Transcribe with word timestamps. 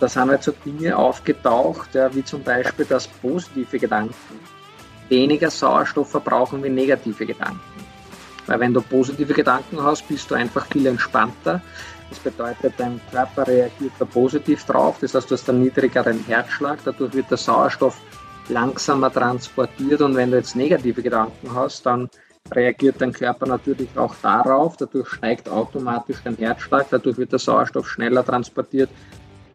Da 0.00 0.08
sind 0.08 0.30
halt 0.30 0.42
so 0.42 0.52
Dinge 0.64 0.96
aufgetaucht, 0.96 1.94
ja, 1.94 2.12
wie 2.14 2.24
zum 2.24 2.42
Beispiel, 2.42 2.86
dass 2.86 3.06
positive 3.06 3.78
Gedanken 3.78 4.14
weniger 5.10 5.50
Sauerstoff 5.50 6.10
verbrauchen 6.10 6.62
wie 6.64 6.70
negative 6.70 7.26
Gedanken. 7.26 7.60
Weil 8.46 8.60
wenn 8.60 8.72
du 8.72 8.80
positive 8.80 9.34
Gedanken 9.34 9.82
hast, 9.82 10.08
bist 10.08 10.30
du 10.30 10.34
einfach 10.34 10.66
viel 10.66 10.86
entspannter. 10.86 11.60
Das 12.08 12.18
bedeutet, 12.18 12.74
dein 12.78 13.00
Körper 13.10 13.46
reagiert 13.46 13.92
da 13.98 14.04
positiv 14.04 14.64
drauf. 14.64 14.96
Das 15.00 15.14
heißt, 15.14 15.30
du 15.30 15.34
hast 15.34 15.48
einen 15.48 15.62
niedrigeren 15.62 16.24
Herzschlag. 16.26 16.78
Dadurch 16.84 17.14
wird 17.14 17.30
der 17.30 17.38
Sauerstoff 17.38 18.00
langsamer 18.48 19.12
transportiert. 19.12 20.00
Und 20.00 20.16
wenn 20.16 20.30
du 20.30 20.38
jetzt 20.38 20.56
negative 20.56 21.02
Gedanken 21.02 21.54
hast, 21.54 21.86
dann 21.86 22.08
reagiert 22.50 22.96
dein 23.00 23.12
Körper 23.12 23.46
natürlich 23.46 23.88
auch 23.96 24.14
darauf. 24.22 24.76
Dadurch 24.76 25.08
steigt 25.08 25.48
automatisch 25.48 26.18
dein 26.24 26.36
Herzschlag. 26.36 26.86
Dadurch 26.90 27.18
wird 27.18 27.30
der 27.30 27.38
Sauerstoff 27.38 27.88
schneller 27.88 28.24
transportiert. 28.24 28.90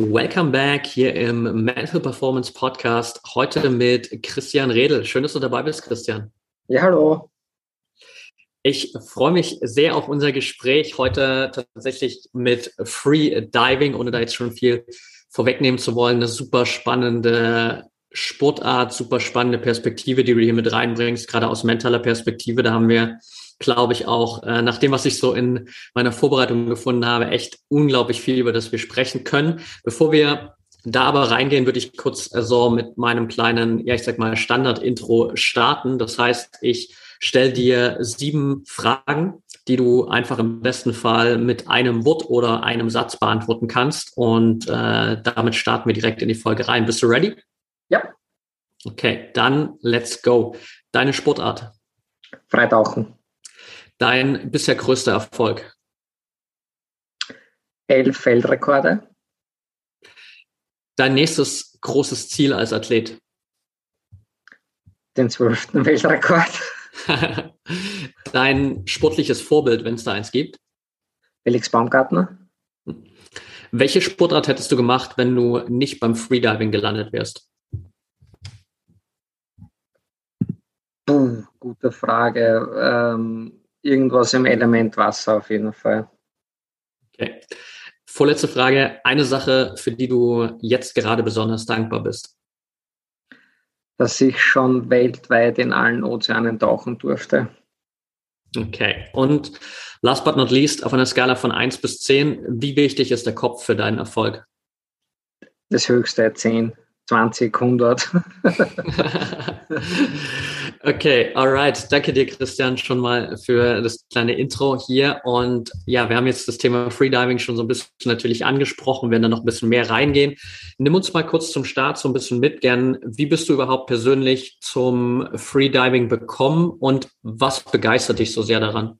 Welcome 0.00 0.52
back 0.52 0.86
hier 0.86 1.12
im 1.14 1.64
Mental 1.64 1.98
Performance 1.98 2.52
Podcast. 2.52 3.20
Heute 3.34 3.68
mit 3.68 4.22
Christian 4.22 4.70
Redl. 4.70 5.04
Schön, 5.04 5.24
dass 5.24 5.32
du 5.32 5.40
dabei 5.40 5.64
bist, 5.64 5.82
Christian. 5.82 6.30
Ja, 6.68 6.82
hallo. 6.82 7.30
Ich 8.62 8.92
freue 9.08 9.32
mich 9.32 9.58
sehr 9.60 9.96
auf 9.96 10.08
unser 10.08 10.30
Gespräch 10.30 10.98
heute 10.98 11.50
tatsächlich 11.52 12.28
mit 12.32 12.72
Free 12.84 13.40
Diving, 13.40 13.94
ohne 13.94 14.12
da 14.12 14.20
jetzt 14.20 14.36
schon 14.36 14.52
viel 14.52 14.86
vorwegnehmen 15.30 15.78
zu 15.78 15.96
wollen. 15.96 16.18
Eine 16.18 16.28
super 16.28 16.64
spannende 16.64 17.90
Sportart, 18.12 18.92
super 18.92 19.18
spannende 19.18 19.58
Perspektive, 19.58 20.22
die 20.22 20.34
du 20.34 20.40
hier 20.40 20.54
mit 20.54 20.70
reinbringst, 20.72 21.26
gerade 21.26 21.48
aus 21.48 21.64
mentaler 21.64 21.98
Perspektive. 21.98 22.62
Da 22.62 22.72
haben 22.72 22.88
wir 22.88 23.18
glaube 23.58 23.92
ich 23.92 24.06
auch, 24.06 24.42
äh, 24.42 24.62
nach 24.62 24.78
dem, 24.78 24.92
was 24.92 25.04
ich 25.04 25.18
so 25.18 25.32
in 25.32 25.68
meiner 25.94 26.12
Vorbereitung 26.12 26.66
gefunden 26.66 27.06
habe, 27.06 27.28
echt 27.28 27.58
unglaublich 27.68 28.20
viel, 28.20 28.38
über 28.38 28.52
das 28.52 28.72
wir 28.72 28.78
sprechen 28.78 29.24
können. 29.24 29.60
Bevor 29.84 30.12
wir 30.12 30.54
da 30.84 31.02
aber 31.04 31.30
reingehen, 31.30 31.66
würde 31.66 31.78
ich 31.78 31.96
kurz 31.96 32.32
äh, 32.34 32.42
so 32.42 32.70
mit 32.70 32.96
meinem 32.96 33.28
kleinen, 33.28 33.84
ja, 33.86 33.94
ich 33.94 34.04
sag 34.04 34.18
mal, 34.18 34.36
Standard-Intro 34.36 35.32
starten. 35.34 35.98
Das 35.98 36.18
heißt, 36.18 36.58
ich 36.62 36.94
stelle 37.18 37.52
dir 37.52 37.96
sieben 38.00 38.64
Fragen, 38.66 39.42
die 39.66 39.76
du 39.76 40.06
einfach 40.06 40.38
im 40.38 40.60
besten 40.60 40.94
Fall 40.94 41.36
mit 41.36 41.68
einem 41.68 42.04
Wort 42.04 42.24
oder 42.30 42.62
einem 42.62 42.90
Satz 42.90 43.18
beantworten 43.18 43.68
kannst. 43.68 44.16
Und 44.16 44.68
äh, 44.68 45.20
damit 45.20 45.54
starten 45.54 45.88
wir 45.88 45.94
direkt 45.94 46.22
in 46.22 46.28
die 46.28 46.34
Folge 46.34 46.68
rein. 46.68 46.86
Bist 46.86 47.02
du 47.02 47.06
ready? 47.06 47.34
Ja. 47.88 48.02
Okay, 48.84 49.30
dann 49.34 49.74
let's 49.80 50.22
go. 50.22 50.54
Deine 50.92 51.12
Sportart? 51.12 51.72
Freitauchen. 52.48 53.17
Dein 53.98 54.50
bisher 54.50 54.76
größter 54.76 55.12
Erfolg? 55.12 55.76
Elf 57.88 58.16
Feldrekorde. 58.16 59.08
Dein 60.96 61.14
nächstes 61.14 61.78
großes 61.80 62.28
Ziel 62.28 62.52
als 62.52 62.72
Athlet? 62.72 63.18
Den 65.16 65.30
zwölften 65.30 65.84
Weltrekord. 65.84 66.60
Dein 68.32 68.86
sportliches 68.86 69.40
Vorbild, 69.40 69.84
wenn 69.84 69.94
es 69.94 70.04
da 70.04 70.12
eins 70.12 70.30
gibt? 70.30 70.58
Felix 71.44 71.68
Baumgartner. 71.68 72.38
Welche 73.70 74.00
Sportart 74.00 74.48
hättest 74.48 74.70
du 74.70 74.76
gemacht, 74.76 75.18
wenn 75.18 75.34
du 75.34 75.58
nicht 75.68 76.00
beim 76.00 76.14
Freediving 76.14 76.70
gelandet 76.70 77.12
wärst? 77.12 77.48
Puh, 81.04 81.44
gute 81.58 81.90
Frage. 81.90 82.70
Ähm, 82.76 83.57
irgendwas 83.82 84.34
im 84.34 84.44
Element 84.46 84.96
Wasser 84.96 85.36
auf 85.36 85.50
jeden 85.50 85.72
Fall. 85.72 86.10
Okay. 87.12 87.40
Vorletzte 88.06 88.48
Frage. 88.48 89.00
Eine 89.04 89.24
Sache, 89.24 89.74
für 89.76 89.92
die 89.92 90.08
du 90.08 90.58
jetzt 90.60 90.94
gerade 90.94 91.22
besonders 91.22 91.66
dankbar 91.66 92.02
bist. 92.02 92.36
Dass 93.96 94.20
ich 94.20 94.42
schon 94.42 94.90
weltweit 94.90 95.58
in 95.58 95.72
allen 95.72 96.04
Ozeanen 96.04 96.58
tauchen 96.58 96.98
durfte. 96.98 97.48
Okay. 98.56 99.08
Und 99.12 99.52
last 100.00 100.24
but 100.24 100.36
not 100.36 100.50
least, 100.50 100.84
auf 100.84 100.92
einer 100.94 101.06
Skala 101.06 101.36
von 101.36 101.52
1 101.52 101.78
bis 101.78 102.00
10, 102.00 102.44
wie 102.48 102.76
wichtig 102.76 103.12
ist 103.12 103.26
der 103.26 103.34
Kopf 103.34 103.64
für 103.64 103.76
deinen 103.76 103.98
Erfolg? 103.98 104.46
Das 105.68 105.88
höchste 105.88 106.32
10. 106.32 106.72
20, 107.08 107.54
100. 107.54 108.10
okay, 110.84 111.34
alright. 111.34 111.90
Danke 111.90 112.12
dir, 112.12 112.26
Christian, 112.26 112.76
schon 112.76 112.98
mal 112.98 113.38
für 113.38 113.80
das 113.80 114.06
kleine 114.12 114.34
Intro 114.34 114.78
hier. 114.78 115.22
Und 115.24 115.72
ja, 115.86 116.10
wir 116.10 116.16
haben 116.16 116.26
jetzt 116.26 116.48
das 116.48 116.58
Thema 116.58 116.90
Freediving 116.90 117.38
schon 117.38 117.56
so 117.56 117.62
ein 117.62 117.68
bisschen 117.68 117.88
natürlich 118.04 118.44
angesprochen, 118.44 119.10
werden 119.10 119.22
da 119.22 119.28
noch 119.30 119.40
ein 119.40 119.46
bisschen 119.46 119.70
mehr 119.70 119.88
reingehen. 119.88 120.36
Nimm 120.76 120.94
uns 120.94 121.14
mal 121.14 121.24
kurz 121.24 121.50
zum 121.50 121.64
Start 121.64 121.96
so 121.96 122.10
ein 122.10 122.12
bisschen 122.12 122.40
mit, 122.40 122.60
gern. 122.60 122.98
Wie 123.02 123.26
bist 123.26 123.48
du 123.48 123.54
überhaupt 123.54 123.86
persönlich 123.86 124.58
zum 124.60 125.28
Freediving 125.34 126.08
bekommen 126.08 126.68
und 126.68 127.08
was 127.22 127.64
begeistert 127.64 128.18
dich 128.18 128.34
so 128.34 128.42
sehr 128.42 128.60
daran? 128.60 128.98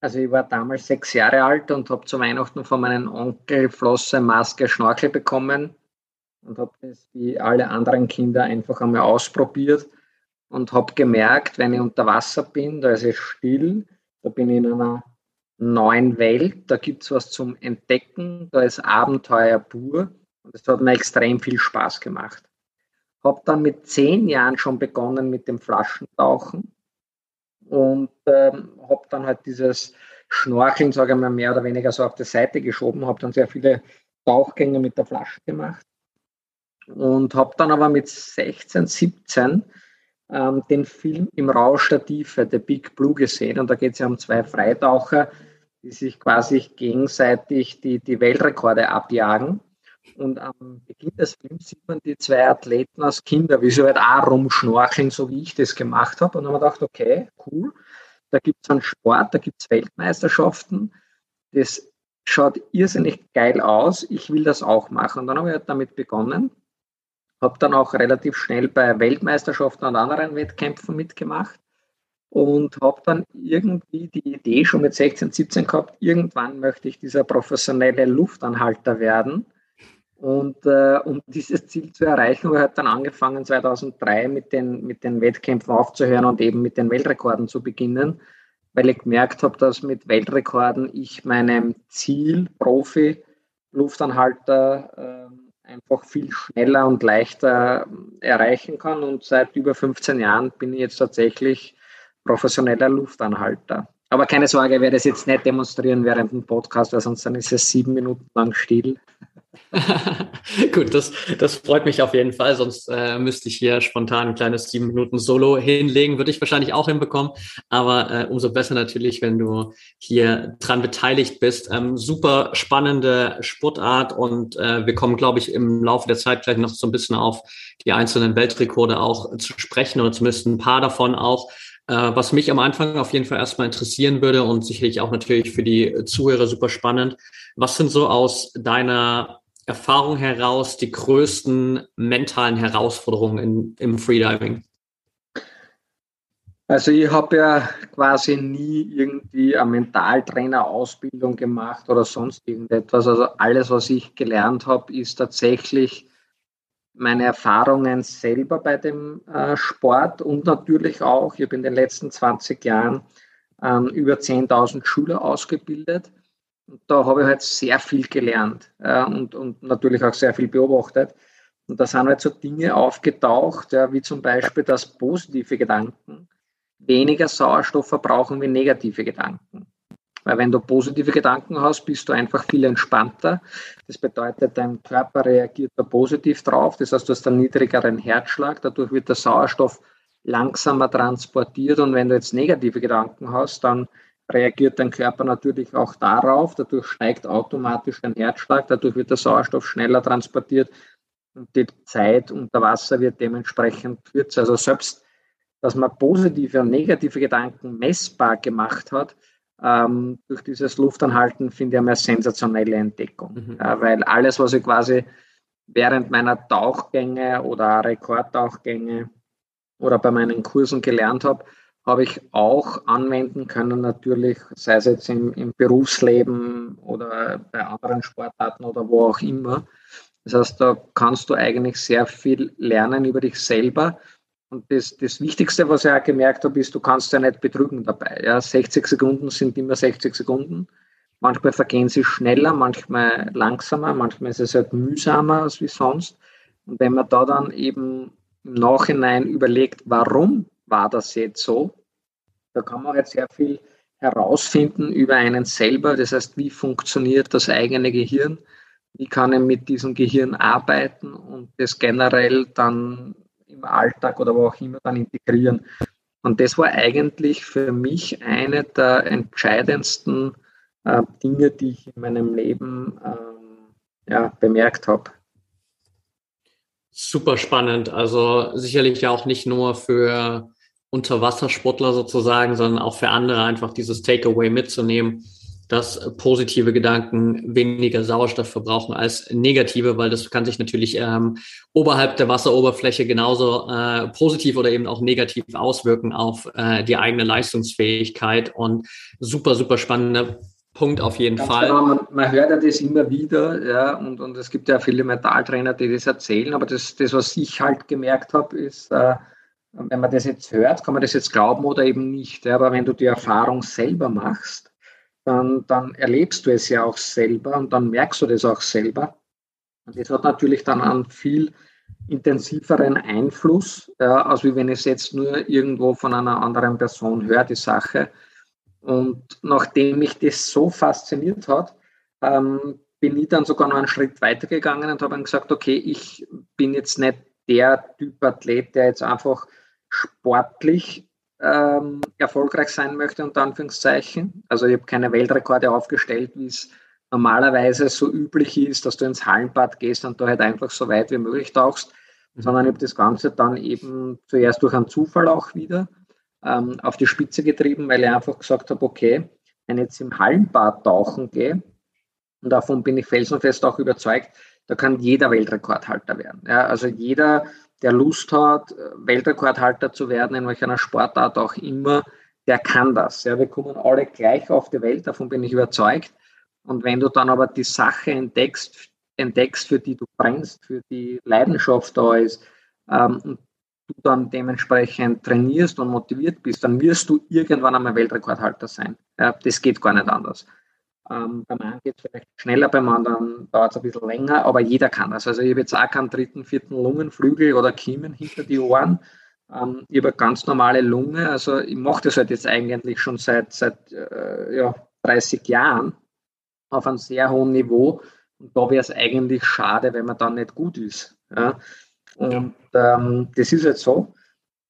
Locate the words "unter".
11.80-12.06, 202.30-202.60, 343.24-343.42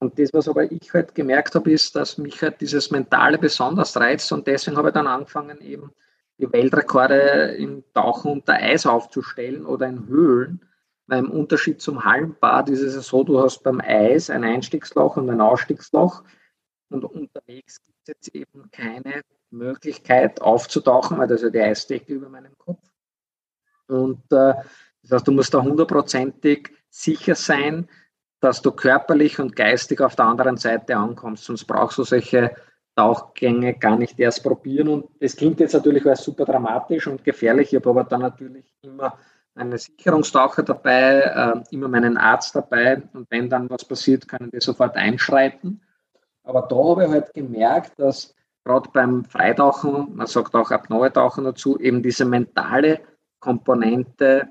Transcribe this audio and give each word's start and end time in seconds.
Und 0.01 0.19
das, 0.19 0.33
was 0.33 0.49
aber 0.49 0.71
ich 0.71 0.93
halt 0.95 1.15
gemerkt 1.15 1.55
habe, 1.57 1.73
ist, 1.73 1.97
dass 1.97 2.19
mich 2.19 2.41
halt 2.41 2.61
dieses 2.61 2.91
Mentale 2.91 3.37
besonders 3.37 3.97
reizt 3.97 4.31
und 4.31 4.47
deswegen 4.47 4.77
habe 4.77 4.89
ich 4.89 4.95
dann 4.95 5.09
angefangen, 5.09 5.61
eben 5.61 5.91
die 6.39 6.53
Weltrekorde 6.53 7.55
im 7.59 7.85
Tauchen 7.95 8.33
unter 8.33 8.55
Eis 8.55 8.87
aufzustellen 8.87 9.67
oder 9.67 9.87
in 9.87 10.07
Höhlen. 10.07 10.65
Weil 11.07 11.21
im 11.21 11.31
Unterschied 11.31 11.81
zum 11.81 12.05
Hallenbad 12.05 12.69
ist 12.69 12.83
es 12.83 13.07
so, 13.07 13.25
du 13.25 13.41
hast 13.41 13.63
beim 13.63 13.81
Eis 13.81 14.29
ein 14.31 14.45
Einstiegsloch 14.45 15.17
und 15.17 15.31
ein 15.31 15.41
Ausstiegsloch 15.41 16.23
und 16.91 17.05
unterwegs 17.05 17.83
gibt 17.85 17.99
es 18.03 18.09
jetzt 18.09 18.35
eben 18.35 18.71
keine 18.71 19.23
Möglichkeit 19.51 20.41
aufzutauchen, 20.41 21.19
weil 21.19 21.27
das 21.27 21.43
ist 21.43 21.45
ja 21.45 21.51
die 21.51 21.61
Eisdecke 21.61 22.13
über 22.15 22.29
meinem 22.29 22.57
Kopf. 22.59 22.83
Und 23.87 24.25
äh, 24.33 24.55
das 25.03 25.13
heißt, 25.13 25.29
du 25.29 25.33
musst 25.33 25.55
da 25.55 25.63
hundertprozentig 25.63 26.71
sicher 26.91 27.35
sein, 27.35 27.89
dass 28.41 28.63
du 28.63 28.73
körperlich 28.73 29.39
und 29.39 29.57
geistig 29.57 30.01
auf 30.01 30.17
der 30.17 30.27
anderen 30.27 30.57
Seite 30.57 30.97
ankommst. 30.97 31.45
Sonst 31.45 31.65
brauchst 31.65 31.99
du 31.99 32.05
solche 32.05 32.55
Tauchgänge 32.99 33.75
gar 33.75 33.97
nicht 33.97 34.19
erst 34.19 34.43
probieren. 34.43 34.89
Und 34.89 35.09
das 35.21 35.37
klingt 35.37 35.61
jetzt 35.61 35.73
natürlich 35.73 36.05
als 36.05 36.25
super 36.25 36.45
dramatisch 36.45 37.07
und 37.07 37.23
gefährlich. 37.23 37.73
Ich 37.73 37.77
habe 37.77 37.91
aber 37.91 38.03
dann 38.03 38.23
natürlich 38.23 38.75
immer 38.83 39.17
einen 39.55 39.79
Sicherungstaucher 39.79 40.65
dabei, 40.65 41.21
äh, 41.21 41.63
immer 41.71 41.87
meinen 41.87 42.17
Arzt 42.17 42.57
dabei. 42.57 43.03
Und 43.13 43.31
wenn 43.31 43.49
dann 43.49 43.71
was 43.71 43.85
passiert, 43.85 44.27
können 44.27 44.51
die 44.51 44.61
sofort 44.61 44.97
einschreiten. 44.97 45.81
Aber 46.43 46.63
da 46.63 46.75
habe 46.75 47.05
ich 47.05 47.11
halt 47.11 47.35
gemerkt, 47.35 48.01
dass 48.01 48.35
gerade 48.65 48.91
beim 48.93 49.25
Freitauchen, 49.25 50.17
man 50.17 50.27
sagt 50.27 50.57
auch 50.57 50.73
Apnoe-Tauchen 50.73 51.45
dazu, 51.45 51.79
eben 51.79 52.03
diese 52.03 52.25
mentale 52.25 53.01
Komponente 53.39 54.49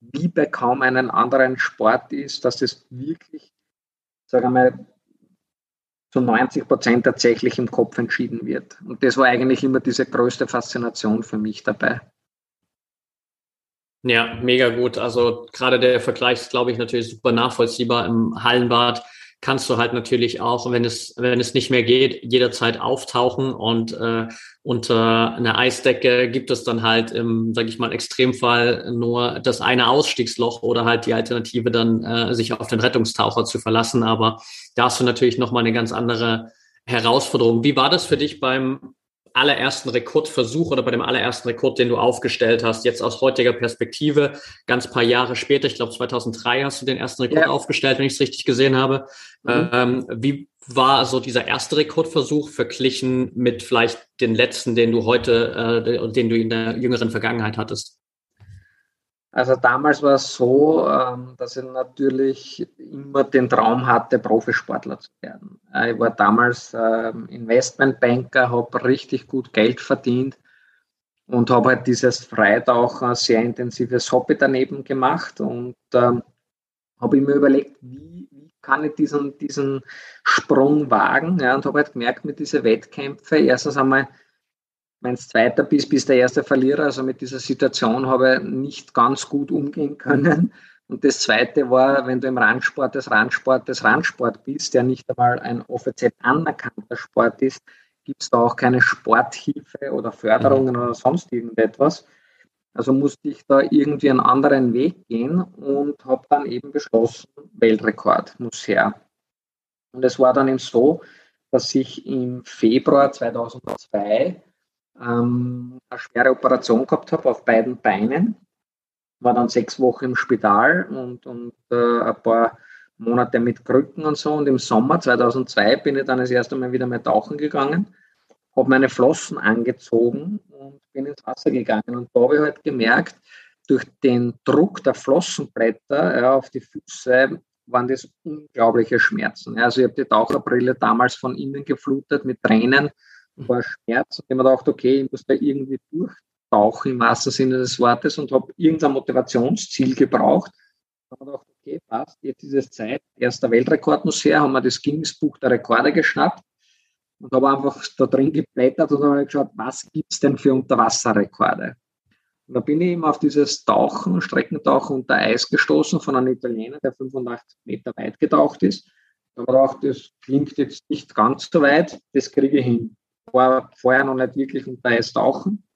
wie 0.00 0.28
bei 0.28 0.46
kaum 0.46 0.80
einem 0.80 1.10
anderen 1.10 1.58
Sport 1.58 2.14
ist, 2.14 2.46
dass 2.46 2.62
es 2.62 2.86
wirklich, 2.88 3.52
sagen 4.24 4.44
wir 4.44 4.50
mal, 4.50 4.86
zu 6.12 6.20
90 6.20 6.66
Prozent 6.66 7.04
tatsächlich 7.04 7.58
im 7.58 7.70
Kopf 7.70 7.96
entschieden 7.98 8.46
wird. 8.46 8.78
Und 8.86 9.02
das 9.02 9.16
war 9.16 9.26
eigentlich 9.26 9.62
immer 9.62 9.80
diese 9.80 10.06
größte 10.06 10.46
Faszination 10.46 11.22
für 11.22 11.38
mich 11.38 11.62
dabei. 11.62 12.00
Ja, 14.02 14.34
mega 14.42 14.70
gut. 14.70 14.96
Also 14.98 15.46
gerade 15.52 15.78
der 15.78 16.00
Vergleich 16.00 16.40
ist, 16.40 16.50
glaube 16.50 16.72
ich, 16.72 16.78
natürlich 16.78 17.10
super 17.10 17.32
nachvollziehbar 17.32 18.06
im 18.06 18.42
Hallenbad 18.42 19.04
kannst 19.40 19.70
du 19.70 19.78
halt 19.78 19.94
natürlich 19.94 20.40
auch, 20.40 20.70
wenn 20.70 20.84
es, 20.84 21.14
wenn 21.16 21.40
es 21.40 21.54
nicht 21.54 21.70
mehr 21.70 21.82
geht, 21.82 22.20
jederzeit 22.22 22.78
auftauchen 22.78 23.54
und 23.54 23.92
äh, 23.92 24.28
unter 24.62 25.34
einer 25.34 25.58
Eisdecke 25.58 26.30
gibt 26.30 26.50
es 26.50 26.64
dann 26.64 26.82
halt 26.82 27.10
im, 27.10 27.54
sage 27.54 27.68
ich 27.68 27.78
mal, 27.78 27.92
Extremfall 27.92 28.92
nur 28.92 29.40
das 29.40 29.62
eine 29.62 29.88
Ausstiegsloch 29.88 30.62
oder 30.62 30.84
halt 30.84 31.06
die 31.06 31.14
Alternative 31.14 31.70
dann, 31.70 32.04
äh, 32.04 32.34
sich 32.34 32.52
auf 32.52 32.68
den 32.68 32.80
Rettungstaucher 32.80 33.44
zu 33.44 33.58
verlassen. 33.58 34.02
Aber 34.02 34.42
da 34.74 34.84
hast 34.84 35.00
du 35.00 35.04
natürlich 35.04 35.38
nochmal 35.38 35.62
eine 35.62 35.72
ganz 35.72 35.92
andere 35.92 36.52
Herausforderung. 36.84 37.64
Wie 37.64 37.76
war 37.76 37.88
das 37.88 38.04
für 38.04 38.18
dich 38.18 38.40
beim 38.40 38.94
allerersten 39.40 39.88
Rekordversuch 39.88 40.70
oder 40.70 40.82
bei 40.82 40.90
dem 40.90 41.00
allerersten 41.00 41.48
Rekord, 41.48 41.78
den 41.78 41.88
du 41.88 41.96
aufgestellt 41.96 42.62
hast, 42.62 42.84
jetzt 42.84 43.02
aus 43.02 43.20
heutiger 43.20 43.52
Perspektive, 43.52 44.34
ganz 44.66 44.90
paar 44.90 45.02
Jahre 45.02 45.34
später, 45.34 45.66
ich 45.66 45.74
glaube 45.74 45.92
2003 45.92 46.62
hast 46.62 46.82
du 46.82 46.86
den 46.86 46.98
ersten 46.98 47.22
Rekord 47.22 47.46
ja. 47.46 47.48
aufgestellt, 47.48 47.98
wenn 47.98 48.06
ich 48.06 48.12
es 48.12 48.20
richtig 48.20 48.44
gesehen 48.44 48.76
habe. 48.76 49.06
Mhm. 49.42 49.70
Ähm, 49.72 50.06
wie 50.10 50.48
war 50.66 51.04
so 51.06 51.20
dieser 51.20 51.48
erste 51.48 51.78
Rekordversuch 51.78 52.50
verglichen 52.50 53.32
mit 53.34 53.62
vielleicht 53.62 53.98
den 54.20 54.34
letzten, 54.34 54.74
den 54.74 54.92
du 54.92 55.04
heute, 55.04 55.84
äh, 55.86 56.12
den 56.12 56.28
du 56.28 56.36
in 56.36 56.50
der 56.50 56.76
jüngeren 56.76 57.10
Vergangenheit 57.10 57.56
hattest? 57.56 57.99
Also 59.32 59.54
damals 59.54 60.02
war 60.02 60.14
es 60.14 60.34
so, 60.34 60.88
ähm, 60.88 61.34
dass 61.36 61.56
ich 61.56 61.64
natürlich 61.64 62.66
immer 62.78 63.22
den 63.22 63.48
Traum 63.48 63.86
hatte, 63.86 64.18
Profisportler 64.18 64.98
zu 64.98 65.10
werden. 65.20 65.60
Äh, 65.72 65.92
ich 65.92 65.98
war 66.00 66.10
damals 66.10 66.74
ähm, 66.74 67.28
Investmentbanker, 67.28 68.50
habe 68.50 68.84
richtig 68.84 69.28
gut 69.28 69.52
Geld 69.52 69.80
verdient 69.80 70.36
und 71.26 71.48
habe 71.50 71.70
halt 71.70 71.86
dieses 71.86 72.24
Freitauchen 72.24 73.14
sehr 73.14 73.42
intensives 73.42 74.10
Hobby 74.10 74.36
daneben 74.36 74.82
gemacht 74.82 75.40
und 75.40 75.76
ähm, 75.94 76.24
habe 77.00 77.20
mir 77.20 77.34
überlegt, 77.34 77.76
wie, 77.80 78.28
kann 78.62 78.84
ich 78.84 78.94
diesen, 78.94 79.38
diesen 79.38 79.80
Sprung 80.24 80.90
wagen 80.90 81.40
und 81.40 81.66
habe 81.66 81.78
halt 81.78 81.92
gemerkt 81.92 82.24
mit 82.24 82.38
diesen 82.38 82.64
Wettkämpfen, 82.64 83.46
erstens 83.46 83.76
einmal 83.76 84.08
du 85.00 85.16
Zweiter 85.16 85.64
bist, 85.64 85.88
bist 85.88 86.08
der 86.08 86.16
erste 86.16 86.44
Verlierer. 86.44 86.84
Also 86.84 87.02
mit 87.02 87.20
dieser 87.20 87.38
Situation 87.38 88.06
habe 88.06 88.36
ich 88.36 88.48
nicht 88.48 88.94
ganz 88.94 89.28
gut 89.28 89.50
umgehen 89.50 89.98
können. 89.98 90.52
Und 90.88 91.04
das 91.04 91.20
Zweite 91.20 91.70
war, 91.70 92.06
wenn 92.06 92.20
du 92.20 92.26
im 92.26 92.36
Randsport 92.36 92.96
des 92.96 93.10
Randsport 93.10 93.68
des 93.68 93.84
Randsport 93.84 94.44
bist, 94.44 94.74
der 94.74 94.82
nicht 94.82 95.08
einmal 95.08 95.38
ein 95.38 95.62
offiziell 95.62 96.12
anerkannter 96.20 96.96
Sport 96.96 97.40
ist, 97.42 97.62
gibt 98.04 98.22
es 98.22 98.30
da 98.30 98.38
auch 98.38 98.56
keine 98.56 98.80
Sporthilfe 98.80 99.92
oder 99.92 100.10
Förderungen 100.10 100.76
oder 100.76 100.94
sonst 100.94 101.32
irgendetwas. 101.32 102.06
Also 102.74 102.92
musste 102.92 103.28
ich 103.28 103.46
da 103.46 103.60
irgendwie 103.60 104.10
einen 104.10 104.20
anderen 104.20 104.72
Weg 104.72 105.06
gehen 105.06 105.40
und 105.40 106.04
habe 106.04 106.26
dann 106.28 106.46
eben 106.46 106.72
beschlossen, 106.72 107.28
Weltrekord 107.52 108.38
muss 108.40 108.66
her. 108.66 108.94
Und 109.92 110.04
es 110.04 110.18
war 110.18 110.32
dann 110.32 110.48
eben 110.48 110.58
so, 110.58 111.02
dass 111.52 111.74
ich 111.74 112.06
im 112.06 112.44
Februar 112.44 113.12
2002 113.12 114.42
ähm, 115.00 115.78
eine 115.88 115.98
schwere 115.98 116.30
Operation 116.30 116.86
gehabt 116.86 117.12
habe 117.12 117.28
auf 117.28 117.44
beiden 117.44 117.76
Beinen. 117.76 118.36
War 119.20 119.34
dann 119.34 119.48
sechs 119.48 119.78
Wochen 119.80 120.06
im 120.06 120.16
Spital 120.16 120.86
und, 120.90 121.26
und 121.26 121.52
äh, 121.70 122.00
ein 122.00 122.22
paar 122.22 122.58
Monate 122.98 123.40
mit 123.40 123.64
Krücken 123.64 124.04
und 124.04 124.16
so. 124.16 124.34
Und 124.34 124.46
im 124.46 124.58
Sommer 124.58 125.00
2002 125.00 125.76
bin 125.76 125.96
ich 125.96 126.04
dann 126.04 126.18
das 126.18 126.30
erste 126.30 126.56
Mal 126.56 126.72
wieder 126.72 126.86
mal 126.86 127.02
tauchen 127.02 127.36
gegangen, 127.36 127.94
habe 128.56 128.68
meine 128.68 128.88
Flossen 128.88 129.38
angezogen 129.38 130.40
und 130.50 130.80
bin 130.92 131.06
ins 131.06 131.24
Wasser 131.26 131.50
gegangen. 131.50 131.96
Und 131.96 132.10
da 132.12 132.20
habe 132.20 132.34
ich 132.36 132.40
halt 132.40 132.62
gemerkt, 132.62 133.16
durch 133.66 133.84
den 134.02 134.34
Druck 134.44 134.82
der 134.82 134.94
Flossenblätter 134.94 136.20
ja, 136.20 136.34
auf 136.34 136.50
die 136.50 136.60
Füße 136.60 137.40
waren 137.66 137.88
das 137.88 138.08
unglaubliche 138.24 138.98
Schmerzen. 138.98 139.58
Also 139.58 139.80
ich 139.80 139.86
habe 139.86 139.94
die 139.94 140.08
Taucherbrille 140.08 140.74
damals 140.74 141.14
von 141.14 141.36
innen 141.36 141.64
geflutet 141.64 142.24
mit 142.24 142.42
Tränen 142.42 142.90
war 143.48 143.62
Schmerz 143.62 144.18
und 144.18 144.24
ich 144.28 144.36
mir 144.36 144.42
gedacht, 144.42 144.68
okay, 144.68 145.02
ich 145.02 145.10
muss 145.10 145.24
da 145.24 145.34
irgendwie 145.34 145.78
durchtauchen 145.90 146.92
im 146.92 147.00
wahrsten 147.00 147.32
Sinne 147.32 147.58
des 147.58 147.78
Wortes 147.78 148.18
und 148.18 148.32
habe 148.32 148.52
irgendein 148.56 148.92
Motivationsziel 148.92 149.94
gebraucht. 149.94 150.52
Da 151.10 151.16
habe 151.18 151.24
ich 151.24 151.26
gedacht, 151.26 151.46
okay, 151.60 151.80
passt, 151.86 152.18
jetzt 152.22 152.42
ist 152.44 152.54
es 152.54 152.70
Zeit. 152.70 153.02
Erster 153.16 153.50
Weltrekord 153.50 154.04
muss 154.04 154.24
her, 154.24 154.40
haben 154.40 154.52
wir 154.52 154.60
das 154.60 154.80
Guinness-Buch 154.80 155.38
der 155.38 155.50
Rekorde 155.50 155.92
geschnappt 155.92 156.42
und 157.20 157.32
habe 157.32 157.50
einfach 157.50 157.82
da 157.96 158.06
drin 158.06 158.32
geblättert 158.32 158.92
und 158.92 159.04
habe 159.04 159.24
geschaut, 159.24 159.50
was 159.54 159.88
gibt 159.92 160.12
es 160.12 160.20
denn 160.20 160.38
für 160.38 160.54
Unterwasserrekorde? 160.54 161.76
Und 162.46 162.54
da 162.54 162.60
bin 162.60 162.80
ich 162.80 162.88
eben 162.88 163.04
auf 163.04 163.18
dieses 163.18 163.64
Tauchen, 163.64 164.20
Streckentauchen 164.20 164.96
unter 164.96 165.14
Eis 165.14 165.48
gestoßen 165.48 166.00
von 166.00 166.16
einem 166.16 166.32
Italiener, 166.32 166.78
der 166.82 166.92
85 166.92 167.58
Meter 167.64 167.92
weit 167.96 168.18
getaucht 168.18 168.62
ist. 168.62 168.90
Da 169.36 169.42
habe 169.42 169.52
ich 169.52 169.80
gedacht, 169.80 169.84
das 169.84 170.10
klingt 170.24 170.58
jetzt 170.58 170.88
nicht 170.90 171.14
ganz 171.14 171.48
so 171.52 171.62
weit, 171.62 172.00
das 172.12 172.32
kriege 172.32 172.58
ich 172.58 172.64
hin 172.64 172.96
war 173.32 173.70
vorher 173.76 174.04
noch 174.04 174.14
nicht 174.14 174.36
wirklich 174.36 174.66
unter 174.66 174.90
Eis 174.90 175.12
tauchen. 175.12 175.66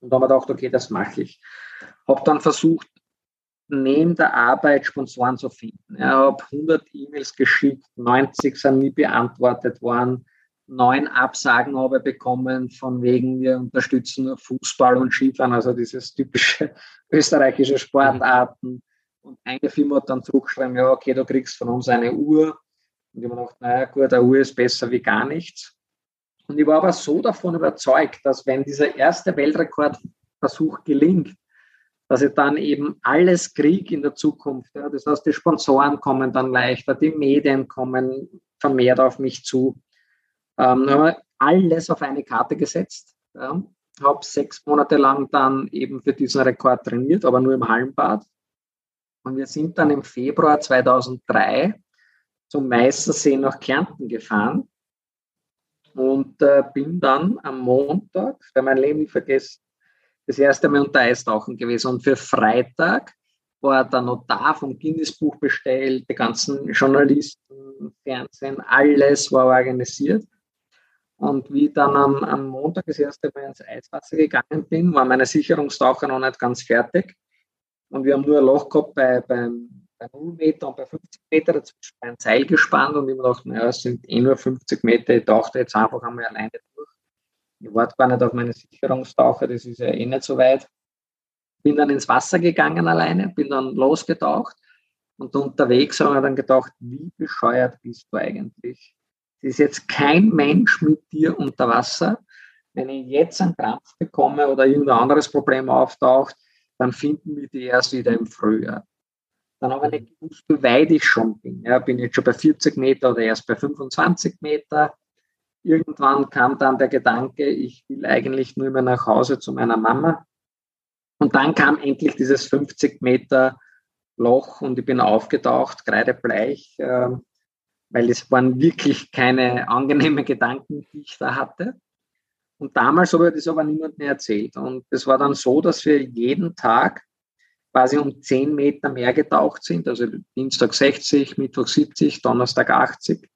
Und 0.00 0.10
da 0.10 0.16
habe 0.16 0.26
ich 0.26 0.28
gedacht, 0.28 0.50
okay, 0.50 0.68
das 0.68 0.90
mache 0.90 1.22
ich. 1.22 1.40
Habe 2.06 2.22
dann 2.24 2.40
versucht, 2.40 2.88
neben 3.68 4.14
der 4.14 4.34
Arbeit 4.34 4.86
Sponsoren 4.86 5.36
zu 5.36 5.50
finden. 5.50 5.96
Ich 5.96 6.02
habe 6.02 6.42
100 6.52 6.86
E-Mails 6.92 7.34
geschickt, 7.36 7.84
90 7.96 8.56
sind 8.56 8.78
nie 8.78 8.90
beantwortet 8.90 9.82
worden, 9.82 10.24
neun 10.68 11.08
Absagen 11.08 11.76
habe 11.76 11.98
ich 11.98 12.04
bekommen, 12.04 12.70
von 12.70 13.02
wegen 13.02 13.40
wir 13.40 13.58
unterstützen 13.58 14.26
nur 14.26 14.38
Fußball 14.38 14.96
und 14.96 15.12
Skifahren, 15.12 15.52
also 15.52 15.72
dieses 15.72 16.14
typische 16.14 16.74
österreichische 17.10 17.78
Sportarten. 17.78 18.82
Und 19.22 19.38
eine 19.44 19.68
Firma 19.70 19.96
hat 19.96 20.08
dann 20.08 20.22
zurückgeschrieben, 20.22 20.76
ja, 20.76 20.90
okay, 20.90 21.14
du 21.14 21.24
kriegst 21.24 21.56
von 21.56 21.68
uns 21.68 21.88
eine 21.88 22.12
Uhr. 22.12 22.58
Und 23.12 23.22
ich 23.22 23.24
habe 23.24 23.34
mir 23.34 23.42
gedacht, 23.42 23.60
naja, 23.60 23.84
gut, 23.86 24.12
eine 24.12 24.22
Uhr 24.22 24.38
ist 24.38 24.54
besser 24.54 24.90
wie 24.90 25.00
gar 25.00 25.26
nichts. 25.26 25.77
Und 26.48 26.58
ich 26.58 26.66
war 26.66 26.78
aber 26.78 26.92
so 26.92 27.20
davon 27.20 27.54
überzeugt, 27.54 28.20
dass 28.24 28.46
wenn 28.46 28.64
dieser 28.64 28.96
erste 28.96 29.36
Weltrekordversuch 29.36 30.82
gelingt, 30.82 31.34
dass 32.08 32.22
ich 32.22 32.32
dann 32.32 32.56
eben 32.56 32.96
alles 33.02 33.52
kriege 33.52 33.94
in 33.94 34.02
der 34.02 34.14
Zukunft. 34.14 34.74
Ja. 34.74 34.88
Das 34.88 35.04
heißt, 35.04 35.26
die 35.26 35.34
Sponsoren 35.34 36.00
kommen 36.00 36.32
dann 36.32 36.50
leichter, 36.50 36.94
die 36.94 37.10
Medien 37.10 37.68
kommen 37.68 38.40
vermehrt 38.58 38.98
auf 38.98 39.18
mich 39.18 39.44
zu. 39.44 39.78
Ähm, 40.56 40.88
habe 40.88 41.18
alles 41.38 41.90
auf 41.90 42.00
eine 42.00 42.24
Karte 42.24 42.56
gesetzt. 42.56 43.14
Ja. 43.34 43.62
Habe 44.02 44.24
sechs 44.24 44.64
Monate 44.64 44.96
lang 44.96 45.30
dann 45.30 45.68
eben 45.68 46.00
für 46.00 46.14
diesen 46.14 46.40
Rekord 46.40 46.82
trainiert, 46.84 47.26
aber 47.26 47.40
nur 47.40 47.52
im 47.52 47.68
Hallenbad. 47.68 48.24
Und 49.22 49.36
wir 49.36 49.46
sind 49.46 49.76
dann 49.76 49.90
im 49.90 50.02
Februar 50.02 50.60
2003 50.60 51.78
zum 52.48 52.68
Meistersee 52.68 53.36
nach 53.36 53.60
Kärnten 53.60 54.08
gefahren 54.08 54.66
und 55.94 56.40
äh, 56.42 56.62
bin 56.72 57.00
dann 57.00 57.38
am 57.42 57.60
Montag, 57.60 58.36
der 58.54 58.62
mein 58.62 58.78
Leben 58.78 59.00
nicht 59.00 59.12
vergessen, 59.12 59.60
das 60.26 60.38
erste 60.38 60.68
Mal 60.68 60.82
unter 60.82 61.00
Eistauchen 61.00 61.56
gewesen. 61.56 61.88
Und 61.88 62.04
für 62.04 62.16
Freitag 62.16 63.14
war 63.60 63.84
der 63.88 64.02
Notar 64.02 64.54
vom 64.54 64.78
Guinness-Buch 64.78 65.36
bestellt, 65.36 66.04
die 66.08 66.14
ganzen 66.14 66.68
Journalisten, 66.72 67.94
Fernsehen, 68.04 68.60
alles 68.60 69.32
war 69.32 69.46
organisiert. 69.46 70.24
Und 71.16 71.52
wie 71.52 71.66
ich 71.66 71.72
dann 71.72 71.96
am, 71.96 72.22
am 72.22 72.46
Montag 72.46 72.86
das 72.86 72.98
erste 72.98 73.30
Mal 73.34 73.48
ins 73.48 73.60
Eiswasser 73.60 74.16
gegangen 74.16 74.64
bin, 74.68 74.94
war 74.94 75.04
meine 75.04 75.26
Sicherungstaucher 75.26 76.06
noch 76.06 76.20
nicht 76.20 76.38
ganz 76.38 76.62
fertig. 76.62 77.16
Und 77.90 78.04
wir 78.04 78.14
haben 78.14 78.22
nur 78.22 78.38
ein 78.38 78.44
Loch 78.44 78.68
gehabt 78.68 78.94
bei, 78.94 79.20
beim, 79.20 79.77
bei 79.98 80.08
0 80.12 80.34
Meter 80.34 80.68
und 80.68 80.76
bei 80.76 80.86
50 80.86 81.20
Meter 81.30 81.52
dazwischen 81.52 81.96
ein 82.00 82.16
Seil 82.18 82.46
gespannt 82.46 82.94
und 82.96 83.08
ich 83.08 83.16
mir 83.16 83.22
dachte, 83.22 83.48
naja, 83.48 83.68
es 83.68 83.82
sind 83.82 84.08
eh 84.08 84.20
nur 84.20 84.36
50 84.36 84.84
Meter, 84.84 85.16
ich 85.16 85.24
tauchte 85.24 85.58
jetzt 85.58 85.74
einfach 85.74 86.02
einmal 86.02 86.26
alleine 86.26 86.50
durch. 86.74 86.88
Ich 87.60 87.74
warte 87.74 87.94
gar 87.98 88.08
nicht 88.08 88.22
auf 88.22 88.32
meine 88.32 88.52
Sicherungstaucher, 88.52 89.48
das 89.48 89.64
ist 89.64 89.78
ja 89.78 89.88
eh 89.88 90.06
nicht 90.06 90.22
so 90.22 90.36
weit. 90.38 90.68
Bin 91.62 91.76
dann 91.76 91.90
ins 91.90 92.08
Wasser 92.08 92.38
gegangen 92.38 92.86
alleine, 92.86 93.28
bin 93.30 93.50
dann 93.50 93.74
losgetaucht 93.74 94.56
und 95.18 95.34
unterwegs 95.34 95.98
habe 96.00 96.16
ich 96.16 96.22
dann 96.22 96.36
gedacht, 96.36 96.72
wie 96.78 97.10
bescheuert 97.16 97.76
bist 97.82 98.06
du 98.10 98.18
eigentlich? 98.18 98.94
Es 99.40 99.50
ist 99.50 99.58
jetzt 99.58 99.88
kein 99.88 100.28
Mensch 100.28 100.80
mit 100.82 101.00
dir 101.12 101.36
unter 101.38 101.68
Wasser. 101.68 102.18
Wenn 102.72 102.88
ich 102.88 103.06
jetzt 103.06 103.40
einen 103.40 103.56
Krampf 103.56 103.96
bekomme 103.98 104.48
oder 104.48 104.66
irgendein 104.66 104.98
anderes 104.98 105.30
Problem 105.30 105.68
auftaucht, 105.68 106.36
dann 106.78 106.92
finden 106.92 107.36
wir 107.36 107.48
die 107.48 107.64
erst 107.64 107.92
wieder 107.92 108.12
im 108.12 108.26
Frühjahr. 108.26 108.86
Dann 109.60 109.72
habe 109.72 109.86
ich 109.86 109.92
nicht 109.92 110.20
gewusst, 110.20 110.44
wie 110.48 110.62
weit 110.62 110.90
ich 110.90 111.04
schon 111.04 111.40
bin. 111.40 111.62
Ja, 111.62 111.78
bin 111.78 111.98
ich 111.98 112.04
jetzt 112.04 112.14
schon 112.14 112.24
bei 112.24 112.32
40 112.32 112.76
Meter 112.76 113.10
oder 113.10 113.22
erst 113.22 113.46
bei 113.46 113.56
25 113.56 114.40
Meter. 114.40 114.94
Irgendwann 115.64 116.30
kam 116.30 116.58
dann 116.58 116.78
der 116.78 116.88
Gedanke, 116.88 117.46
ich 117.46 117.84
will 117.88 118.06
eigentlich 118.06 118.56
nur 118.56 118.70
mehr 118.70 118.82
nach 118.82 119.06
Hause 119.06 119.38
zu 119.38 119.52
meiner 119.52 119.76
Mama. 119.76 120.24
Und 121.18 121.34
dann 121.34 121.54
kam 121.54 121.78
endlich 121.78 122.14
dieses 122.14 122.46
50 122.46 123.02
Meter 123.02 123.58
Loch 124.16 124.60
und 124.60 124.78
ich 124.78 124.84
bin 124.84 125.00
aufgetaucht, 125.00 125.84
kreidebleich, 125.84 126.74
äh, 126.78 127.10
weil 127.90 128.10
es 128.10 128.30
waren 128.30 128.60
wirklich 128.60 129.10
keine 129.10 129.68
angenehmen 129.68 130.24
Gedanken, 130.24 130.86
die 130.92 131.00
ich 131.00 131.16
da 131.18 131.34
hatte. 131.34 131.74
Und 132.58 132.76
damals 132.76 133.12
habe 133.12 133.28
ich 133.28 133.34
das 133.34 133.48
aber 133.48 133.64
niemandem 133.64 134.06
erzählt. 134.06 134.56
Und 134.56 134.84
es 134.90 135.06
war 135.06 135.18
dann 135.18 135.34
so, 135.34 135.60
dass 135.60 135.84
wir 135.84 136.02
jeden 136.02 136.56
Tag 136.56 137.02
quasi 137.72 137.98
um 137.98 138.20
10 138.20 138.54
Meter 138.54 138.88
mehr 138.88 139.12
getaucht 139.12 139.62
sind, 139.62 139.86
also 139.88 140.06
Dienstag 140.36 140.74
60, 140.74 141.38
Mittwoch 141.38 141.66
70, 141.66 142.22
Donnerstag 142.22 142.70
80. 142.70 143.28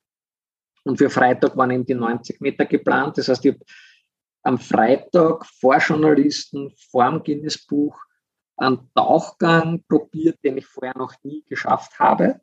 Und 0.85 0.99
für 0.99 1.11
Freitag 1.11 1.57
waren 1.57 1.71
eben 1.71 1.87
die 1.87 1.95
90 1.95 2.41
Meter 2.41 2.65
geplant. 2.65 3.19
Das 3.19 3.29
heißt, 3.29 3.45
ich 3.45 3.55
habe 3.55 3.65
am 4.43 4.59
Freitag 4.59 5.47
vor 5.47 5.79
Journalisten, 5.79 6.73
vor 6.91 7.09
dem 7.09 7.23
Guinness-Buch 7.23 7.97
einen 8.57 8.91
Tauchgang 8.95 9.83
probiert, 9.89 10.39
den 10.43 10.59
ich 10.59 10.67
vorher 10.67 10.97
noch 10.97 11.15
nie 11.23 11.45
geschafft 11.49 11.99
habe. 11.99 12.41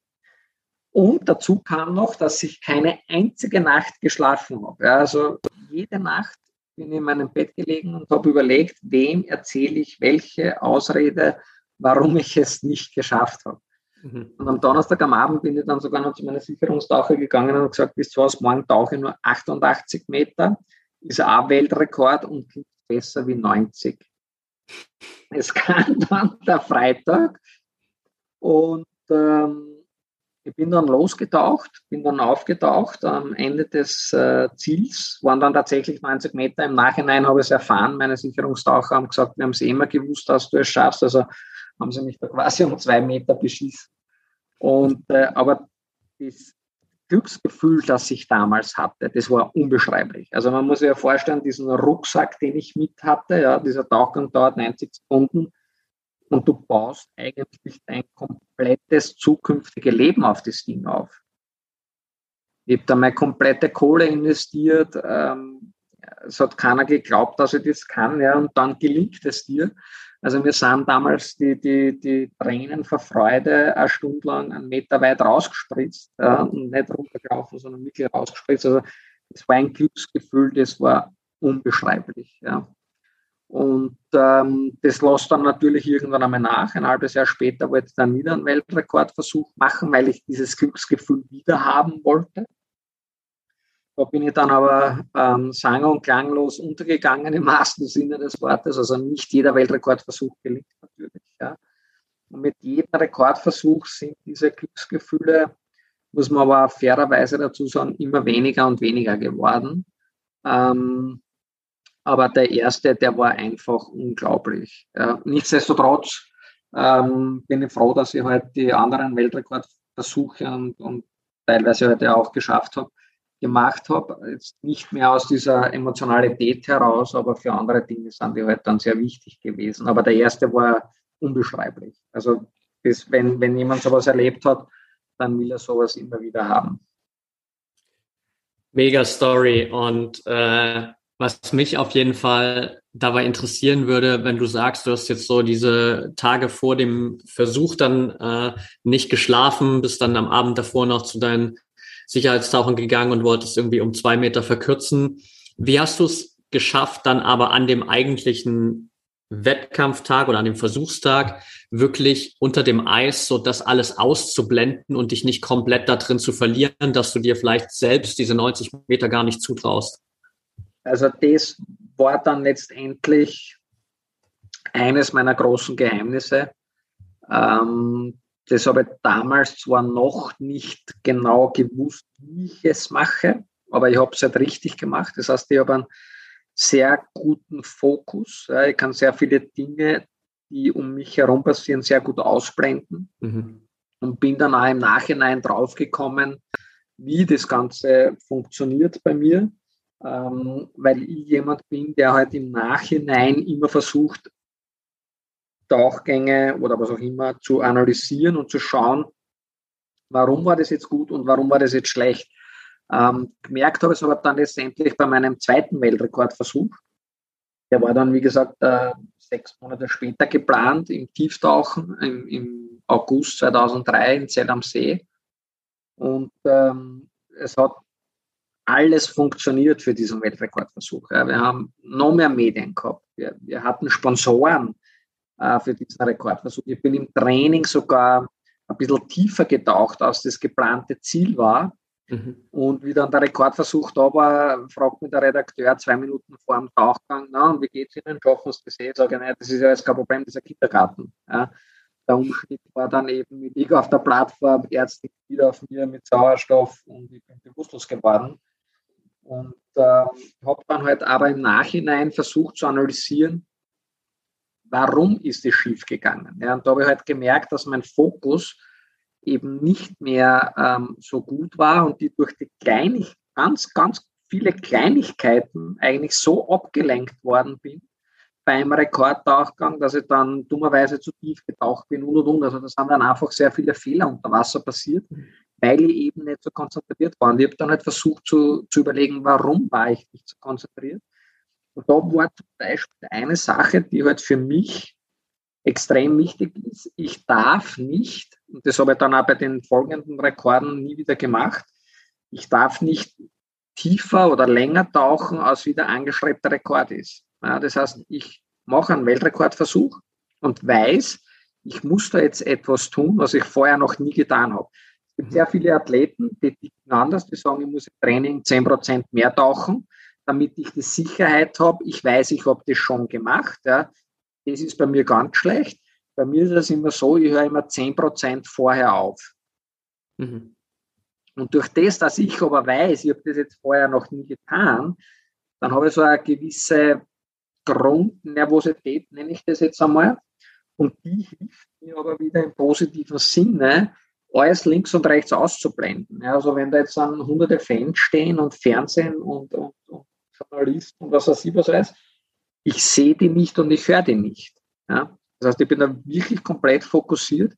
Und 0.92 1.30
dazu 1.30 1.60
kam 1.60 1.94
noch, 1.94 2.16
dass 2.16 2.42
ich 2.44 2.62
keine 2.62 3.00
einzige 3.08 3.60
Nacht 3.60 4.02
geschlafen 4.02 4.66
habe. 4.66 4.92
Also 4.92 5.40
jede 5.70 6.00
Nacht 6.00 6.40
bin 6.76 6.92
in 6.92 7.04
meinem 7.04 7.32
Bett 7.32 7.56
gelegen 7.56 7.94
und 7.94 8.10
habe 8.10 8.30
überlegt, 8.30 8.78
wem 8.82 9.26
erzähle 9.26 9.80
ich 9.80 10.00
welche 10.02 10.62
Ausrede, 10.62 11.40
warum 11.80 12.18
ich 12.18 12.38
es 12.38 12.64
nicht 12.64 12.94
geschafft 12.94 13.46
habe. 13.46 13.60
Mhm. 14.04 14.32
Und 14.38 14.48
am 14.48 14.62
Donnerstag 14.62 15.02
am 15.02 15.14
Abend 15.14 15.42
bin 15.42 15.58
ich 15.58 15.66
dann 15.66 15.80
sogar 15.80 16.02
noch 16.02 16.14
zu 16.14 16.26
meiner 16.26 16.40
Sicherungstaucher 16.40 17.16
gegangen 17.16 17.56
und 17.56 17.72
gesagt, 17.72 17.96
bis 17.96 18.10
zu 18.10 18.22
Hause, 18.22 18.38
morgen 18.42 18.66
tauche 18.68 18.96
ich 18.96 19.02
nur 19.02 19.16
88 19.24 20.06
Meter, 20.08 20.58
ist 21.02 21.22
auch 21.22 21.50
Weltrekord 21.50 22.26
und 22.26 22.50
klingt 22.50 22.68
besser 22.88 23.26
wie 23.28 23.36
90. 23.36 24.00
Es 25.32 25.54
kam 25.54 26.00
dann 26.10 26.38
der 26.46 26.62
Freitag 26.62 27.40
und 28.40 28.86
ähm, 29.10 29.80
ich 30.46 30.56
bin 30.56 30.72
dann 30.72 30.88
losgetaucht, 30.88 31.84
bin 31.90 32.04
dann 32.04 32.20
aufgetaucht. 32.20 33.04
Am 33.04 33.34
Ende 33.36 33.68
des 33.68 34.12
äh, 34.14 34.48
Ziels 34.56 35.20
waren 35.22 35.40
dann 35.40 35.54
tatsächlich 35.54 36.02
90 36.02 36.34
Meter. 36.34 36.66
Im 36.66 36.76
Nachhinein 36.76 37.28
habe 37.28 37.40
ich 37.40 37.48
es 37.48 37.52
erfahren. 37.52 37.98
Meine 37.98 38.18
Sicherungstaucher 38.18 38.96
haben 38.96 39.10
gesagt, 39.10 39.38
wir 39.38 39.44
haben 39.44 39.52
es 39.52 39.62
immer 39.62 39.86
gewusst, 39.86 40.28
dass 40.30 40.50
du 40.50 40.58
es 40.58 40.68
schaffst. 40.68 41.04
Also 41.04 41.26
haben 41.80 41.92
sie 41.92 42.02
mich 42.02 42.20
da 42.20 42.28
quasi 42.28 42.64
um 42.64 42.78
zwei 42.78 43.02
Meter 43.02 43.36
beschissen. 43.36 43.90
Und, 44.60 45.10
äh, 45.10 45.28
aber 45.34 45.68
das 46.20 46.54
Glücksgefühl, 47.08 47.82
das 47.82 48.12
ich 48.12 48.28
damals 48.28 48.78
hatte, 48.78 49.10
das 49.10 49.30
war 49.32 49.56
unbeschreiblich. 49.56 50.30
Also 50.32 50.52
man 50.52 50.68
muss 50.68 50.80
sich 50.80 50.88
ja 50.88 50.96
vorstellen, 50.96 51.44
diesen 51.44 51.70
Rucksack, 51.70 52.40
den 52.40 52.56
ich 52.56 52.76
mit 52.76 53.02
hatte, 53.02 53.42
ja, 53.42 53.60
dieser 53.60 53.88
Tauchgang 53.88 54.32
dauert 54.32 54.58
90 54.58 54.94
Sekunden 54.94 55.52
und 56.30 56.48
du 56.48 56.54
baust 56.54 57.10
eigentlich 57.18 57.82
dein 57.86 58.04
komplettes 58.14 59.16
zukünftige 59.16 59.90
Leben 59.90 60.24
auf 60.24 60.44
das 60.44 60.64
Ding 60.64 60.86
auf. 60.86 61.10
Ich 62.66 62.78
habe 62.78 62.86
da 62.86 62.96
meine 62.96 63.16
komplette 63.16 63.70
Kohle 63.70 64.06
investiert. 64.06 64.96
Ähm, 65.04 65.74
es 66.28 66.40
hat 66.40 66.58
keiner 66.58 66.86
geglaubt, 66.86 67.40
dass 67.40 67.56
ich 67.56 67.64
das 67.64 67.88
kann, 67.88 68.22
ja, 68.22 68.38
und 68.38 68.52
dann 68.56 68.78
gelingt 68.78 69.26
es 69.26 69.46
dir. 69.46 69.72
Also 70.22 70.44
wir 70.44 70.52
sind 70.52 70.88
damals 70.88 71.38
die, 71.38 71.60
die, 71.60 71.98
die 71.98 72.32
Tränen 72.40 72.84
vor 72.84 73.00
Freude 73.00 73.76
eine 73.78 73.88
Stunde 73.88 74.28
lang 74.28 74.52
einen 74.52 74.68
Meter 74.68 75.00
weit 75.00 75.22
rausgespritzt 75.22 76.12
ja, 76.18 76.42
und 76.42 76.72
nicht 76.72 76.90
runtergelaufen, 76.90 77.60
sondern 77.60 77.86
wirklich 77.86 78.14
rausgespritzt. 78.14 78.66
Also 78.66 78.82
es 79.30 79.48
war 79.48 79.56
ein 79.56 79.72
Glücksgefühl, 79.72 80.52
das 80.54 80.80
war 80.82 81.14
unbeschreiblich. 81.40 82.38
Ja. 82.42 82.68
Und 83.48 83.98
ähm, 84.14 84.78
das 84.82 85.02
lässt 85.02 85.32
dann 85.32 85.42
natürlich 85.44 85.88
irgendwann 85.88 86.22
einmal 86.22 86.40
nach. 86.40 86.76
Ein 86.76 86.86
halbes 86.86 87.14
Jahr 87.14 87.26
später 87.26 87.70
wollte 87.70 87.88
ich 87.88 87.96
dann 87.96 88.14
wieder 88.14 88.34
einen 88.34 88.46
Weltrekordversuch 88.46 89.52
machen, 89.56 89.92
weil 89.92 90.10
ich 90.10 90.24
dieses 90.26 90.56
Glücksgefühl 90.56 91.24
wieder 91.30 91.66
haben 91.66 92.02
wollte. 92.04 92.46
Da 94.00 94.06
bin 94.06 94.22
ich 94.22 94.32
dann 94.32 94.50
aber 94.50 95.04
ähm, 95.14 95.52
sang- 95.52 95.84
und 95.84 96.02
klanglos 96.02 96.58
untergegangen 96.58 97.34
im 97.34 97.46
wahrsten 97.46 97.86
Sinne 97.86 98.18
des 98.18 98.42
Wortes. 98.42 98.78
Also 98.78 98.96
nicht 98.96 99.34
jeder 99.34 99.54
Weltrekordversuch 99.54 100.38
gelingt 100.42 100.74
natürlich. 100.82 101.22
Ja. 101.38 101.58
Und 102.30 102.40
mit 102.40 102.56
jedem 102.62 102.88
Rekordversuch 102.94 103.86
sind 103.88 104.16
diese 104.26 104.52
Glücksgefühle, 104.52 105.54
muss 106.14 106.30
man 106.30 106.44
aber 106.44 106.70
fairerweise 106.70 107.38
dazu 107.38 107.68
sagen, 107.68 107.96
immer 107.96 108.24
weniger 108.24 108.68
und 108.68 108.80
weniger 108.80 109.18
geworden. 109.18 109.86
Ähm, 110.46 111.22
aber 112.06 112.30
der 112.30 112.50
erste, 112.50 112.96
der 112.96 113.18
war 113.18 113.32
einfach 113.32 113.90
unglaublich. 113.90 114.88
Ja, 114.96 115.20
nichtsdestotrotz 115.26 116.26
ähm, 116.74 117.44
bin 117.50 117.64
ich 117.64 117.74
froh, 117.74 117.94
dass 117.94 118.14
ich 118.14 118.24
halt 118.24 118.46
die 118.56 118.72
anderen 118.72 119.18
Weltrekordversuche 119.18 120.46
und, 120.46 120.80
und 120.80 121.04
teilweise 121.46 121.90
heute 121.90 122.16
auch 122.16 122.32
geschafft 122.32 122.78
habe, 122.78 122.90
gemacht 123.40 123.90
habe. 123.90 124.20
Jetzt 124.32 124.62
nicht 124.64 124.92
mehr 124.92 125.12
aus 125.12 125.28
dieser 125.28 125.74
Emotionalität 125.74 126.68
heraus, 126.68 127.16
aber 127.16 127.36
für 127.36 127.54
andere 127.54 127.86
Dinge 127.86 128.12
sind 128.12 128.36
die 128.36 128.44
halt 128.44 128.66
dann 128.66 128.80
sehr 128.80 128.98
wichtig 128.98 129.40
gewesen. 129.42 129.88
Aber 129.88 130.04
der 130.04 130.14
erste 130.16 130.52
war 130.54 130.94
unbeschreiblich. 131.20 131.98
Also 132.12 132.46
bis, 132.82 133.10
wenn, 133.12 133.40
wenn 133.40 133.58
jemand 133.58 133.82
sowas 133.82 134.08
erlebt 134.08 134.46
hat, 134.46 134.68
dann 135.18 135.40
will 135.40 135.52
er 135.52 135.60
sowas 135.60 135.96
immer 135.96 136.20
wieder 136.20 136.48
haben. 136.48 136.80
Mega 138.72 139.04
Story 139.04 139.70
und 139.72 140.26
äh, 140.26 140.88
was 141.18 141.52
mich 141.52 141.78
auf 141.78 141.92
jeden 141.92 142.14
Fall 142.14 142.82
dabei 142.94 143.26
interessieren 143.26 143.88
würde, 143.88 144.24
wenn 144.24 144.38
du 144.38 144.46
sagst, 144.46 144.88
du 144.88 144.92
hast 144.92 145.10
jetzt 145.10 145.28
so 145.28 145.42
diese 145.42 146.14
Tage 146.16 146.50
vor 146.50 146.76
dem 146.76 147.20
Versuch 147.26 147.76
dann 147.76 148.12
äh, 148.12 148.54
nicht 148.84 149.10
geschlafen, 149.10 149.82
bist 149.82 150.02
dann 150.02 150.16
am 150.16 150.28
Abend 150.28 150.58
davor 150.58 150.86
noch 150.86 151.02
zu 151.02 151.20
deinen 151.20 151.58
Sicherheitstauchen 152.10 152.76
gegangen 152.76 153.12
und 153.12 153.24
wolltest 153.24 153.56
irgendwie 153.56 153.82
um 153.82 153.94
zwei 153.94 154.18
Meter 154.18 154.42
verkürzen. 154.42 155.22
Wie 155.58 155.80
hast 155.80 156.00
du 156.00 156.06
es 156.06 156.38
geschafft, 156.50 157.06
dann 157.06 157.20
aber 157.20 157.52
an 157.52 157.68
dem 157.68 157.88
eigentlichen 157.88 158.90
Wettkampftag 159.30 160.28
oder 160.28 160.40
an 160.40 160.46
dem 160.46 160.56
Versuchstag 160.56 161.44
wirklich 161.70 162.36
unter 162.40 162.64
dem 162.64 162.88
Eis 162.88 163.28
so 163.28 163.38
das 163.38 163.62
alles 163.62 164.00
auszublenden 164.00 164.96
und 164.96 165.12
dich 165.12 165.24
nicht 165.24 165.44
komplett 165.44 165.88
da 165.88 165.98
drin 165.98 166.18
zu 166.18 166.32
verlieren, 166.32 166.94
dass 166.94 167.14
du 167.14 167.20
dir 167.20 167.36
vielleicht 167.36 167.72
selbst 167.72 168.18
diese 168.18 168.34
90 168.34 168.72
Meter 168.88 169.08
gar 169.08 169.24
nicht 169.24 169.44
zutraust? 169.44 170.02
Also 170.84 171.10
das 171.22 171.62
war 171.96 172.24
dann 172.24 172.42
letztendlich 172.42 173.56
eines 174.74 175.14
meiner 175.14 175.36
großen 175.36 175.76
Geheimnisse. 175.76 176.50
Ähm, 177.30 178.20
das 178.52 178.66
habe 178.66 178.82
ich 178.82 178.88
damals 179.04 179.58
zwar 179.58 179.82
noch 179.82 180.34
nicht 180.40 180.96
genau 181.04 181.50
gewusst, 181.50 182.06
wie 182.18 182.46
ich 182.46 182.66
es 182.66 182.90
mache, 182.90 183.44
aber 183.72 183.90
ich 183.90 183.98
habe 183.98 184.12
es 184.14 184.22
halt 184.22 184.38
richtig 184.38 184.78
gemacht. 184.78 185.14
Das 185.18 185.30
heißt, 185.30 185.52
ich 185.52 185.60
habe 185.60 185.76
einen 185.76 185.86
sehr 186.56 187.04
guten 187.14 187.64
Fokus. 187.64 188.48
Ich 188.68 188.76
kann 188.76 188.94
sehr 188.94 189.14
viele 189.14 189.40
Dinge, 189.40 190.06
die 190.50 190.72
um 190.72 190.94
mich 190.94 191.16
herum 191.18 191.44
passieren, 191.44 191.82
sehr 191.82 192.02
gut 192.02 192.20
ausblenden. 192.20 193.10
Mhm. 193.20 193.62
und 194.02 194.20
bin 194.20 194.38
dann 194.38 194.56
auch 194.56 194.70
im 194.70 194.78
Nachhinein 194.80 195.42
draufgekommen, 195.42 196.42
wie 196.98 197.26
das 197.26 197.48
Ganze 197.48 198.16
funktioniert 198.28 199.02
bei 199.04 199.14
mir, 199.14 199.52
ähm, 200.04 200.70
weil 200.76 201.04
ich 201.04 201.28
jemand 201.28 201.68
bin, 201.70 201.94
der 201.96 202.14
halt 202.14 202.34
im 202.34 202.52
Nachhinein 202.52 203.36
immer 203.36 203.68
versucht, 203.68 204.32
Tauchgänge 205.70 206.58
oder 206.60 206.80
was 206.80 206.90
auch 206.90 207.00
immer 207.00 207.40
zu 207.40 207.62
analysieren 207.62 208.38
und 208.38 208.50
zu 208.50 208.60
schauen, 208.60 209.06
warum 210.10 210.44
war 210.46 210.56
das 210.56 210.70
jetzt 210.70 210.90
gut 210.90 211.12
und 211.12 211.26
warum 211.26 211.50
war 211.50 211.60
das 211.60 211.74
jetzt 211.74 211.90
schlecht. 211.90 212.30
Ähm, 212.92 213.36
gemerkt 213.44 213.84
habe 213.84 213.94
ich 213.94 214.00
es 214.00 214.04
aber 214.04 214.16
dann 214.16 214.38
letztendlich 214.38 214.98
bei 214.98 215.06
meinem 215.06 215.40
zweiten 215.40 215.80
Weltrekordversuch. 215.80 216.76
Der 217.72 217.82
war 217.82 217.94
dann, 217.94 218.12
wie 218.14 218.22
gesagt, 218.22 218.56
äh, 218.62 218.92
sechs 219.18 219.56
Monate 219.62 219.88
später 219.88 220.26
geplant 220.26 220.90
im 220.90 221.14
Tieftauchen 221.14 221.98
im, 222.02 222.28
im 222.28 222.82
August 222.88 223.38
2003 223.38 224.16
in 224.16 224.28
Zell 224.28 224.50
am 224.50 224.64
See. 224.64 225.06
Und 225.96 226.32
ähm, 226.46 227.10
es 227.40 227.56
hat 227.58 227.74
alles 228.66 229.08
funktioniert 229.08 229.82
für 229.82 229.94
diesen 229.94 230.22
Weltrekordversuch. 230.22 231.12
Ja, 231.12 231.28
wir 231.28 231.40
haben 231.40 231.74
noch 231.84 232.14
mehr 232.14 232.30
Medien 232.30 232.74
gehabt. 232.74 233.04
Wir, 233.16 233.36
wir 233.42 233.64
hatten 233.64 233.90
Sponsoren 233.90 234.76
äh, 235.40 235.60
für 235.60 235.74
diesen 235.74 236.02
Rekordversuch. 236.02 236.64
Ich 236.66 236.82
bin 236.82 236.94
im 236.94 237.14
Training 237.14 237.66
sogar 237.66 238.28
ein 238.68 238.78
bisschen 238.78 239.08
tiefer 239.08 239.46
getaucht, 239.46 240.02
als 240.02 240.22
das 240.22 240.40
geplante 240.40 241.00
Ziel 241.00 241.36
war. 241.38 241.74
Mhm. 242.08 242.48
Und 242.52 242.84
wie 242.84 242.94
dann 242.94 243.12
der 243.12 243.22
Rekordversuch 243.22 243.92
da 243.92 244.14
war, 244.14 244.68
fragt 244.70 245.02
mich 245.02 245.12
der 245.12 245.22
Redakteur 245.22 245.78
zwei 245.78 245.96
Minuten 245.96 246.36
vor 246.44 246.58
dem 246.58 246.70
Tauchgang, 246.76 247.28
na, 247.32 247.52
und 247.52 247.62
wie 247.62 247.68
geht's 247.68 247.96
Ihnen? 247.96 248.20
Schaffen 248.22 248.52
Sie 248.52 248.62
das 248.66 248.80
eh? 248.80 248.92
Sage 248.96 249.16
ich, 249.16 249.22
nein, 249.22 249.36
das 249.38 249.50
ist 249.50 249.62
ja 249.62 249.70
jetzt 249.70 249.86
kein 249.86 249.96
Problem, 249.96 250.26
das 250.26 250.36
ist 250.36 250.42
ein 250.42 250.44
Kindergarten. 250.44 251.14
Ja. 251.30 251.52
Der 252.08 252.18
Umschnitt 252.18 252.62
war 252.74 252.90
dann 252.90 253.08
eben, 253.08 253.44
ich 253.44 253.54
liege 253.54 253.78
auf 253.78 253.90
der 253.90 254.00
Plattform, 254.00 254.66
Ärzte 254.72 255.10
wieder 255.28 255.50
auf 255.50 255.64
mir 255.70 255.86
mit 255.86 256.08
Sauerstoff 256.08 256.82
und 256.86 257.12
ich 257.12 257.24
bin 257.24 257.40
bewusstlos 257.44 257.88
geworden. 257.88 258.40
Und 259.22 259.54
äh, 259.76 259.82
habe 259.82 260.64
dann 260.68 260.84
halt 260.84 261.04
aber 261.04 261.30
im 261.30 261.42
Nachhinein 261.42 262.12
versucht 262.12 262.58
zu 262.58 262.66
analysieren, 262.66 263.46
warum 264.70 265.20
ist 265.22 265.46
es 265.46 265.54
schief 265.54 265.86
gegangen. 265.86 266.40
Ja, 266.42 266.54
und 266.54 266.66
da 266.66 266.72
habe 266.72 266.84
ich 266.84 266.88
halt 266.88 267.06
gemerkt, 267.06 267.52
dass 267.52 267.66
mein 267.66 267.84
Fokus 267.84 268.58
eben 269.22 269.58
nicht 269.64 270.00
mehr 270.00 270.54
ähm, 270.58 270.96
so 271.00 271.22
gut 271.22 271.58
war 271.58 271.86
und 271.86 272.00
die 272.02 272.14
durch 272.16 272.36
die 272.38 272.50
Kleinig 272.62 273.14
ganz, 273.36 273.74
ganz 273.74 274.06
viele 274.30 274.54
Kleinigkeiten 274.54 275.78
eigentlich 275.80 276.16
so 276.16 276.50
abgelenkt 276.50 277.16
worden 277.24 277.58
bin 277.60 277.82
beim 278.46 278.72
Rekordtauchgang, 278.72 279.80
dass 279.80 279.94
ich 279.94 280.08
dann 280.08 280.48
dummerweise 280.48 281.00
zu 281.00 281.12
tief 281.20 281.46
getaucht 281.46 281.88
bin 281.90 282.04
und 282.04 282.18
und 282.18 282.28
und. 282.28 282.44
Also 282.44 282.60
da 282.60 282.68
sind 282.68 282.90
dann 282.90 283.02
einfach 283.02 283.32
sehr 283.32 283.52
viele 283.52 283.74
Fehler 283.74 284.08
unter 284.08 284.32
Wasser 284.32 284.62
passiert, 284.62 285.06
weil 285.58 285.82
ich 285.82 285.96
eben 285.96 286.24
nicht 286.24 286.44
so 286.44 286.50
konzentriert 286.50 287.16
war. 287.20 287.32
Und 287.32 287.40
ich 287.40 287.46
habe 287.46 287.58
dann 287.58 287.70
halt 287.70 287.84
versucht 287.84 288.26
zu, 288.26 288.66
zu 288.72 288.80
überlegen, 288.80 289.24
warum 289.24 289.68
war 289.70 289.92
ich 289.92 290.08
nicht 290.12 290.28
so 290.28 290.36
konzentriert. 290.40 291.02
Und 291.80 291.90
da 291.90 291.94
war 291.94 292.30
zum 292.36 292.46
Beispiel 292.58 293.08
eine 293.10 293.38
Sache, 293.38 293.82
die 293.82 294.04
halt 294.04 294.20
für 294.20 294.36
mich 294.36 294.98
extrem 295.64 296.18
wichtig 296.18 296.54
ist. 296.66 296.92
Ich 296.98 297.26
darf 297.26 297.78
nicht, 297.78 298.38
und 298.48 298.66
das 298.66 298.80
habe 298.80 298.92
ich 298.92 298.98
dann 298.98 299.14
auch 299.14 299.26
bei 299.26 299.36
den 299.36 299.64
folgenden 299.64 300.20
Rekorden 300.20 300.84
nie 300.84 300.98
wieder 300.98 301.16
gemacht, 301.16 301.64
ich 302.32 302.50
darf 302.50 302.82
nicht 302.82 303.16
tiefer 303.76 304.30
oder 304.30 304.46
länger 304.46 304.92
tauchen, 304.92 305.38
als 305.38 305.66
wie 305.66 305.74
der 305.74 305.88
angestrebte 305.88 306.52
Rekord 306.52 306.92
ist. 306.92 307.24
Ja, 307.42 307.62
das 307.62 307.78
heißt, 307.78 308.04
ich 308.10 308.44
mache 308.66 308.92
einen 308.92 309.06
Weltrekordversuch 309.06 310.02
und 310.42 310.68
weiß, 310.68 311.24
ich 311.64 311.84
muss 311.86 312.10
da 312.10 312.20
jetzt 312.20 312.46
etwas 312.46 312.90
tun, 312.90 313.18
was 313.18 313.34
ich 313.34 313.46
vorher 313.46 313.78
noch 313.78 314.00
nie 314.00 314.12
getan 314.12 314.52
habe. 314.52 314.68
Es 315.06 315.16
gibt 315.16 315.32
sehr 315.32 315.48
viele 315.48 315.74
Athleten, 315.74 316.38
die 316.42 316.58
ticken 316.58 316.92
anders, 316.92 317.26
die 317.26 317.38
sagen, 317.38 317.62
ich 317.62 317.68
muss 317.68 317.88
im 317.88 317.94
Training 318.02 318.42
10% 318.42 319.06
mehr 319.12 319.34
tauchen, 319.34 319.88
damit 320.30 320.60
ich 320.60 320.70
die 320.70 320.84
Sicherheit 320.84 321.60
habe, 321.60 321.84
ich 321.86 322.04
weiß, 322.04 322.30
ich 322.30 322.46
habe 322.46 322.62
das 322.68 322.78
schon 322.78 323.08
gemacht. 323.08 323.60
Ja. 323.66 323.92
Das 324.46 324.62
ist 324.62 324.78
bei 324.78 324.86
mir 324.86 325.04
ganz 325.04 325.38
schlecht. 325.38 325.82
Bei 326.16 326.24
mir 326.24 326.44
ist 326.44 326.52
es 326.52 326.70
immer 326.70 326.92
so, 326.92 327.18
ich 327.18 327.32
höre 327.32 327.46
immer 327.46 327.66
10% 327.66 328.48
vorher 328.48 328.94
auf. 328.94 329.20
Mhm. 330.18 330.56
Und 331.36 331.52
durch 331.56 331.70
das, 331.70 331.98
dass 331.98 332.20
ich 332.20 332.40
aber 332.44 332.64
weiß, 332.64 333.06
ich 333.06 333.10
habe 333.10 333.24
das 333.26 333.38
jetzt 333.38 333.60
vorher 333.60 333.88
noch 333.88 334.12
nie 334.12 334.24
getan, 334.24 334.96
dann 335.62 335.72
habe 335.72 335.88
ich 335.88 335.94
so 335.94 336.04
eine 336.04 336.22
gewisse 336.22 337.02
Grundnervosität, 337.66 339.12
nenne 339.12 339.32
ich 339.32 339.44
das 339.44 339.62
jetzt 339.62 339.82
einmal. 339.82 340.20
Und 340.76 340.94
die 341.04 341.24
hilft 341.24 341.68
mir 341.82 341.98
aber 341.98 342.20
wieder 342.20 342.44
im 342.44 342.54
positiven 342.54 343.18
Sinne, 343.18 343.96
alles 344.34 344.66
links 344.66 344.94
und 344.94 345.06
rechts 345.08 345.34
auszublenden. 345.34 346.22
Also 346.24 346.56
wenn 346.56 346.72
da 346.72 346.80
jetzt 346.80 346.98
dann 346.98 347.26
hunderte 347.26 347.60
Fans 347.60 347.98
stehen 347.98 348.40
und 348.40 348.54
Fernsehen 348.54 349.16
und, 349.16 349.54
und 349.54 349.74
Journalisten 350.52 351.04
und 351.04 351.12
was 351.12 351.28
weiß 351.28 351.46
ich 351.46 351.56
was 351.56 351.68
weiß, 351.68 351.94
ich 352.64 352.84
sehe 352.84 353.16
die 353.16 353.30
nicht 353.30 353.58
und 353.60 353.72
ich 353.72 353.88
höre 353.88 354.02
die 354.02 354.16
nicht. 354.16 354.56
Ja? 354.90 355.18
Das 355.40 355.50
heißt, 355.50 355.62
ich 355.62 355.68
bin 355.68 355.80
da 355.80 355.96
wirklich 356.06 356.44
komplett 356.44 356.84
fokussiert. 356.84 357.54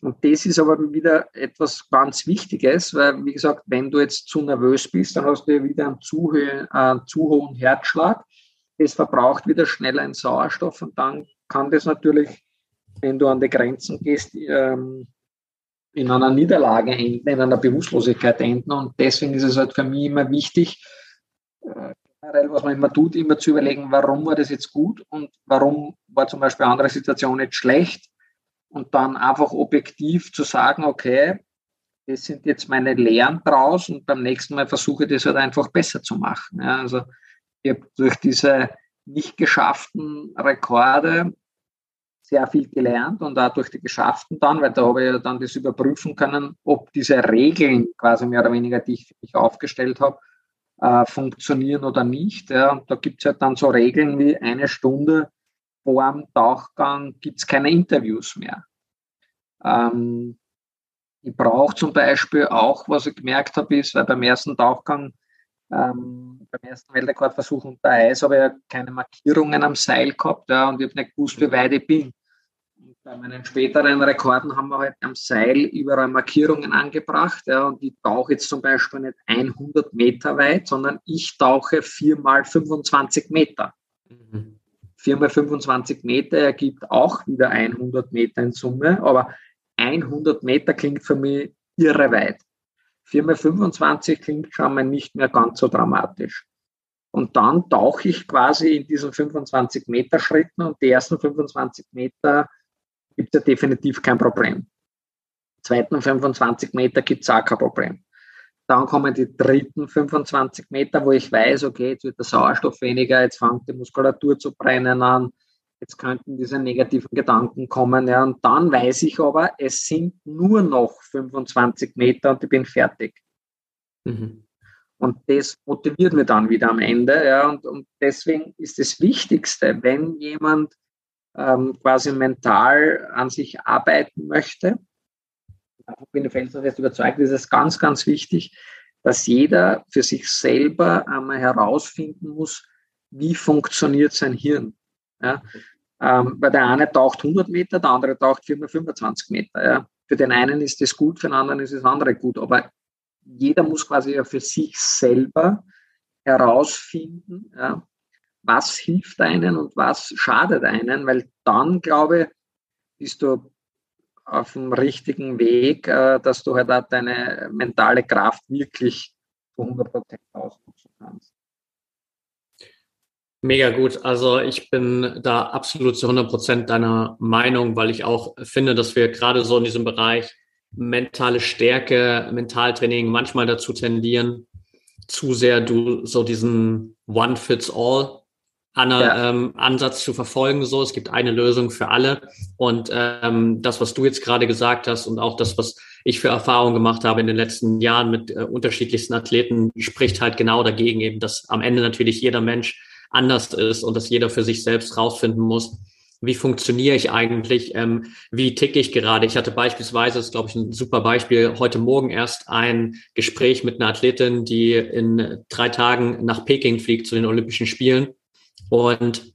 Und 0.00 0.22
das 0.22 0.44
ist 0.44 0.58
aber 0.58 0.76
wieder 0.92 1.26
etwas 1.32 1.88
ganz 1.88 2.26
Wichtiges, 2.26 2.92
weil, 2.92 3.24
wie 3.24 3.32
gesagt, 3.32 3.62
wenn 3.66 3.90
du 3.90 4.00
jetzt 4.00 4.28
zu 4.28 4.42
nervös 4.42 4.90
bist, 4.90 5.16
dann 5.16 5.24
hast 5.24 5.46
du 5.46 5.62
wieder 5.62 5.86
einen 5.86 6.00
zu, 6.00 6.30
einen 6.70 7.06
zu 7.06 7.20
hohen 7.22 7.56
Herzschlag. 7.56 8.22
Das 8.76 8.92
verbraucht 8.92 9.46
wieder 9.46 9.64
schneller 9.64 10.02
einen 10.02 10.14
Sauerstoff 10.14 10.82
und 10.82 10.98
dann 10.98 11.26
kann 11.48 11.70
das 11.70 11.86
natürlich, 11.86 12.44
wenn 13.00 13.18
du 13.18 13.28
an 13.28 13.40
die 13.40 13.48
Grenzen 13.48 13.98
gehst, 14.00 14.34
ähm, 14.34 15.06
in 15.92 16.10
einer 16.10 16.30
Niederlage 16.30 16.92
enden, 16.92 17.28
in 17.28 17.40
einer 17.40 17.56
Bewusstlosigkeit 17.56 18.40
enden. 18.40 18.72
Und 18.72 18.94
deswegen 18.98 19.32
ist 19.34 19.44
es 19.44 19.56
halt 19.56 19.72
für 19.72 19.84
mich 19.84 20.06
immer 20.06 20.28
wichtig, 20.30 20.84
äh, 21.62 21.94
generell, 22.24 22.50
was 22.50 22.62
man 22.62 22.74
immer 22.74 22.92
tut, 22.92 23.16
immer 23.16 23.38
zu 23.38 23.50
überlegen, 23.50 23.90
warum 23.90 24.26
war 24.26 24.34
das 24.34 24.48
jetzt 24.48 24.72
gut 24.72 25.04
und 25.10 25.30
warum 25.46 25.96
war 26.08 26.26
zum 26.26 26.40
Beispiel 26.40 26.66
andere 26.66 26.88
Situation 26.88 27.38
nicht 27.38 27.54
schlecht 27.54 28.08
und 28.68 28.94
dann 28.94 29.16
einfach 29.16 29.52
objektiv 29.52 30.32
zu 30.32 30.42
sagen, 30.42 30.84
okay, 30.84 31.44
das 32.06 32.24
sind 32.24 32.44
jetzt 32.46 32.68
meine 32.68 32.94
Lehren 32.94 33.40
draus 33.44 33.88
und 33.88 34.06
beim 34.06 34.22
nächsten 34.22 34.54
Mal 34.54 34.66
versuche 34.66 35.04
ich 35.04 35.10
das 35.10 35.26
halt 35.26 35.36
einfach 35.36 35.68
besser 35.68 36.02
zu 36.02 36.16
machen. 36.16 36.60
Ja, 36.60 36.78
also 36.78 37.02
ich 37.62 37.70
habe 37.70 37.86
durch 37.96 38.16
diese 38.16 38.70
nicht 39.06 39.36
geschafften 39.36 40.34
Rekorde 40.36 41.34
sehr 42.22 42.46
viel 42.46 42.68
gelernt 42.68 43.20
und 43.20 43.38
auch 43.38 43.52
durch 43.52 43.70
die 43.70 43.80
geschafften 43.80 44.38
dann, 44.40 44.60
weil 44.62 44.72
da 44.72 44.86
habe 44.86 45.04
ich 45.04 45.12
ja 45.12 45.18
dann 45.18 45.40
das 45.40 45.56
überprüfen 45.56 46.16
können, 46.16 46.56
ob 46.64 46.90
diese 46.92 47.22
Regeln 47.22 47.88
quasi 47.98 48.26
mehr 48.26 48.40
oder 48.40 48.52
weniger, 48.52 48.80
die 48.80 48.94
ich 48.94 49.08
für 49.08 49.14
mich 49.20 49.34
aufgestellt 49.34 50.00
habe, 50.00 50.18
äh, 50.80 51.04
funktionieren 51.06 51.84
oder 51.84 52.04
nicht. 52.04 52.50
Ja. 52.50 52.72
Und 52.72 52.90
da 52.90 52.96
gibt 52.96 53.22
es 53.22 53.26
halt 53.26 53.42
dann 53.42 53.56
so 53.56 53.68
Regeln 53.68 54.18
wie 54.18 54.36
eine 54.36 54.68
Stunde 54.68 55.30
vor 55.84 56.12
dem 56.12 56.26
Tauchgang 56.34 57.14
gibt 57.20 57.38
es 57.38 57.46
keine 57.46 57.70
Interviews 57.70 58.36
mehr. 58.36 58.64
Ähm, 59.62 60.38
ich 61.22 61.36
brauche 61.36 61.74
zum 61.74 61.92
Beispiel 61.92 62.46
auch, 62.46 62.88
was 62.88 63.06
ich 63.06 63.14
gemerkt 63.14 63.56
habe, 63.56 63.76
ist, 63.76 63.94
weil 63.94 64.04
beim 64.04 64.22
ersten 64.22 64.56
Tauchgang, 64.56 65.12
ähm, 65.70 66.46
beim 66.50 66.70
ersten 66.70 66.92
Weltrekordversuch 66.92 67.64
unter 67.64 67.90
Eis, 67.90 68.22
habe 68.22 68.34
ich 68.34 68.40
ja 68.40 68.54
keine 68.68 68.90
Markierungen 68.90 69.62
am 69.62 69.74
Seil 69.74 70.12
gehabt 70.12 70.50
ja, 70.50 70.68
und 70.68 70.80
ich 70.80 70.88
habe 70.88 71.00
nicht 71.00 71.14
gewusst, 71.14 71.40
wie 71.40 71.50
weit 71.50 71.72
ich 71.72 71.86
bin. 71.86 72.12
Bei 73.04 73.18
meinen 73.18 73.44
späteren 73.44 74.02
Rekorden 74.02 74.56
haben 74.56 74.68
wir 74.68 74.78
halt 74.78 74.94
am 75.02 75.14
Seil 75.14 75.58
überall 75.58 76.08
Markierungen 76.08 76.72
angebracht. 76.72 77.42
Ja, 77.44 77.68
und 77.68 77.82
ich 77.82 77.92
tauche 78.02 78.32
jetzt 78.32 78.48
zum 78.48 78.62
Beispiel 78.62 79.00
nicht 79.00 79.18
100 79.26 79.92
Meter 79.92 80.38
weit, 80.38 80.66
sondern 80.68 80.98
ich 81.04 81.36
tauche 81.36 81.82
4 81.82 82.18
mal 82.18 82.46
25 82.46 83.28
Meter. 83.28 83.74
Mhm. 84.08 84.58
4 84.96 85.18
mal 85.18 85.28
25 85.28 86.02
Meter 86.02 86.38
ergibt 86.38 86.90
auch 86.90 87.26
wieder 87.26 87.50
100 87.50 88.10
Meter 88.10 88.42
in 88.42 88.52
Summe, 88.52 89.02
aber 89.02 89.34
100 89.76 90.42
Meter 90.42 90.72
klingt 90.72 91.04
für 91.04 91.16
mich 91.16 91.52
irre 91.76 92.10
weit. 92.10 92.40
4 93.02 93.22
mal 93.22 93.36
25 93.36 94.18
klingt 94.22 94.54
schon 94.54 94.72
mal 94.72 94.82
nicht 94.82 95.14
mehr 95.14 95.28
ganz 95.28 95.60
so 95.60 95.68
dramatisch. 95.68 96.46
Und 97.10 97.36
dann 97.36 97.68
tauche 97.68 98.08
ich 98.08 98.26
quasi 98.26 98.76
in 98.76 98.86
diesen 98.86 99.12
25 99.12 99.88
Meter 99.88 100.18
Schritten 100.18 100.62
und 100.62 100.80
die 100.80 100.88
ersten 100.88 101.20
25 101.20 101.84
Meter 101.92 102.48
gibt 103.16 103.34
es 103.34 103.40
ja 103.40 103.44
definitiv 103.44 104.02
kein 104.02 104.18
Problem. 104.18 104.66
Zweiten 105.62 106.00
25 106.00 106.74
Meter 106.74 107.02
gibt 107.02 107.22
es 107.22 107.30
auch 107.30 107.44
kein 107.44 107.58
Problem. 107.58 108.04
Dann 108.66 108.86
kommen 108.86 109.12
die 109.12 109.34
dritten 109.36 109.88
25 109.88 110.66
Meter, 110.70 111.04
wo 111.04 111.12
ich 111.12 111.30
weiß, 111.30 111.64
okay, 111.64 111.90
jetzt 111.90 112.04
wird 112.04 112.18
der 112.18 112.24
Sauerstoff 112.24 112.80
weniger, 112.80 113.22
jetzt 113.22 113.38
fängt 113.38 113.68
die 113.68 113.74
Muskulatur 113.74 114.38
zu 114.38 114.54
brennen 114.54 115.02
an, 115.02 115.30
jetzt 115.80 115.98
könnten 115.98 116.38
diese 116.38 116.58
negativen 116.58 117.10
Gedanken 117.12 117.68
kommen. 117.68 118.08
Ja, 118.08 118.22
und 118.22 118.42
dann 118.42 118.72
weiß 118.72 119.02
ich 119.02 119.20
aber, 119.20 119.52
es 119.58 119.86
sind 119.86 120.14
nur 120.24 120.62
noch 120.62 120.94
25 121.02 121.94
Meter 121.96 122.30
und 122.30 122.42
ich 122.42 122.48
bin 122.48 122.64
fertig. 122.64 123.14
Mhm. 124.04 124.44
Und 124.98 125.18
das 125.26 125.58
motiviert 125.66 126.14
mich 126.14 126.26
dann 126.26 126.48
wieder 126.48 126.70
am 126.70 126.78
Ende. 126.78 127.22
Ja, 127.24 127.48
und, 127.48 127.66
und 127.66 127.86
deswegen 128.00 128.54
ist 128.56 128.78
das 128.78 128.98
Wichtigste, 129.00 129.82
wenn 129.82 130.18
jemand 130.18 130.74
ähm, 131.36 131.78
quasi 131.80 132.12
mental 132.12 133.08
an 133.12 133.30
sich 133.30 133.60
arbeiten 133.60 134.26
möchte, 134.26 134.78
bin 136.12 136.24
ich 136.24 136.32
felsenfest 136.32 136.78
überzeugt, 136.78 137.18
ist 137.18 137.30
es 137.30 137.48
ganz, 137.48 137.78
ganz 137.78 138.06
wichtig, 138.06 138.56
dass 139.02 139.26
jeder 139.26 139.84
für 139.90 140.02
sich 140.02 140.30
selber 140.30 141.06
einmal 141.06 141.38
herausfinden 141.38 142.28
muss, 142.28 142.66
wie 143.10 143.34
funktioniert 143.34 144.12
sein 144.12 144.32
Hirn. 144.32 144.76
Ja? 145.20 145.42
Ähm, 146.00 146.36
weil 146.38 146.50
der 146.50 146.66
eine 146.66 146.90
taucht 146.90 147.22
100 147.22 147.48
Meter, 147.48 147.78
der 147.78 147.90
andere 147.90 148.18
taucht 148.18 148.44
425 148.46 149.30
Meter. 149.30 149.64
Ja? 149.64 149.88
Für 150.08 150.16
den 150.16 150.32
einen 150.32 150.60
ist 150.60 150.80
das 150.80 150.96
gut, 150.96 151.20
für 151.20 151.28
den 151.28 151.34
anderen 151.34 151.60
ist 151.60 151.72
das 151.72 151.84
andere 151.84 152.14
gut. 152.14 152.38
Aber 152.38 152.70
jeder 153.24 153.62
muss 153.62 153.86
quasi 153.86 154.14
ja 154.14 154.24
für 154.24 154.40
sich 154.40 154.76
selber 154.78 155.64
herausfinden, 156.24 157.52
ja, 157.54 157.86
was 158.44 158.76
hilft 158.76 159.20
einen 159.20 159.56
und 159.56 159.76
was 159.76 160.12
schadet 160.16 160.64
einen, 160.64 161.06
weil 161.06 161.30
dann, 161.44 161.80
glaube 161.80 162.22
ich, 162.22 162.28
bist 162.98 163.22
du 163.22 163.50
auf 164.24 164.52
dem 164.54 164.72
richtigen 164.72 165.38
Weg, 165.38 165.88
äh, 165.88 166.18
dass 166.20 166.42
du 166.42 166.54
halt 166.54 166.70
auch 166.70 166.88
deine 166.88 167.48
mentale 167.52 168.02
Kraft 168.02 168.42
wirklich 168.48 169.12
zu 169.54 169.62
100 169.62 169.92
Prozent 169.92 170.20
ausnutzen 170.32 170.90
kannst. 170.98 171.32
Mega 173.42 173.70
gut. 173.70 174.02
Also 174.04 174.40
ich 174.40 174.70
bin 174.70 175.20
da 175.22 175.42
absolut 175.42 175.98
zu 175.98 176.06
100 176.06 176.30
Prozent 176.30 176.70
deiner 176.70 177.16
Meinung, 177.20 177.76
weil 177.76 177.90
ich 177.90 178.02
auch 178.02 178.34
finde, 178.42 178.74
dass 178.74 178.96
wir 178.96 179.10
gerade 179.10 179.44
so 179.44 179.58
in 179.58 179.64
diesem 179.64 179.84
Bereich 179.84 180.34
mentale 180.70 181.40
Stärke, 181.40 182.30
Mentaltraining 182.32 183.06
manchmal 183.06 183.44
dazu 183.44 183.74
tendieren, 183.74 184.46
zu 185.06 185.34
sehr 185.34 185.60
du 185.60 186.06
so 186.06 186.22
diesen 186.22 186.96
One-Fits-All 187.06 188.23
ja. 189.00 189.30
ähm, 189.30 189.52
Ansatz 189.56 190.04
zu 190.04 190.12
verfolgen. 190.12 190.64
So, 190.64 190.82
es 190.82 190.92
gibt 190.92 191.10
eine 191.10 191.30
Lösung 191.30 191.70
für 191.70 191.88
alle. 191.88 192.22
Und 192.56 192.90
ähm, 192.92 193.62
das, 193.62 193.80
was 193.80 193.94
du 193.94 194.04
jetzt 194.04 194.22
gerade 194.22 194.46
gesagt 194.46 194.88
hast 194.88 195.06
und 195.06 195.18
auch 195.18 195.36
das, 195.36 195.56
was 195.56 195.76
ich 196.04 196.20
für 196.20 196.28
Erfahrungen 196.28 196.74
gemacht 196.74 197.04
habe 197.04 197.20
in 197.20 197.26
den 197.26 197.36
letzten 197.36 197.80
Jahren 197.80 198.10
mit 198.10 198.30
äh, 198.30 198.44
unterschiedlichsten 198.44 199.14
Athleten, 199.14 199.70
spricht 199.78 200.20
halt 200.20 200.36
genau 200.36 200.62
dagegen 200.62 201.00
eben, 201.00 201.20
dass 201.20 201.48
am 201.48 201.62
Ende 201.62 201.82
natürlich 201.82 202.20
jeder 202.20 202.40
Mensch 202.40 202.82
anders 203.10 203.54
ist 203.54 203.84
und 203.84 203.94
dass 203.94 204.10
jeder 204.10 204.28
für 204.28 204.42
sich 204.42 204.64
selbst 204.64 204.96
rausfinden 204.96 205.40
muss, 205.40 205.78
wie 206.20 206.34
funktioniere 206.34 206.96
ich 206.96 207.10
eigentlich, 207.10 207.74
ähm, 207.74 208.06
wie 208.32 208.54
ticke 208.54 208.80
ich 208.80 208.92
gerade. 208.92 209.26
Ich 209.26 209.36
hatte 209.36 209.50
beispielsweise, 209.50 210.18
das 210.18 210.26
ist 210.26 210.32
glaube 210.32 210.48
ich 210.48 210.56
ein 210.56 210.72
super 210.72 211.00
Beispiel, 211.00 211.54
heute 211.58 211.78
Morgen 211.78 212.10
erst 212.10 212.48
ein 212.48 212.96
Gespräch 213.14 213.62
mit 213.62 213.80
einer 213.80 213.90
Athletin, 213.90 214.44
die 214.44 214.72
in 214.72 215.44
drei 215.48 215.68
Tagen 215.68 216.24
nach 216.24 216.44
Peking 216.44 216.80
fliegt 216.80 217.06
zu 217.06 217.14
den 217.14 217.26
Olympischen 217.26 217.66
Spielen 217.66 218.08
und 218.68 219.32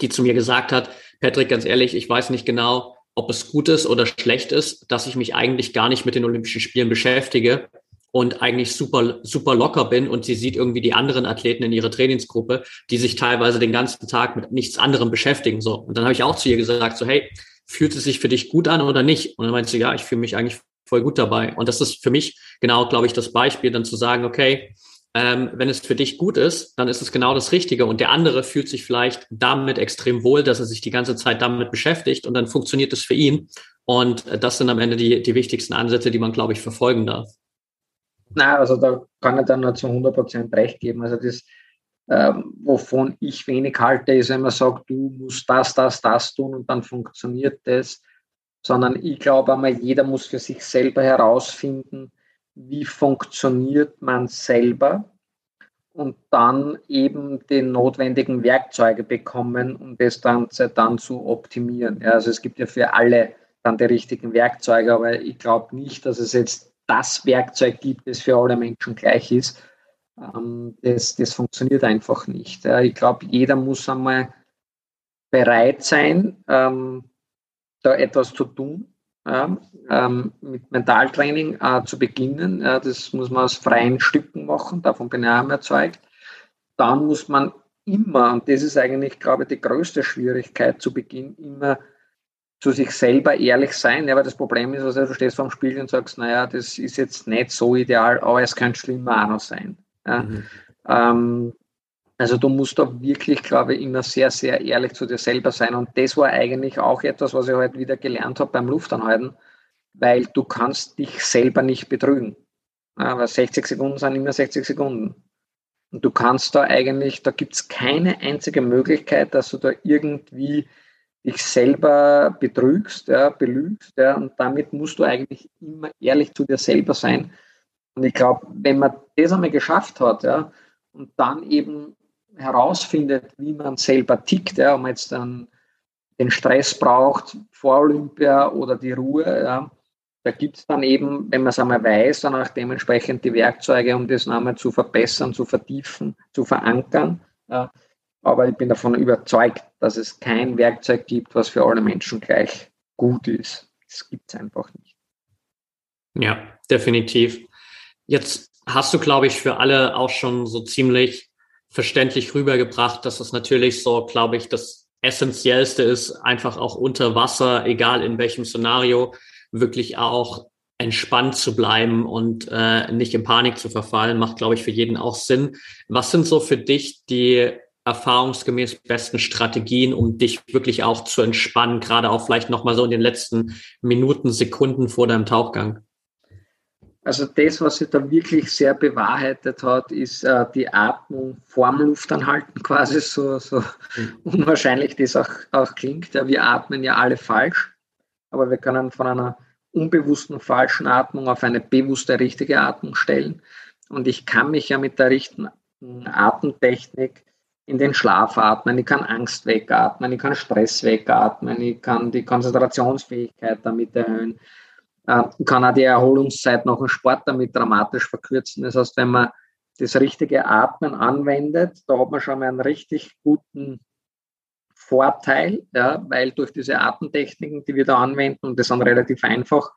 die 0.00 0.08
zu 0.08 0.22
mir 0.22 0.34
gesagt 0.34 0.72
hat, 0.72 0.90
Patrick, 1.20 1.48
ganz 1.48 1.64
ehrlich, 1.64 1.94
ich 1.94 2.08
weiß 2.08 2.30
nicht 2.30 2.46
genau, 2.46 2.96
ob 3.14 3.30
es 3.30 3.50
gut 3.50 3.68
ist 3.68 3.86
oder 3.86 4.06
schlecht 4.06 4.52
ist, 4.52 4.90
dass 4.90 5.06
ich 5.06 5.16
mich 5.16 5.34
eigentlich 5.34 5.72
gar 5.72 5.88
nicht 5.88 6.06
mit 6.06 6.14
den 6.14 6.24
Olympischen 6.24 6.60
Spielen 6.60 6.88
beschäftige 6.88 7.68
und 8.10 8.42
eigentlich 8.42 8.74
super, 8.74 9.20
super 9.22 9.54
locker 9.54 9.86
bin 9.86 10.08
und 10.08 10.24
sie 10.24 10.34
sieht 10.34 10.56
irgendwie 10.56 10.80
die 10.80 10.94
anderen 10.94 11.26
Athleten 11.26 11.62
in 11.62 11.72
ihrer 11.72 11.90
Trainingsgruppe, 11.90 12.62
die 12.90 12.98
sich 12.98 13.16
teilweise 13.16 13.58
den 13.58 13.72
ganzen 13.72 14.06
Tag 14.08 14.36
mit 14.36 14.52
nichts 14.52 14.78
anderem 14.78 15.10
beschäftigen. 15.10 15.60
So. 15.60 15.74
Und 15.74 15.96
dann 15.96 16.04
habe 16.04 16.12
ich 16.12 16.22
auch 16.22 16.36
zu 16.36 16.48
ihr 16.48 16.56
gesagt, 16.56 16.98
so, 16.98 17.06
hey, 17.06 17.30
fühlt 17.66 17.94
es 17.94 18.04
sich 18.04 18.18
für 18.18 18.28
dich 18.28 18.50
gut 18.50 18.68
an 18.68 18.82
oder 18.82 19.02
nicht? 19.02 19.38
Und 19.38 19.46
dann 19.46 19.52
meinte 19.52 19.70
sie, 19.70 19.78
ja, 19.78 19.94
ich 19.94 20.02
fühle 20.02 20.20
mich 20.20 20.36
eigentlich 20.36 20.60
voll 20.86 21.02
gut 21.02 21.16
dabei. 21.16 21.54
Und 21.54 21.68
das 21.68 21.80
ist 21.80 22.02
für 22.02 22.10
mich 22.10 22.38
genau, 22.60 22.86
glaube 22.88 23.06
ich, 23.06 23.14
das 23.14 23.32
Beispiel, 23.32 23.70
dann 23.70 23.84
zu 23.84 23.96
sagen, 23.96 24.24
okay, 24.24 24.74
ähm, 25.14 25.50
wenn 25.54 25.68
es 25.68 25.80
für 25.80 25.94
dich 25.94 26.16
gut 26.16 26.38
ist, 26.38 26.78
dann 26.78 26.88
ist 26.88 27.02
es 27.02 27.12
genau 27.12 27.34
das 27.34 27.52
Richtige. 27.52 27.84
Und 27.84 28.00
der 28.00 28.10
andere 28.10 28.42
fühlt 28.42 28.68
sich 28.68 28.84
vielleicht 28.84 29.26
damit 29.30 29.78
extrem 29.78 30.24
wohl, 30.24 30.42
dass 30.42 30.60
er 30.60 30.66
sich 30.66 30.80
die 30.80 30.90
ganze 30.90 31.16
Zeit 31.16 31.42
damit 31.42 31.70
beschäftigt 31.70 32.26
und 32.26 32.34
dann 32.34 32.46
funktioniert 32.46 32.92
es 32.92 33.02
für 33.02 33.14
ihn. 33.14 33.48
Und 33.84 34.24
das 34.42 34.58
sind 34.58 34.70
am 34.70 34.78
Ende 34.78 34.96
die, 34.96 35.22
die 35.22 35.34
wichtigsten 35.34 35.74
Ansätze, 35.74 36.10
die 36.10 36.18
man, 36.18 36.32
glaube 36.32 36.54
ich, 36.54 36.60
verfolgen 36.60 37.06
darf. 37.06 37.28
Na, 38.34 38.56
also 38.56 38.76
da 38.76 39.02
kann 39.20 39.38
ich 39.38 39.44
dann 39.44 39.60
nur 39.60 39.74
zu 39.74 39.88
100 39.88 40.14
Prozent 40.14 40.56
recht 40.56 40.80
geben. 40.80 41.02
Also 41.02 41.16
das, 41.16 41.42
ähm, 42.08 42.54
wovon 42.62 43.16
ich 43.20 43.46
wenig 43.46 43.76
halte, 43.78 44.14
ist, 44.14 44.30
wenn 44.30 44.40
man 44.40 44.50
sagt, 44.50 44.88
du 44.88 45.10
musst 45.18 45.48
das, 45.50 45.74
das, 45.74 46.00
das 46.00 46.34
tun 46.34 46.54
und 46.54 46.70
dann 46.70 46.82
funktioniert 46.82 47.60
das. 47.64 48.00
Sondern 48.64 48.96
ich 49.04 49.18
glaube 49.18 49.52
einmal, 49.52 49.74
jeder 49.74 50.04
muss 50.04 50.26
für 50.26 50.38
sich 50.38 50.64
selber 50.64 51.02
herausfinden, 51.02 52.12
wie 52.54 52.84
funktioniert 52.84 54.00
man 54.02 54.28
selber 54.28 55.04
und 55.92 56.16
dann 56.30 56.78
eben 56.88 57.46
die 57.48 57.62
notwendigen 57.62 58.42
Werkzeuge 58.42 59.02
bekommen, 59.02 59.76
um 59.76 59.96
das 59.96 60.20
Ganze 60.20 60.68
dann 60.68 60.98
zu 60.98 61.26
optimieren. 61.26 62.00
Ja, 62.00 62.12
also 62.12 62.30
es 62.30 62.40
gibt 62.40 62.58
ja 62.58 62.66
für 62.66 62.94
alle 62.94 63.34
dann 63.62 63.76
die 63.76 63.84
richtigen 63.84 64.32
Werkzeuge, 64.32 64.92
aber 64.92 65.20
ich 65.20 65.38
glaube 65.38 65.76
nicht, 65.76 66.04
dass 66.06 66.18
es 66.18 66.32
jetzt 66.32 66.72
das 66.86 67.24
Werkzeug 67.26 67.80
gibt, 67.80 68.06
das 68.08 68.20
für 68.20 68.36
alle 68.36 68.56
Menschen 68.56 68.94
gleich 68.94 69.30
ist. 69.30 69.62
Ähm, 70.18 70.76
das, 70.82 71.16
das 71.16 71.34
funktioniert 71.34 71.84
einfach 71.84 72.26
nicht. 72.26 72.64
Ich 72.64 72.94
glaube, 72.94 73.26
jeder 73.26 73.56
muss 73.56 73.88
einmal 73.88 74.32
bereit 75.30 75.82
sein, 75.82 76.42
ähm, 76.48 77.04
da 77.82 77.94
etwas 77.94 78.32
zu 78.32 78.44
tun 78.44 78.91
ja, 79.26 79.56
ähm, 79.88 80.32
mit 80.40 80.70
Mentaltraining 80.70 81.58
äh, 81.60 81.84
zu 81.84 81.98
beginnen. 81.98 82.60
Ja, 82.60 82.80
das 82.80 83.12
muss 83.12 83.30
man 83.30 83.44
aus 83.44 83.54
freien 83.54 84.00
Stücken 84.00 84.46
machen, 84.46 84.82
davon 84.82 85.08
bin 85.08 85.22
ich 85.22 85.28
auch 85.28 85.44
überzeugt. 85.44 86.00
Dann 86.76 87.06
muss 87.06 87.28
man 87.28 87.52
immer, 87.84 88.32
und 88.32 88.48
das 88.48 88.62
ist 88.62 88.76
eigentlich, 88.76 89.18
glaube 89.18 89.44
ich, 89.44 89.48
die 89.48 89.60
größte 89.60 90.02
Schwierigkeit 90.02 90.80
zu 90.80 90.92
Beginn, 90.92 91.36
immer 91.36 91.78
zu 92.60 92.70
sich 92.70 92.92
selber 92.92 93.34
ehrlich 93.34 93.72
sein. 93.72 94.06
Ja, 94.06 94.14
aber 94.14 94.22
das 94.22 94.36
Problem 94.36 94.72
ist, 94.74 94.82
also, 94.82 95.04
du 95.04 95.14
stehst 95.14 95.36
vor 95.36 95.46
dem 95.46 95.50
Spiegel 95.50 95.80
und 95.80 95.90
sagst, 95.90 96.16
naja, 96.16 96.46
das 96.46 96.78
ist 96.78 96.96
jetzt 96.96 97.26
nicht 97.26 97.50
so 97.50 97.74
ideal, 97.74 98.20
aber 98.20 98.42
es 98.42 98.54
könnte 98.54 98.78
schlimmer 98.78 99.24
auch 99.24 99.28
noch 99.28 99.40
sein. 99.40 99.76
Ja. 100.06 100.22
Mhm. 100.22 100.44
Ähm, 100.86 101.52
also 102.22 102.36
du 102.36 102.48
musst 102.48 102.78
da 102.78 103.00
wirklich, 103.00 103.42
glaube 103.42 103.74
ich, 103.74 103.82
immer 103.82 104.04
sehr, 104.04 104.30
sehr 104.30 104.60
ehrlich 104.60 104.92
zu 104.92 105.06
dir 105.06 105.18
selber 105.18 105.50
sein. 105.50 105.74
Und 105.74 105.88
das 105.96 106.16
war 106.16 106.28
eigentlich 106.28 106.78
auch 106.78 107.02
etwas, 107.02 107.34
was 107.34 107.48
ich 107.48 107.54
heute 107.54 107.80
wieder 107.80 107.96
gelernt 107.96 108.38
habe 108.38 108.52
beim 108.52 108.68
Luftanhalten, 108.68 109.34
weil 109.94 110.26
du 110.26 110.44
kannst 110.44 111.00
dich 111.00 111.24
selber 111.24 111.62
nicht 111.62 111.88
betrügen. 111.88 112.36
Aber 112.94 113.26
60 113.26 113.66
Sekunden 113.66 113.98
sind 113.98 114.14
immer 114.14 114.32
60 114.32 114.64
Sekunden. 114.64 115.16
Und 115.90 116.04
du 116.04 116.12
kannst 116.12 116.54
da 116.54 116.62
eigentlich, 116.62 117.24
da 117.24 117.32
gibt 117.32 117.54
es 117.54 117.66
keine 117.66 118.20
einzige 118.20 118.60
Möglichkeit, 118.60 119.34
dass 119.34 119.50
du 119.50 119.58
da 119.58 119.72
irgendwie 119.82 120.68
dich 121.26 121.42
selber 121.42 122.36
betrügst, 122.38 123.08
ja, 123.08 123.30
belügst. 123.30 123.94
Ja, 123.96 124.14
und 124.14 124.32
damit 124.38 124.72
musst 124.72 125.00
du 125.00 125.02
eigentlich 125.02 125.50
immer 125.58 125.90
ehrlich 125.98 126.32
zu 126.34 126.44
dir 126.44 126.56
selber 126.56 126.94
sein. 126.94 127.32
Und 127.96 128.04
ich 128.04 128.14
glaube, 128.14 128.46
wenn 128.54 128.78
man 128.78 128.94
das 129.16 129.32
einmal 129.32 129.50
geschafft 129.50 129.98
hat, 129.98 130.22
ja, 130.22 130.52
und 130.92 131.10
dann 131.16 131.42
eben 131.50 131.96
herausfindet, 132.36 133.32
wie 133.38 133.52
man 133.52 133.76
selber 133.76 134.24
tickt, 134.24 134.58
ja, 134.58 134.74
ob 134.74 134.82
man 134.82 134.90
jetzt 134.90 135.12
dann 135.12 135.48
den 136.18 136.30
Stress 136.30 136.78
braucht 136.78 137.36
vor 137.50 137.80
Olympia 137.80 138.50
oder 138.50 138.76
die 138.76 138.92
Ruhe, 138.92 139.42
ja, 139.44 139.70
da 140.24 140.30
gibt 140.30 140.58
es 140.58 140.66
dann 140.66 140.82
eben, 140.82 141.30
wenn 141.32 141.42
man 141.42 141.48
es 141.48 141.58
einmal 141.58 141.82
weiß, 141.82 142.20
dann 142.20 142.34
auch 142.34 142.48
dementsprechend 142.48 143.24
die 143.24 143.32
Werkzeuge, 143.32 143.96
um 143.96 144.06
das 144.06 144.26
nochmal 144.26 144.56
zu 144.56 144.70
verbessern, 144.70 145.34
zu 145.34 145.44
vertiefen, 145.44 146.16
zu 146.32 146.44
verankern. 146.44 147.20
Ja. 147.48 147.72
Aber 148.22 148.48
ich 148.48 148.54
bin 148.54 148.68
davon 148.68 148.94
überzeugt, 148.94 149.64
dass 149.80 149.96
es 149.96 150.20
kein 150.20 150.56
Werkzeug 150.56 151.08
gibt, 151.08 151.34
was 151.34 151.48
für 151.48 151.64
alle 151.64 151.80
Menschen 151.80 152.20
gleich 152.20 152.70
gut 152.96 153.26
ist. 153.26 153.68
Das 153.88 154.08
gibt 154.08 154.32
es 154.32 154.38
einfach 154.38 154.72
nicht. 154.74 154.94
Ja, 156.14 156.38
definitiv. 156.70 157.44
Jetzt 158.06 158.52
hast 158.64 158.94
du, 158.94 159.00
glaube 159.00 159.26
ich, 159.26 159.40
für 159.40 159.56
alle 159.56 159.96
auch 159.96 160.10
schon 160.10 160.46
so 160.46 160.60
ziemlich 160.60 161.31
verständlich 161.72 162.34
rübergebracht, 162.34 163.04
dass 163.04 163.18
es 163.18 163.32
natürlich 163.32 163.82
so, 163.82 164.04
glaube 164.06 164.36
ich, 164.36 164.48
das 164.48 164.88
Essentiellste 165.00 165.82
ist, 165.82 166.12
einfach 166.12 166.56
auch 166.56 166.76
unter 166.76 167.14
Wasser, 167.14 167.66
egal 167.66 168.04
in 168.04 168.18
welchem 168.18 168.44
Szenario, 168.44 169.14
wirklich 169.50 169.98
auch 169.98 170.46
entspannt 170.78 171.36
zu 171.36 171.56
bleiben 171.56 172.06
und 172.06 172.48
äh, 172.50 172.92
nicht 172.92 173.14
in 173.14 173.24
Panik 173.24 173.58
zu 173.58 173.68
verfallen, 173.70 174.18
macht, 174.18 174.36
glaube 174.36 174.54
ich, 174.54 174.62
für 174.62 174.70
jeden 174.70 174.96
auch 174.96 175.14
Sinn. 175.14 175.56
Was 175.88 176.10
sind 176.10 176.26
so 176.26 176.40
für 176.40 176.58
dich 176.58 177.04
die 177.08 177.52
erfahrungsgemäß 177.84 178.76
besten 178.82 179.18
Strategien, 179.18 179.92
um 179.94 180.18
dich 180.18 180.40
wirklich 180.52 180.82
auch 180.84 181.04
zu 181.04 181.22
entspannen, 181.22 181.80
gerade 181.80 182.10
auch 182.10 182.26
vielleicht 182.26 182.50
nochmal 182.50 182.74
so 182.74 182.84
in 182.84 182.90
den 182.90 183.00
letzten 183.00 183.56
Minuten, 183.80 184.30
Sekunden 184.30 184.88
vor 184.88 185.06
deinem 185.06 185.26
Tauchgang? 185.26 185.80
Also 187.04 187.26
das, 187.26 187.60
was 187.60 187.78
sich 187.78 187.90
da 187.90 188.10
wirklich 188.10 188.52
sehr 188.52 188.74
bewahrheitet 188.74 189.62
hat, 189.64 189.90
ist 189.90 190.22
äh, 190.22 190.46
die 190.54 190.72
Atmung 190.72 191.36
vorm 191.44 191.80
Luftanhalten 191.80 192.62
quasi, 192.62 193.00
so, 193.00 193.40
so 193.40 193.58
mhm. 193.96 194.18
unwahrscheinlich 194.22 194.94
das 194.94 195.16
auch, 195.16 195.28
auch 195.50 195.74
klingt. 195.74 196.14
Ja, 196.14 196.26
wir 196.28 196.44
atmen 196.44 196.84
ja 196.84 196.94
alle 196.94 197.16
falsch, 197.16 197.72
aber 198.30 198.50
wir 198.50 198.58
können 198.58 198.92
von 198.92 199.08
einer 199.08 199.36
unbewussten 199.72 200.38
falschen 200.38 200.86
Atmung 200.86 201.28
auf 201.28 201.42
eine 201.42 201.60
bewusste 201.60 202.20
richtige 202.20 202.60
Atmung 202.60 202.94
stellen. 202.94 203.42
Und 203.88 204.06
ich 204.06 204.24
kann 204.24 204.52
mich 204.52 204.68
ja 204.68 204.78
mit 204.78 205.00
der 205.00 205.10
richtigen 205.10 205.48
Atemtechnik 206.06 207.24
in 207.66 207.78
den 207.78 207.94
Schlaf 207.94 208.38
atmen, 208.38 208.78
ich 208.78 208.86
kann 208.86 209.02
Angst 209.02 209.46
wegatmen, 209.46 210.12
ich 210.12 210.18
kann 210.18 210.34
Stress 210.34 210.82
wegatmen, 210.84 211.60
ich 211.60 211.80
kann 211.80 212.10
die 212.10 212.24
Konzentrationsfähigkeit 212.24 213.58
damit 213.62 213.94
erhöhen 213.96 214.38
kann 215.06 215.64
auch 215.64 215.74
die 215.74 215.82
Erholungszeit 215.82 216.64
nach 216.64 216.78
dem 216.78 216.88
Sport 216.88 217.22
damit 217.26 217.54
dramatisch 217.54 218.08
verkürzen. 218.08 218.62
Das 218.62 218.76
heißt, 218.76 218.96
wenn 218.96 219.08
man 219.08 219.30
das 219.78 219.96
richtige 219.96 220.46
Atmen 220.46 220.94
anwendet, 220.94 221.78
da 221.86 221.98
hat 221.98 222.10
man 222.10 222.20
schon 222.20 222.38
mal 222.38 222.48
einen 222.48 222.60
richtig 222.60 223.16
guten 223.24 223.80
Vorteil, 224.74 225.66
ja, 225.72 226.04
weil 226.08 226.32
durch 226.32 226.52
diese 226.52 226.78
Atemtechniken, 226.78 227.64
die 227.64 227.74
wir 227.74 227.84
da 227.84 227.98
anwenden, 227.98 228.46
und 228.46 228.58
das 228.58 228.68
sind 228.68 228.82
relativ 228.82 229.24
einfach, 229.24 229.72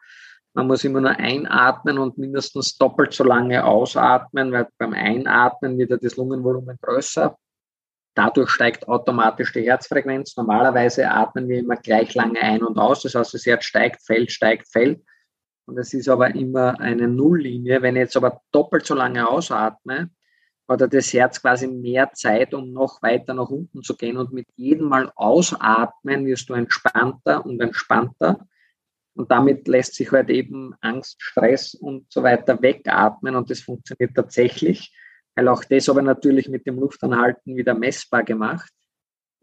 man 0.54 0.68
muss 0.68 0.84
immer 0.84 1.02
nur 1.02 1.12
einatmen 1.12 1.98
und 1.98 2.18
mindestens 2.18 2.78
doppelt 2.78 3.14
so 3.14 3.24
lange 3.24 3.66
ausatmen, 3.66 4.52
weil 4.52 4.68
beim 4.78 4.94
Einatmen 4.94 5.78
wird 5.78 5.90
ja 5.90 5.98
das 5.98 6.16
Lungenvolumen 6.16 6.78
größer. 6.82 7.38
Dadurch 8.16 8.50
steigt 8.50 8.88
automatisch 8.88 9.52
die 9.52 9.70
Herzfrequenz. 9.70 10.38
Normalerweise 10.38 11.12
atmen 11.12 11.50
wir 11.50 11.60
immer 11.60 11.76
gleich 11.76 12.16
lange 12.16 12.40
ein 12.40 12.64
und 12.64 12.78
aus. 12.78 13.02
Das 13.02 13.16
heißt, 13.16 13.34
das 13.34 13.46
Herz 13.46 13.66
steigt, 13.66 14.02
fällt, 14.06 14.32
steigt, 14.32 14.70
fällt. 14.72 15.04
Und 15.66 15.78
es 15.78 15.94
ist 15.94 16.10
aber 16.10 16.34
immer 16.36 16.80
eine 16.80 17.08
Nulllinie. 17.08 17.82
Wenn 17.82 17.96
ich 17.96 18.02
jetzt 18.02 18.18
aber 18.18 18.42
doppelt 18.52 18.86
so 18.86 18.94
lange 18.94 19.28
ausatme, 19.28 20.10
hat 20.68 20.94
das 20.94 21.14
Herz 21.14 21.42
quasi 21.42 21.68
mehr 21.68 22.12
Zeit, 22.14 22.54
um 22.54 22.72
noch 22.72 23.02
weiter 23.02 23.34
nach 23.34 23.50
unten 23.50 23.84
zu 23.84 23.96
gehen. 23.96 24.18
Und 24.18 24.34
mit 24.34 24.48
jedem 24.56 24.90
Mal 24.90 25.12
ausatmen 25.16 26.26
wirst 26.26 26.50
du 26.50 26.54
entspannter 26.54 27.46
und 27.46 27.62
entspannter. 27.62 28.48
Und 29.16 29.32
damit 29.32 29.68
lässt 29.68 29.96
sich 29.96 30.12
halt 30.12 30.30
eben 30.30 30.74
Angst, 30.82 31.22
Stress 31.22 31.74
und 31.74 32.12
so 32.12 32.22
weiter 32.24 32.62
wegatmen. 32.62 33.36
Und 33.36 33.50
das 33.50 33.62
funktioniert 33.62 34.16
tatsächlich, 34.16 34.94
weil 35.36 35.48
auch 35.48 35.64
das 35.64 35.90
aber 35.90 36.02
natürlich 36.02 36.50
mit 36.50 36.66
dem 36.66 36.80
Luftanhalten 36.80 37.56
wieder 37.56 37.74
messbar 37.74 38.24
gemacht. 38.24 38.72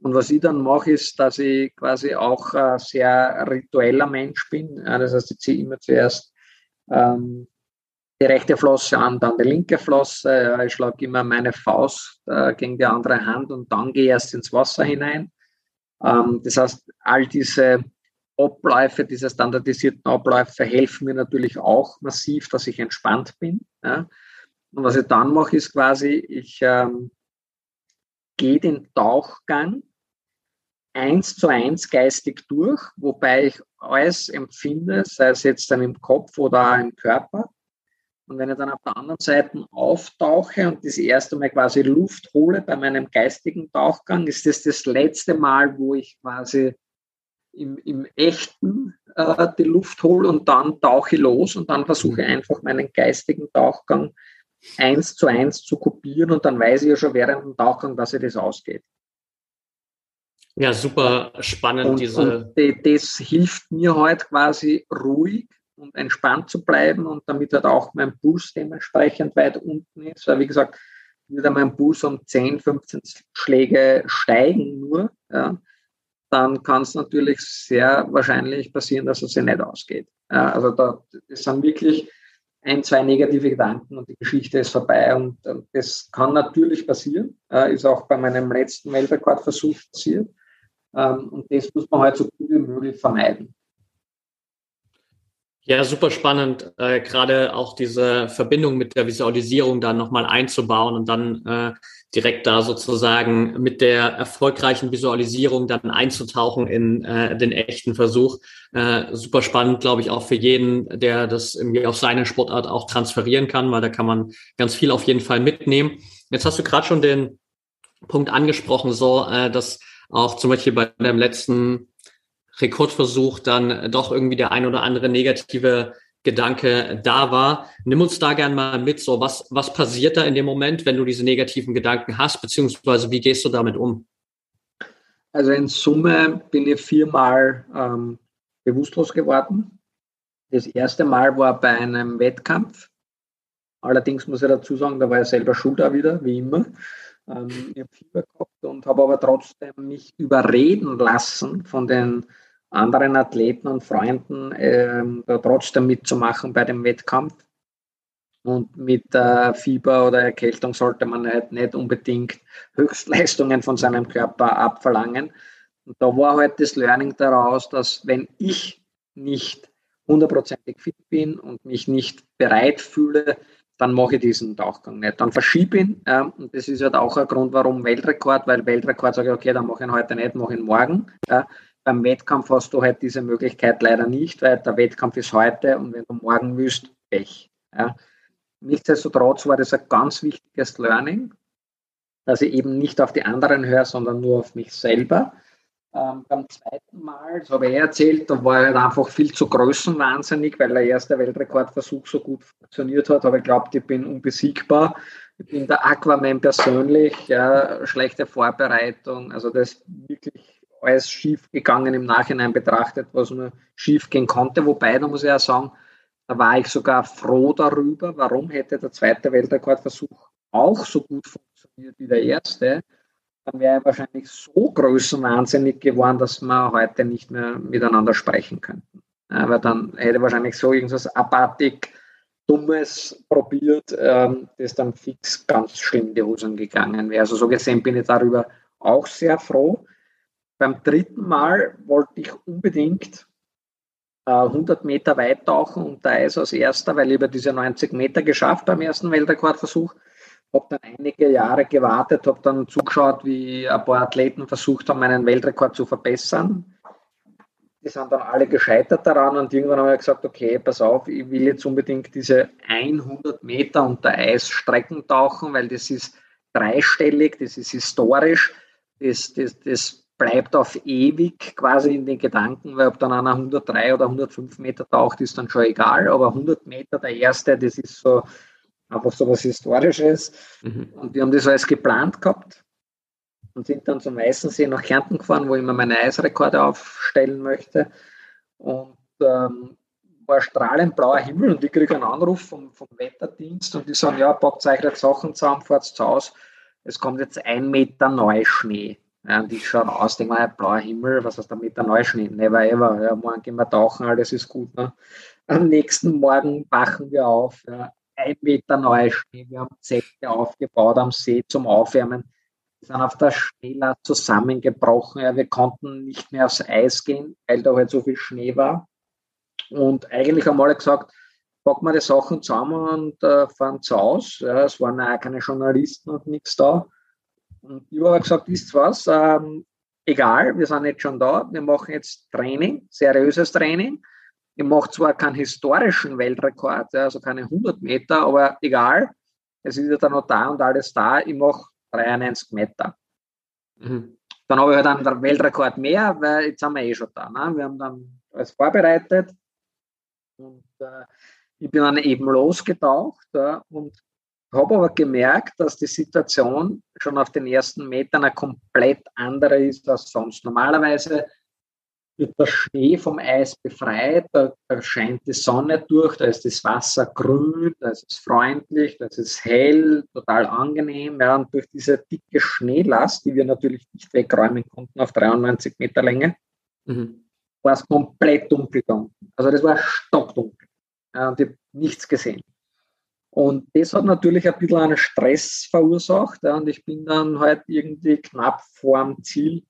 Und 0.03 0.15
was 0.15 0.31
ich 0.31 0.41
dann 0.41 0.61
mache, 0.61 0.93
ist, 0.93 1.19
dass 1.21 1.39
ich 1.39 1.75
quasi 1.77 2.15
auch 2.15 2.55
ein 2.55 2.79
sehr 2.79 3.47
ritueller 3.49 4.07
Mensch 4.07 4.49
bin. 4.51 4.77
Das 4.85 5.15
heißt, 5.15 5.31
ich 5.31 5.39
ziehe 5.39 5.63
immer 5.63 5.79
zuerst 5.79 6.33
ähm, 6.91 7.47
die 8.21 8.27
rechte 8.27 8.57
Flosse 8.57 8.99
an, 8.99 9.21
dann 9.21 9.39
die 9.39 9.45
linke 9.45 9.79
Flosse. 9.79 10.59
Ich 10.67 10.75
schlage 10.75 11.05
immer 11.05 11.23
meine 11.23 11.53
Faust 11.53 12.21
äh, 12.27 12.53
gegen 12.55 12.79
die 12.79 12.85
andere 12.85 13.25
Hand 13.25 13.53
und 13.53 13.71
dann 13.73 13.93
gehe 13.93 14.05
ich 14.05 14.11
erst 14.11 14.35
ins 14.35 14.53
Wasser 14.53 14.85
hinein. 14.85 15.31
Ähm, 16.05 16.41
das 16.43 16.57
heißt, 16.57 16.91
all 17.01 17.27
diese 17.27 17.85
Abläufe, 18.37 19.05
diese 19.05 19.31
standardisierten 19.31 20.05
Abläufe 20.05 20.65
helfen 20.65 21.05
mir 21.05 21.15
natürlich 21.15 21.59
auch 21.59 22.01
massiv, 22.01 22.49
dass 22.49 22.67
ich 22.67 22.81
entspannt 22.81 23.39
bin. 23.39 23.61
Ja. 23.85 24.09
Und 24.73 24.85
was 24.85 24.97
ich 24.97 25.07
dann 25.07 25.33
mache, 25.33 25.57
ist 25.57 25.73
quasi, 25.73 26.15
ich 26.15 26.59
ähm, 26.63 27.13
gehe 28.37 28.59
den 28.59 28.93
Tauchgang 28.95 29.83
eins 30.95 31.37
zu 31.37 31.49
eins 31.49 31.89
geistig 31.89 32.47
durch, 32.49 32.81
wobei 32.97 33.47
ich 33.47 33.61
alles 33.79 34.29
empfinde, 34.29 35.03
sei 35.07 35.31
es 35.31 35.43
jetzt 35.43 35.71
dann 35.71 35.83
im 35.83 36.01
Kopf 36.01 36.39
oder 36.39 36.79
im 36.79 36.95
Körper. 36.95 37.51
Und 38.27 38.39
wenn 38.39 38.51
ich 38.51 38.57
dann 38.57 38.71
auf 38.71 38.81
der 38.85 38.97
anderen 38.97 39.21
Seite 39.21 39.67
auftauche 39.73 40.69
und 40.69 40.85
das 40.85 40.97
erste 40.97 41.37
Mal 41.37 41.51
quasi 41.51 41.83
Luft 41.83 42.31
hole 42.33 42.63
bei 42.63 42.77
meinem 42.77 43.11
geistigen 43.11 43.71
Tauchgang, 43.73 44.27
ist 44.27 44.47
das 44.47 44.63
das 44.63 44.87
letzte 44.87 45.35
Mal, 45.35 45.77
wo 45.79 45.95
ich 45.95 46.19
quasi 46.21 46.75
im, 47.53 47.77
im 47.79 48.07
echten 48.17 48.95
äh, 49.17 49.49
die 49.59 49.65
Luft 49.65 50.03
hole 50.03 50.29
und 50.29 50.49
dann 50.49 50.81
tauche 50.81 51.17
ich 51.17 51.21
los 51.21 51.57
und 51.57 51.69
dann 51.69 51.85
versuche 51.85 52.23
ich 52.23 52.29
einfach 52.29 52.63
meinen 52.63 52.91
geistigen 52.93 53.49
Tauchgang 53.53 54.15
eins 54.79 55.15
zu 55.15 55.27
eins 55.27 55.63
zu 55.63 55.77
kopieren 55.77 56.31
und 56.31 56.45
dann 56.45 56.59
weiß 56.59 56.83
ich 56.83 56.89
ja 56.91 56.97
schon 56.97 57.15
während 57.15 57.45
dem 57.45 57.57
Tauchgang, 57.57 57.97
dass 57.97 58.11
sich 58.11 58.21
das 58.21 58.37
ausgeht. 58.37 58.85
Ja, 60.55 60.73
super 60.73 61.33
spannend. 61.41 61.91
Und, 61.91 62.01
diese 62.01 62.47
und 62.55 62.87
das 62.87 63.17
hilft 63.17 63.71
mir 63.71 63.97
halt 63.97 64.29
quasi 64.29 64.87
ruhig 64.93 65.49
und 65.77 65.95
entspannt 65.95 66.51
zu 66.51 66.65
bleiben 66.65 67.07
und 67.07 67.23
damit 67.27 67.53
halt 67.53 67.65
auch 67.65 67.95
mein 67.95 68.19
Puls 68.19 68.53
dementsprechend 68.53 69.35
weit 69.35 69.57
unten 69.57 70.07
ist. 70.07 70.27
Weil 70.27 70.39
wie 70.41 70.47
gesagt, 70.47 70.79
würde 71.29 71.51
mein 71.51 71.75
Puls 71.75 72.05
um 72.05 72.21
10, 72.27 72.61
15 72.61 73.01
Schläge 73.33 74.03
steigen 74.07 74.81
nur, 74.81 75.11
ja, 75.31 75.57
dann 76.31 76.63
kann 76.63 76.83
es 76.83 76.95
natürlich 76.95 77.41
sehr 77.41 78.07
wahrscheinlich 78.11 78.73
passieren, 78.73 79.07
dass 79.07 79.23
es 79.23 79.33
sich 79.33 79.43
nicht 79.43 79.61
ausgeht. 79.61 80.09
Ja, 80.31 80.53
also 80.53 80.71
da, 80.71 81.03
das 81.29 81.45
sind 81.45 81.63
wirklich 81.63 82.11
ein, 82.63 82.83
zwei 82.85 83.03
negative 83.03 83.51
Gedanken 83.51 83.99
und 83.99 84.09
die 84.09 84.17
Geschichte 84.17 84.59
ist 84.59 84.71
vorbei. 84.71 85.15
Und, 85.15 85.45
und 85.47 85.67
das 85.73 86.11
kann 86.13 86.33
natürlich 86.33 86.87
passieren, 86.87 87.39
ist 87.71 87.85
auch 87.85 88.07
bei 88.07 88.17
meinem 88.17 88.53
letzten 88.53 88.93
Weltrekordversuch 88.93 89.77
passiert. 89.93 90.29
Ähm, 90.97 91.29
und 91.29 91.47
das 91.51 91.69
muss 91.75 91.91
man 91.91 92.01
halt 92.01 92.17
so 92.17 92.25
gut 92.25 92.51
wie 92.51 92.59
möglich 92.59 93.01
vermeiden. 93.01 93.55
Ja, 95.65 95.85
super 95.85 96.11
spannend, 96.11 96.73
äh, 96.77 97.01
gerade 97.01 97.55
auch 97.55 97.77
diese 97.77 98.29
Verbindung 98.29 98.77
mit 98.77 98.97
der 98.97 99.07
Visualisierung 99.07 99.81
dann 99.81 99.97
nochmal 99.97 100.27
einzubauen 100.27 100.97
und 100.97 101.09
dann 101.09 101.47
äh, 101.47 101.73
direkt 102.17 102.49
da 102.49 102.63
sozusagen 102.63 103.63
mit 103.63 103.81
der 103.81 104.03
erfolgreichen 104.09 104.91
Visualisierung 104.91 105.69
dann 105.69 105.89
einzutauchen 105.89 106.67
in 106.67 107.05
äh, 107.05 107.39
den 107.39 107.53
echten 107.53 107.95
Versuch. 107.95 108.39
Äh, 108.73 109.15
super 109.15 109.41
spannend, 109.41 109.79
glaube 109.79 110.01
ich, 110.01 110.11
auch 110.11 110.27
für 110.27 110.35
jeden, 110.35 110.99
der 110.99 111.29
das 111.29 111.55
irgendwie 111.55 111.87
auf 111.87 111.97
seine 111.97 112.27
Sportart 112.27 112.67
auch 112.67 112.89
transferieren 112.89 113.47
kann, 113.47 113.71
weil 113.71 113.81
da 113.81 113.89
kann 113.89 114.07
man 114.07 114.33
ganz 114.59 114.75
viel 114.75 114.91
auf 114.91 115.05
jeden 115.05 115.21
Fall 115.21 115.39
mitnehmen. 115.39 115.99
Jetzt 116.31 116.45
hast 116.45 116.59
du 116.59 116.65
gerade 116.65 116.89
schon 116.89 117.03
den 117.03 117.39
Punkt 118.09 118.31
angesprochen, 118.31 118.93
so 118.93 119.27
äh, 119.31 119.49
dass 119.49 119.79
auch 120.13 120.37
zum 120.37 120.51
Beispiel 120.51 120.73
bei 120.73 120.87
dem 121.01 121.19
letzten 121.19 121.89
Rekordversuch 122.61 123.39
dann 123.39 123.91
doch 123.91 124.13
irgendwie 124.13 124.37
der 124.37 124.53
ein 124.53 124.67
oder 124.67 124.83
andere 124.83 125.09
negative 125.09 125.95
Gedanke 126.23 127.01
da 127.03 127.31
war. 127.33 127.71
Nimm 127.85 128.01
uns 128.01 128.19
da 128.19 128.35
gern 128.35 128.55
mal 128.55 128.79
mit, 128.79 129.01
so 129.01 129.21
was, 129.21 129.47
was 129.51 129.73
passiert 129.73 130.17
da 130.17 130.25
in 130.25 130.35
dem 130.35 130.45
Moment, 130.45 130.87
wenn 130.87 130.97
du 130.97 131.05
diese 131.05 131.25
negativen 131.25 131.75
Gedanken 131.75 132.19
hast, 132.19 132.41
beziehungsweise 132.41 133.11
wie 133.11 133.21
gehst 133.21 133.45
du 133.45 133.49
damit 133.49 133.77
um? 133.77 134.07
Also 135.33 135.51
in 135.53 135.67
Summe 135.67 136.43
bin 136.51 136.69
ich 136.69 136.81
viermal 136.81 137.65
ähm, 137.75 138.19
bewusstlos 138.65 139.13
geworden. 139.13 139.79
Das 140.51 140.67
erste 140.67 141.05
Mal 141.07 141.37
war 141.39 141.59
bei 141.59 141.71
einem 141.71 142.19
Wettkampf. 142.19 142.91
Allerdings 143.81 144.29
muss 144.29 144.43
ich 144.43 144.49
dazu 144.49 144.77
sagen, 144.77 145.01
da 145.01 145.09
war 145.09 145.23
ich 145.23 145.29
selber 145.29 145.55
schuld 145.55 145.81
auch 145.81 145.93
wieder, 145.93 146.23
wie 146.23 146.39
immer. 146.39 146.67
Ähm, 147.27 147.73
ich 147.75 147.81
habe 147.81 147.89
Fieber 147.91 148.25
und 148.73 148.87
habe 148.87 149.03
aber 149.03 149.21
trotzdem 149.21 149.73
mich 149.77 150.15
überreden 150.17 150.99
lassen 150.99 151.65
von 151.65 151.87
den 151.87 152.27
anderen 152.71 153.17
Athleten 153.17 153.69
und 153.69 153.85
Freunden, 153.85 154.53
ähm, 154.57 155.23
da 155.27 155.39
trotzdem 155.39 155.87
mitzumachen 155.87 156.53
bei 156.53 156.65
dem 156.65 156.83
Wettkampf. 156.83 157.35
Und 158.45 158.77
mit 158.77 159.15
äh, 159.15 159.55
Fieber 159.55 160.09
oder 160.09 160.23
Erkältung 160.23 160.75
sollte 160.75 161.07
man 161.07 161.27
halt 161.29 161.53
nicht 161.53 161.75
unbedingt 161.75 162.41
Höchstleistungen 162.75 163.63
von 163.63 163.77
seinem 163.77 164.09
Körper 164.09 164.57
abverlangen. 164.57 165.33
Und 165.85 165.97
da 166.01 166.07
war 166.07 166.37
halt 166.37 166.59
das 166.59 166.75
Learning 166.75 167.15
daraus, 167.17 167.69
dass 167.69 168.07
wenn 168.07 168.27
ich 168.39 168.83
nicht 169.15 169.71
hundertprozentig 170.09 170.81
fit 170.81 170.97
bin 171.09 171.39
und 171.39 171.65
mich 171.65 171.87
nicht 171.87 172.25
bereit 172.39 172.81
fühle, 172.81 173.37
dann 173.83 173.95
mache 173.95 174.15
ich 174.15 174.21
diesen 174.21 174.57
Tauchgang 174.57 175.01
nicht. 175.01 175.21
Dann 175.21 175.33
verschiebe 175.33 175.77
ich 175.77 175.83
ihn. 175.83 176.01
Ja, 176.07 176.33
und 176.39 176.55
das 176.55 176.69
ist 176.69 176.81
halt 176.83 176.95
auch 176.95 177.17
ein 177.17 177.27
Grund, 177.27 177.53
warum 177.53 177.83
Weltrekord, 177.83 178.47
weil 178.47 178.65
Weltrekord 178.65 179.17
sage 179.17 179.29
ich, 179.29 179.35
okay, 179.35 179.53
dann 179.53 179.67
mache 179.67 179.83
ich 179.83 179.89
ihn 179.89 179.93
heute 179.93 180.15
nicht, 180.15 180.37
mache 180.37 180.55
ich 180.55 180.61
ihn 180.61 180.65
morgen. 180.65 181.07
Beim 181.83 182.05
Wettkampf 182.05 182.49
hast 182.51 182.73
du 182.73 182.81
halt 182.81 183.03
diese 183.03 183.23
Möglichkeit 183.23 183.83
leider 183.83 184.07
nicht, 184.07 184.41
weil 184.41 184.59
der 184.59 184.77
Wettkampf 184.77 185.17
ist 185.17 185.33
heute 185.33 185.77
und 185.79 185.93
wenn 185.93 186.05
du 186.09 186.15
morgen 186.15 186.57
willst, 186.57 186.93
Pech. 187.11 187.51
Nichtsdestotrotz 188.61 189.49
war 189.49 189.57
das 189.57 189.75
ein 189.75 189.81
ganz 189.89 190.23
wichtiges 190.23 190.79
Learning, 190.79 191.35
dass 192.25 192.41
ich 192.41 192.53
eben 192.53 192.79
nicht 192.79 193.01
auf 193.01 193.13
die 193.13 193.25
anderen 193.25 193.67
höre, 193.67 193.85
sondern 193.85 194.21
nur 194.21 194.39
auf 194.39 194.55
mich 194.55 194.73
selber. 194.73 195.33
Ähm, 195.95 196.25
beim 196.27 196.49
zweiten 196.49 197.03
Mal, 197.03 197.41
das 197.41 197.51
habe 197.51 197.69
ich 197.69 197.75
erzählt, 197.75 198.31
da 198.31 198.43
war 198.43 198.61
ich 198.61 198.67
halt 198.69 198.77
einfach 198.77 199.09
viel 199.11 199.31
zu 199.31 199.47
größenwahnsinnig, 199.47 200.59
weil 200.59 200.71
der 200.71 200.85
erste 200.85 201.19
Weltrekordversuch 201.19 202.07
so 202.07 202.21
gut 202.21 202.45
funktioniert 202.45 203.11
hat, 203.11 203.27
aber 203.27 203.39
ich 203.39 203.45
glaubt, 203.45 203.75
ich 203.75 203.85
bin 203.85 204.07
unbesiegbar. 204.07 204.97
Ich 205.37 205.47
bin 205.47 205.67
der 205.67 205.85
Aquaman 205.85 206.41
persönlich, 206.41 207.29
ja, 207.29 207.87
schlechte 207.87 208.25
Vorbereitung, 208.27 209.33
also 209.33 209.51
das 209.51 209.73
ist 209.73 209.85
wirklich 209.87 210.63
alles 210.81 211.11
schief 211.11 211.51
gegangen 211.51 211.95
im 211.95 212.07
Nachhinein 212.07 212.53
betrachtet, 212.53 213.09
was 213.13 213.31
nur 213.31 213.53
schief 213.75 214.09
gehen 214.09 214.27
konnte. 214.27 214.65
Wobei, 214.65 214.99
da 214.99 215.07
muss 215.07 215.25
ich 215.25 215.31
auch 215.31 215.39
sagen, 215.39 215.73
da 216.27 216.39
war 216.39 216.59
ich 216.59 216.69
sogar 216.69 217.05
froh 217.05 217.53
darüber, 217.53 218.17
warum 218.17 218.51
hätte 218.51 218.79
der 218.79 218.93
zweite 218.93 219.31
Weltrekordversuch 219.31 220.31
auch 220.51 220.85
so 220.85 221.03
gut 221.03 221.27
funktioniert 221.27 221.99
wie 221.99 222.07
der 222.07 222.23
erste 222.23 222.83
dann 223.45 223.61
wäre 223.61 223.75
er 223.75 223.85
wahrscheinlich 223.85 224.29
so 224.29 224.71
größenwahnsinnig 224.71 225.81
geworden, 225.81 226.19
dass 226.19 226.41
wir 226.43 226.73
heute 226.73 227.05
nicht 227.05 227.31
mehr 227.31 227.59
miteinander 227.59 228.15
sprechen 228.15 228.61
könnten. 228.61 229.03
Weil 229.29 229.61
dann 229.61 229.95
hätte 229.97 230.19
er 230.19 230.23
wahrscheinlich 230.23 230.57
so 230.57 230.73
irgendwas 230.73 231.07
abartig 231.07 231.93
Dummes 232.47 233.25
probiert, 233.29 233.97
ähm, 233.99 234.49
das 234.59 234.75
dann 234.75 234.93
fix 234.95 235.47
ganz 235.47 235.79
schlimm 235.79 236.09
in 236.09 236.15
die 236.15 236.23
Hosen 236.23 236.57
gegangen 236.57 237.09
wäre. 237.09 237.21
Also 237.21 237.37
so 237.37 237.49
gesehen 237.49 237.83
bin 237.83 237.97
ich 237.97 238.07
darüber 238.07 238.47
auch 238.79 239.07
sehr 239.07 239.39
froh. 239.39 239.85
Beim 240.59 240.83
dritten 240.83 241.27
Mal 241.27 241.77
wollte 241.87 242.21
ich 242.21 242.33
unbedingt 242.47 243.27
100 244.25 244.85
Meter 244.85 245.17
weit 245.17 245.47
tauchen 245.47 245.83
unter 245.85 246.11
Eis 246.11 246.39
als 246.39 246.53
erster, 246.53 246.95
weil 246.95 247.09
ich 247.09 247.15
über 247.17 247.29
diese 247.29 247.53
90 247.53 247.93
Meter 247.93 248.23
geschafft 248.23 248.67
beim 248.67 248.81
ersten 248.81 249.11
Weltrekordversuch. 249.11 249.95
Habe 250.55 250.67
dann 250.69 250.81
einige 250.83 251.31
Jahre 251.31 251.65
gewartet, 251.65 252.27
habe 252.27 252.41
dann 252.43 252.69
zugeschaut, 252.69 253.25
wie 253.25 253.69
ein 253.69 253.85
paar 253.85 254.03
Athleten 254.03 254.47
versucht 254.47 254.89
haben, 254.89 255.01
meinen 255.01 255.25
Weltrekord 255.25 255.75
zu 255.75 255.87
verbessern. 255.87 256.65
Die 257.81 257.89
sind 257.89 258.13
dann 258.13 258.21
alle 258.23 258.47
gescheitert 258.47 259.07
daran 259.07 259.37
und 259.37 259.53
irgendwann 259.53 259.81
habe 259.81 259.93
ich 259.93 259.99
gesagt, 259.99 260.25
okay, 260.25 260.59
pass 260.59 260.81
auf, 260.81 261.09
ich 261.09 261.29
will 261.31 261.43
jetzt 261.43 261.65
unbedingt 261.67 262.15
diese 262.15 262.51
100 262.69 263.43
Meter 263.43 263.85
unter 263.85 264.11
Eis 264.11 264.49
Strecken 264.49 265.07
tauchen, 265.07 265.53
weil 265.53 265.69
das 265.69 265.91
ist 265.91 266.15
dreistellig, 266.53 267.39
das 267.41 267.57
ist 267.57 267.71
historisch, 267.71 268.55
das, 269.01 269.33
das, 269.33 269.59
das 269.59 270.03
bleibt 270.17 270.55
auf 270.55 270.81
ewig 270.85 271.57
quasi 271.57 271.97
in 271.97 272.07
den 272.07 272.19
Gedanken, 272.19 272.77
weil 272.77 272.87
ob 272.87 272.99
dann 272.99 273.13
einer 273.13 273.33
103 273.33 273.95
oder 273.95 274.05
105 274.05 274.59
Meter 274.59 274.89
taucht, 274.89 275.21
ist 275.21 275.37
dann 275.37 275.49
schon 275.49 275.65
egal, 275.65 276.07
aber 276.09 276.29
100 276.29 276.67
Meter 276.67 276.99
der 277.01 277.17
erste, 277.17 277.59
das 277.59 277.79
ist 277.79 277.97
so 277.97 278.23
einfach 278.93 279.13
so 279.13 279.29
was 279.29 279.43
Historisches. 279.43 280.33
Mhm. 280.63 280.93
Und 280.95 281.15
wir 281.15 281.23
haben 281.23 281.33
das 281.33 281.47
alles 281.47 281.67
geplant 281.67 282.21
gehabt 282.21 282.65
und 283.55 283.67
sind 283.67 283.87
dann 283.87 284.01
zum 284.01 284.17
Weißensee 284.17 284.67
nach 284.67 284.83
Kärnten 284.83 285.19
gefahren, 285.19 285.49
wo 285.49 285.55
ich 285.55 285.63
mir 285.63 285.73
meine 285.73 285.99
Eisrekorde 285.99 286.63
aufstellen 286.63 287.41
möchte. 287.41 287.91
Und 288.59 288.97
ähm, 289.21 289.77
war 290.27 290.41
strahlend 290.41 290.97
blauer 290.97 291.19
Himmel 291.19 291.55
und 291.55 291.65
ich 291.65 291.73
kriege 291.73 291.95
einen 291.95 292.05
Anruf 292.05 292.41
vom, 292.41 292.73
vom 292.73 292.89
Wetterdienst 292.97 293.75
und 293.77 293.89
die 293.89 293.95
sagen, 293.95 294.19
ja, 294.19 294.33
packt 294.33 294.67
euch 294.67 294.83
jetzt 294.83 295.01
Sachen 295.01 295.35
zusammen, 295.35 295.63
fahrt 295.63 295.85
zu 295.85 296.05
Hause, 296.05 296.33
es 296.85 296.99
kommt 296.99 297.21
jetzt 297.21 297.45
ein 297.45 297.71
Meter 297.71 298.09
Neuschnee. 298.09 298.99
Ja, 299.29 299.41
und 299.41 299.53
ich 299.53 299.69
schaue 299.69 299.89
aus, 299.89 300.17
denke 300.17 300.35
mal, 300.35 300.49
blauer 300.49 300.79
Himmel, 300.79 301.23
was 301.23 301.39
hast 301.39 301.51
du 301.51 301.57
mit 301.57 301.77
der 301.77 301.85
Neuschnee? 301.85 302.29
Never 302.29 302.65
ever. 302.65 303.01
Ja, 303.03 303.15
morgen 303.15 303.43
gehen 303.43 303.55
wir 303.55 303.71
tauchen, 303.71 304.07
alles 304.07 304.33
ist 304.33 304.49
gut. 304.49 304.75
Ne? 304.75 304.93
Am 305.47 305.69
nächsten 305.69 306.19
Morgen 306.19 306.67
wachen 306.71 307.11
wir 307.13 307.27
auf. 307.27 307.63
Ja, 307.69 307.93
ein 308.17 308.37
Meter 308.41 308.77
Neuschnee. 308.77 309.47
Wir 309.49 309.61
haben 309.61 309.77
Zelte 309.81 310.29
aufgebaut 310.29 310.99
am 310.99 311.11
See 311.11 311.43
zum 311.49 311.67
Aufwärmen. 311.67 312.25
Wir 312.81 312.87
sind 312.89 312.97
auf 312.97 313.17
der 313.17 313.31
Schneelast 313.31 314.01
zusammengebrochen. 314.05 315.23
Ja, 315.23 315.37
wir 315.37 315.47
konnten 315.47 316.05
nicht 316.05 316.33
mehr 316.33 316.47
aufs 316.47 316.61
Eis 316.61 317.05
gehen, 317.05 317.37
weil 317.47 317.63
da 317.63 317.75
halt 317.75 317.91
so 317.91 318.01
viel 318.01 318.17
Schnee 318.17 318.57
war. 318.57 318.89
Und 319.71 320.11
eigentlich 320.11 320.47
haben 320.47 320.61
alle 320.61 320.75
gesagt, 320.75 321.13
packen 321.65 321.87
wir 321.87 321.93
die 321.93 322.01
Sachen 322.01 322.43
zusammen 322.43 322.89
und 322.89 323.23
äh, 323.23 323.49
fahren 323.49 323.83
zu 323.83 323.97
Hause. 323.97 324.47
Ja, 324.47 324.65
es 324.65 324.81
waren 324.81 325.01
auch 325.01 325.21
keine 325.21 325.39
Journalisten 325.39 326.11
und 326.11 326.27
nichts 326.27 326.57
da. 326.57 326.87
Und 327.61 327.87
ich 327.91 328.01
habe 328.01 328.21
gesagt, 328.21 328.49
ist 328.49 328.75
was, 328.75 329.07
ähm, 329.07 329.65
egal, 330.05 330.59
wir 330.59 330.67
sind 330.67 330.85
jetzt 330.85 331.03
schon 331.03 331.19
da, 331.19 331.49
wir 331.51 331.63
machen 331.63 331.93
jetzt 331.93 332.31
Training, 332.33 332.87
seriöses 332.91 333.53
Training. 333.53 334.03
Ich 334.55 334.65
mache 334.65 334.91
zwar 334.91 335.15
keinen 335.15 335.35
historischen 335.35 336.19
Weltrekord, 336.19 336.95
also 336.95 337.21
keine 337.21 337.43
100 337.43 337.81
Meter, 337.81 338.23
aber 338.23 338.59
egal, 338.61 339.11
es 339.63 339.77
ist 339.77 339.89
ja 339.89 339.97
dann 339.97 340.13
noch 340.13 340.27
da 340.27 340.49
und 340.49 340.61
alles 340.61 340.93
da, 340.93 341.21
ich 341.21 341.35
mache 341.35 341.71
93 341.93 342.53
Meter. 342.53 342.97
Mhm. 343.77 344.19
Dann 344.49 344.61
habe 344.61 344.73
ich 344.73 344.85
halt 344.85 345.07
einen 345.07 345.23
Weltrekord 345.23 345.79
mehr, 345.79 346.17
weil 346.21 346.47
jetzt 346.47 346.61
sind 346.61 346.75
wir 346.75 346.83
eh 346.83 346.95
schon 346.95 347.09
da. 347.15 347.31
Ne? 347.31 347.57
Wir 347.57 347.65
haben 347.65 347.79
dann 347.79 348.21
alles 348.33 348.51
vorbereitet 348.51 349.31
und 350.37 350.65
äh, 350.81 351.05
ich 351.59 351.71
bin 351.71 351.83
dann 351.83 351.97
eben 351.97 352.25
losgetaucht 352.25 353.29
ja, 353.33 353.65
und 353.71 353.97
habe 354.53 354.75
aber 354.75 354.89
gemerkt, 354.91 355.59
dass 355.59 355.77
die 355.77 355.87
Situation 355.87 356.83
schon 357.01 357.17
auf 357.17 357.31
den 357.31 357.47
ersten 357.47 357.89
Metern 357.89 358.25
eine 358.25 358.35
komplett 358.35 359.07
andere 359.15 359.57
ist 359.65 359.89
als 359.89 360.11
sonst. 360.11 360.45
Normalerweise 360.45 361.27
wird 362.23 362.39
der 362.39 362.47
Schnee 362.47 362.97
vom 362.97 363.19
Eis 363.19 363.57
befreit, 363.57 364.27
da, 364.33 364.53
da, 364.69 364.81
scheint 364.81 365.27
die 365.27 365.33
Sonne 365.33 365.85
durch, 365.87 366.17
da 366.17 366.27
ist 366.27 366.45
das 366.45 366.63
Wasser 366.65 367.07
grün, 367.07 367.75
da 367.81 367.91
ist 367.91 368.07
es 368.09 368.19
freundlich, 368.19 368.97
da 368.99 369.07
ist 369.07 369.19
es 369.19 369.45
hell, 369.45 370.05
total 370.15 370.47
angenehm. 370.47 371.21
Ja, 371.21 371.37
und 371.37 371.53
durch 371.53 371.67
diese 371.73 371.99
dicke 372.11 372.41
Schneelast, 372.41 373.25
die 373.25 373.35
wir 373.35 373.45
natürlich 373.45 373.87
nicht 373.93 374.13
wegräumen 374.15 374.65
konnten 374.69 375.01
auf 375.01 375.13
93 375.13 375.75
Meter 375.79 376.03
Länge, 376.03 376.37
mhm. 376.85 377.25
war 377.63 377.73
es 377.73 377.87
komplett 377.87 378.51
dunkel 378.51 378.83
da 378.87 378.95
unten. 378.95 379.33
Also 379.37 379.51
das 379.51 379.63
war 379.63 379.79
stockdunkel. 379.79 380.69
Ja, 381.15 381.29
und 381.29 381.41
ich 381.41 381.49
habe 381.49 381.59
nichts 381.73 382.09
gesehen. 382.09 382.43
Und 383.31 383.67
das 383.75 383.95
hat 383.95 384.05
natürlich 384.05 384.47
ein 384.47 384.59
bisschen 384.59 384.79
einen 384.79 384.97
Stress 384.97 385.67
verursacht. 385.71 386.41
Ja, 386.43 386.57
und 386.57 386.69
ich 386.69 386.85
bin 386.85 387.05
dann 387.05 387.39
halt 387.39 387.63
irgendwie 387.67 388.19
knapp 388.19 388.63
vorm 388.75 389.23
Ziel 389.23 389.65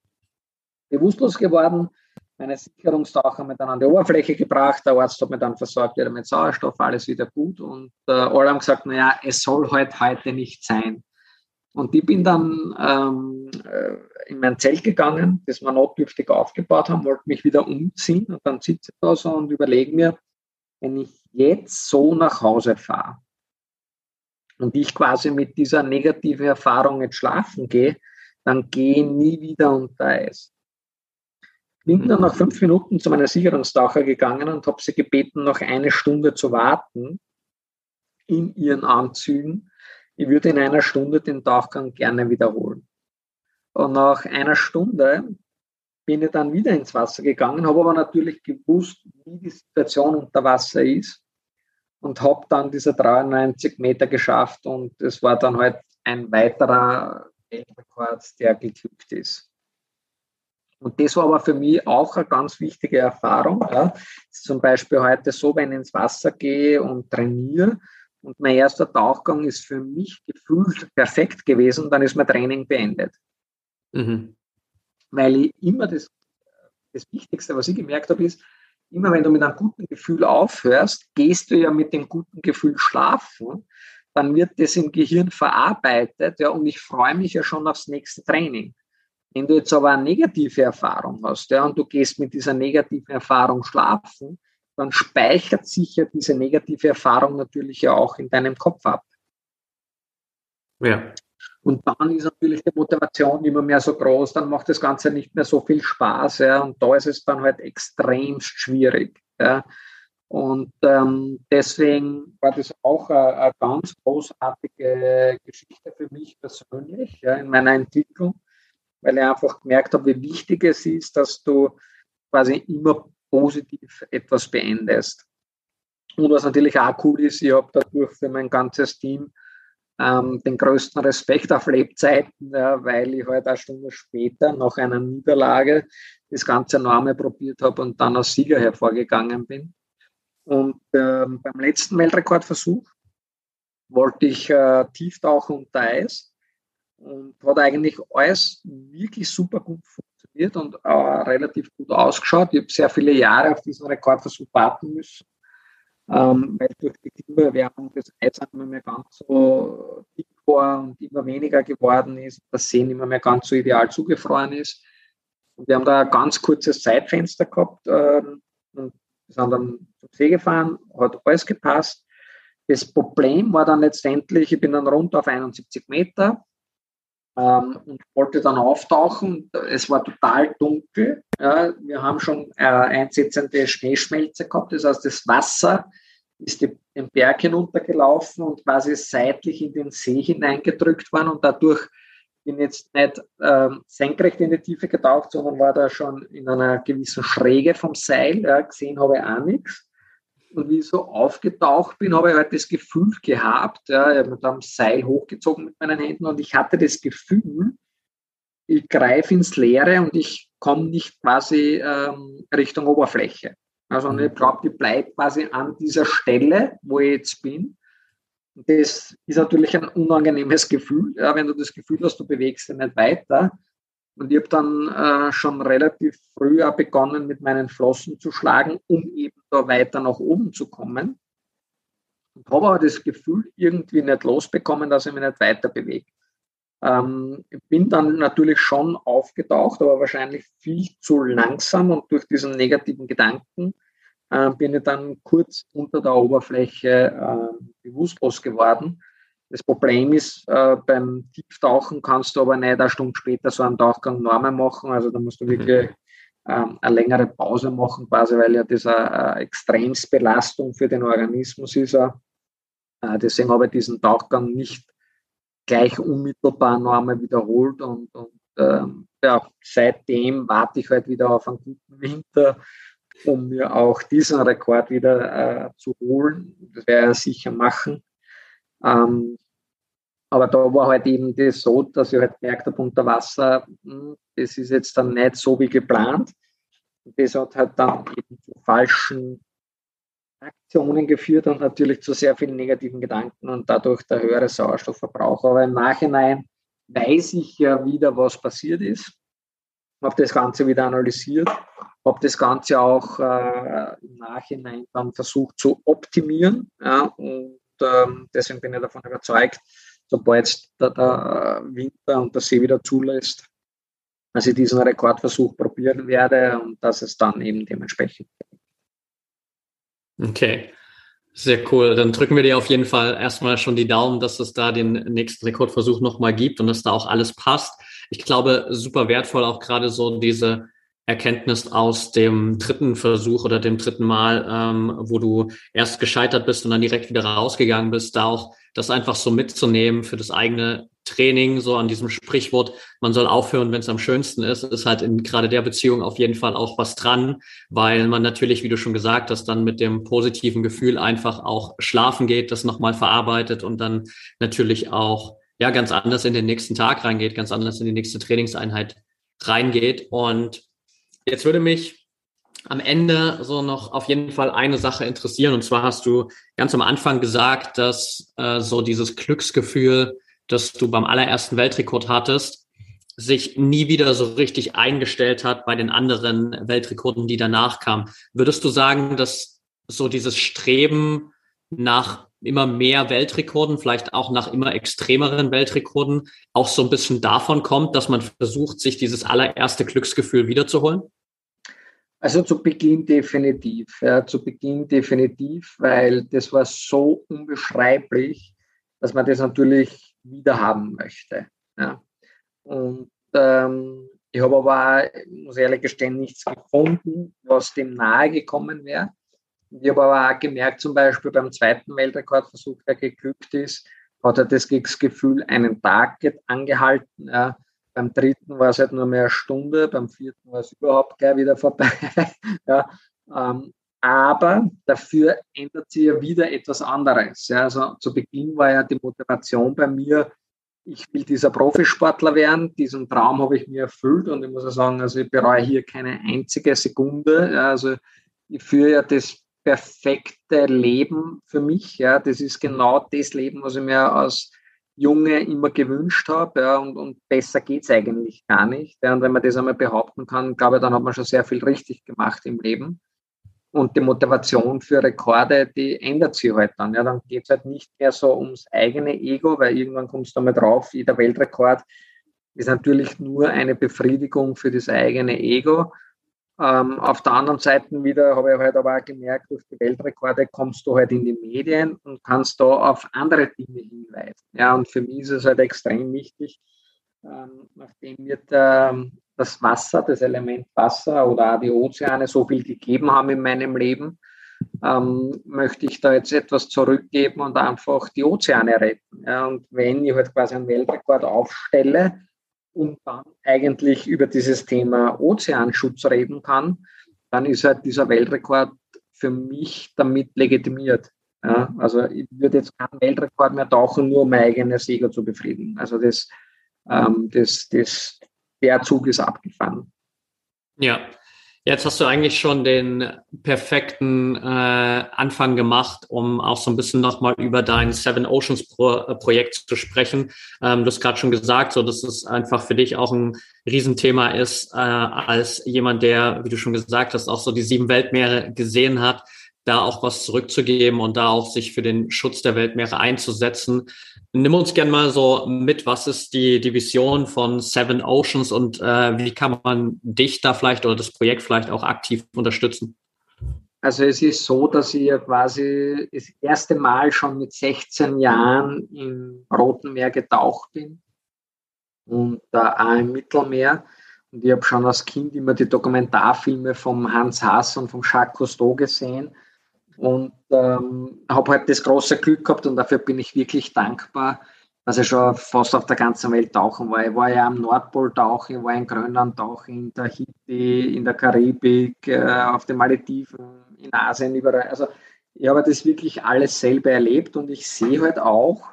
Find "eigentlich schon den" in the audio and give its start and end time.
512.06-513.12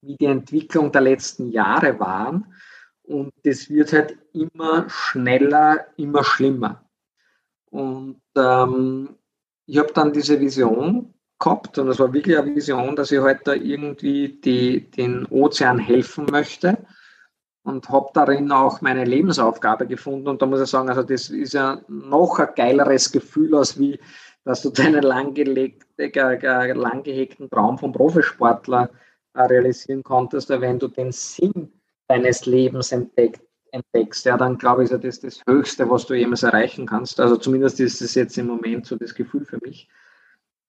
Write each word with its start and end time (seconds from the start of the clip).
wie 0.00 0.16
die 0.16 0.26
Entwicklung 0.26 0.92
der 0.92 1.02
letzten 1.02 1.50
Jahre 1.50 1.98
waren. 1.98 2.54
Und 3.02 3.32
das 3.44 3.68
wird 3.68 3.92
halt 3.92 4.16
immer 4.32 4.88
schneller, 4.88 5.86
immer 5.96 6.24
schlimmer. 6.24 6.84
Und 7.70 8.20
ähm, 8.36 9.16
ich 9.66 9.78
habe 9.78 9.92
dann 9.92 10.12
diese 10.12 10.40
Vision 10.40 11.12
gehabt 11.38 11.78
und 11.78 11.88
es 11.88 11.98
war 11.98 12.12
wirklich 12.12 12.38
eine 12.38 12.54
Vision, 12.54 12.96
dass 12.96 13.10
ich 13.10 13.20
heute 13.20 13.52
halt 13.52 13.64
irgendwie 13.64 14.40
die, 14.40 14.90
den 14.90 15.26
Ozean 15.26 15.78
helfen 15.78 16.26
möchte 16.30 16.78
und 17.62 17.88
habe 17.88 18.08
darin 18.14 18.50
auch 18.52 18.80
meine 18.80 19.04
Lebensaufgabe 19.04 19.86
gefunden. 19.86 20.28
Und 20.28 20.40
da 20.40 20.46
muss 20.46 20.60
ich 20.60 20.70
sagen, 20.70 20.88
also 20.88 21.02
das 21.02 21.30
ist 21.30 21.52
ja 21.52 21.80
noch 21.88 22.38
ein 22.38 22.48
geileres 22.54 23.10
Gefühl, 23.10 23.54
als 23.56 23.78
wie, 23.78 23.98
dass 24.44 24.62
du 24.62 24.70
deinen 24.70 25.02
lang 25.02 25.34
gehegten 25.34 27.50
Traum 27.50 27.76
vom 27.76 27.92
Profisportler 27.92 28.90
äh, 29.34 29.42
realisieren 29.42 30.04
konntest, 30.04 30.48
wenn 30.48 30.78
du 30.78 30.88
den 30.88 31.12
Sinn 31.12 31.72
deines 32.06 32.46
Lebens 32.46 32.92
entdeckt, 32.92 33.42
entdeckst, 33.76 34.24
ja, 34.24 34.36
dann 34.36 34.58
glaube 34.58 34.84
ich, 34.84 34.90
ist 34.90 35.04
das 35.04 35.20
das 35.20 35.42
Höchste, 35.46 35.88
was 35.88 36.06
du 36.06 36.14
jemals 36.14 36.42
erreichen 36.42 36.86
kannst. 36.86 37.20
Also 37.20 37.36
zumindest 37.36 37.80
ist 37.80 38.00
es 38.00 38.14
jetzt 38.14 38.36
im 38.38 38.46
Moment 38.46 38.86
so 38.86 38.96
das 38.96 39.14
Gefühl 39.14 39.44
für 39.44 39.58
mich. 39.62 39.88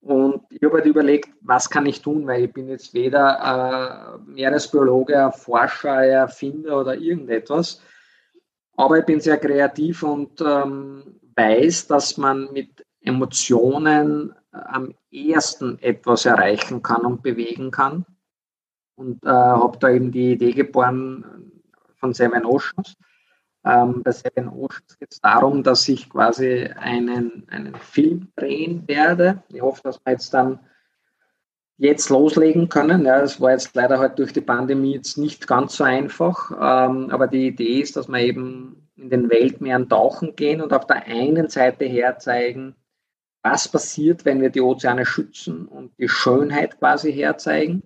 Und 0.00 0.42
ich 0.50 0.62
habe 0.62 0.74
halt 0.74 0.86
überlegt, 0.86 1.30
was 1.40 1.68
kann 1.68 1.86
ich 1.86 2.02
tun, 2.02 2.26
weil 2.26 2.44
ich 2.44 2.52
bin 2.52 2.68
jetzt 2.68 2.94
weder 2.94 4.20
äh, 4.24 4.30
Meeresbiologe, 4.30 5.32
Forscher, 5.36 6.04
Erfinder 6.04 6.80
oder 6.80 6.96
irgendetwas. 6.96 7.82
Aber 8.76 8.98
ich 8.98 9.04
bin 9.04 9.20
sehr 9.20 9.38
kreativ 9.38 10.04
und 10.04 10.40
ähm, 10.40 11.02
weiß, 11.34 11.88
dass 11.88 12.16
man 12.16 12.52
mit 12.52 12.84
Emotionen 13.00 14.32
äh, 14.52 14.56
am 14.56 14.94
ehesten 15.10 15.78
etwas 15.80 16.26
erreichen 16.26 16.82
kann 16.82 17.04
und 17.04 17.22
bewegen 17.22 17.70
kann. 17.72 18.06
Und 18.94 19.24
äh, 19.24 19.28
habe 19.28 19.78
da 19.78 19.90
eben 19.90 20.12
die 20.12 20.32
Idee 20.32 20.52
geboren, 20.52 21.24
von 21.98 22.14
Seven 22.14 22.44
Oceans. 22.44 22.96
Ähm, 23.64 24.02
bei 24.02 24.12
Seven 24.12 24.48
Oceans 24.48 24.98
geht 24.98 25.12
es 25.12 25.20
darum, 25.20 25.62
dass 25.62 25.88
ich 25.88 26.08
quasi 26.08 26.64
einen, 26.64 27.46
einen 27.48 27.74
Film 27.74 28.28
drehen 28.36 28.86
werde. 28.86 29.42
Ich 29.48 29.60
hoffe, 29.60 29.82
dass 29.84 30.00
wir 30.04 30.12
jetzt 30.12 30.32
dann 30.32 30.60
jetzt 31.76 32.08
loslegen 32.10 32.68
können. 32.68 33.04
Ja, 33.04 33.20
es 33.20 33.40
war 33.40 33.52
jetzt 33.52 33.74
leider 33.74 33.98
halt 33.98 34.18
durch 34.18 34.32
die 34.32 34.40
Pandemie 34.40 34.94
jetzt 34.94 35.16
nicht 35.16 35.46
ganz 35.46 35.76
so 35.76 35.84
einfach. 35.84 36.50
Ähm, 36.50 37.10
aber 37.10 37.28
die 37.28 37.48
Idee 37.48 37.80
ist, 37.80 37.96
dass 37.96 38.08
wir 38.08 38.18
eben 38.20 38.88
in 38.96 39.10
den 39.10 39.30
Weltmeeren 39.30 39.88
tauchen 39.88 40.34
gehen 40.34 40.60
und 40.60 40.72
auf 40.72 40.86
der 40.86 41.06
einen 41.06 41.48
Seite 41.48 41.84
herzeigen, 41.84 42.74
was 43.42 43.68
passiert, 43.68 44.24
wenn 44.24 44.40
wir 44.40 44.50
die 44.50 44.60
Ozeane 44.60 45.06
schützen 45.06 45.66
und 45.66 45.92
die 45.98 46.08
Schönheit 46.08 46.78
quasi 46.78 47.12
herzeigen 47.12 47.82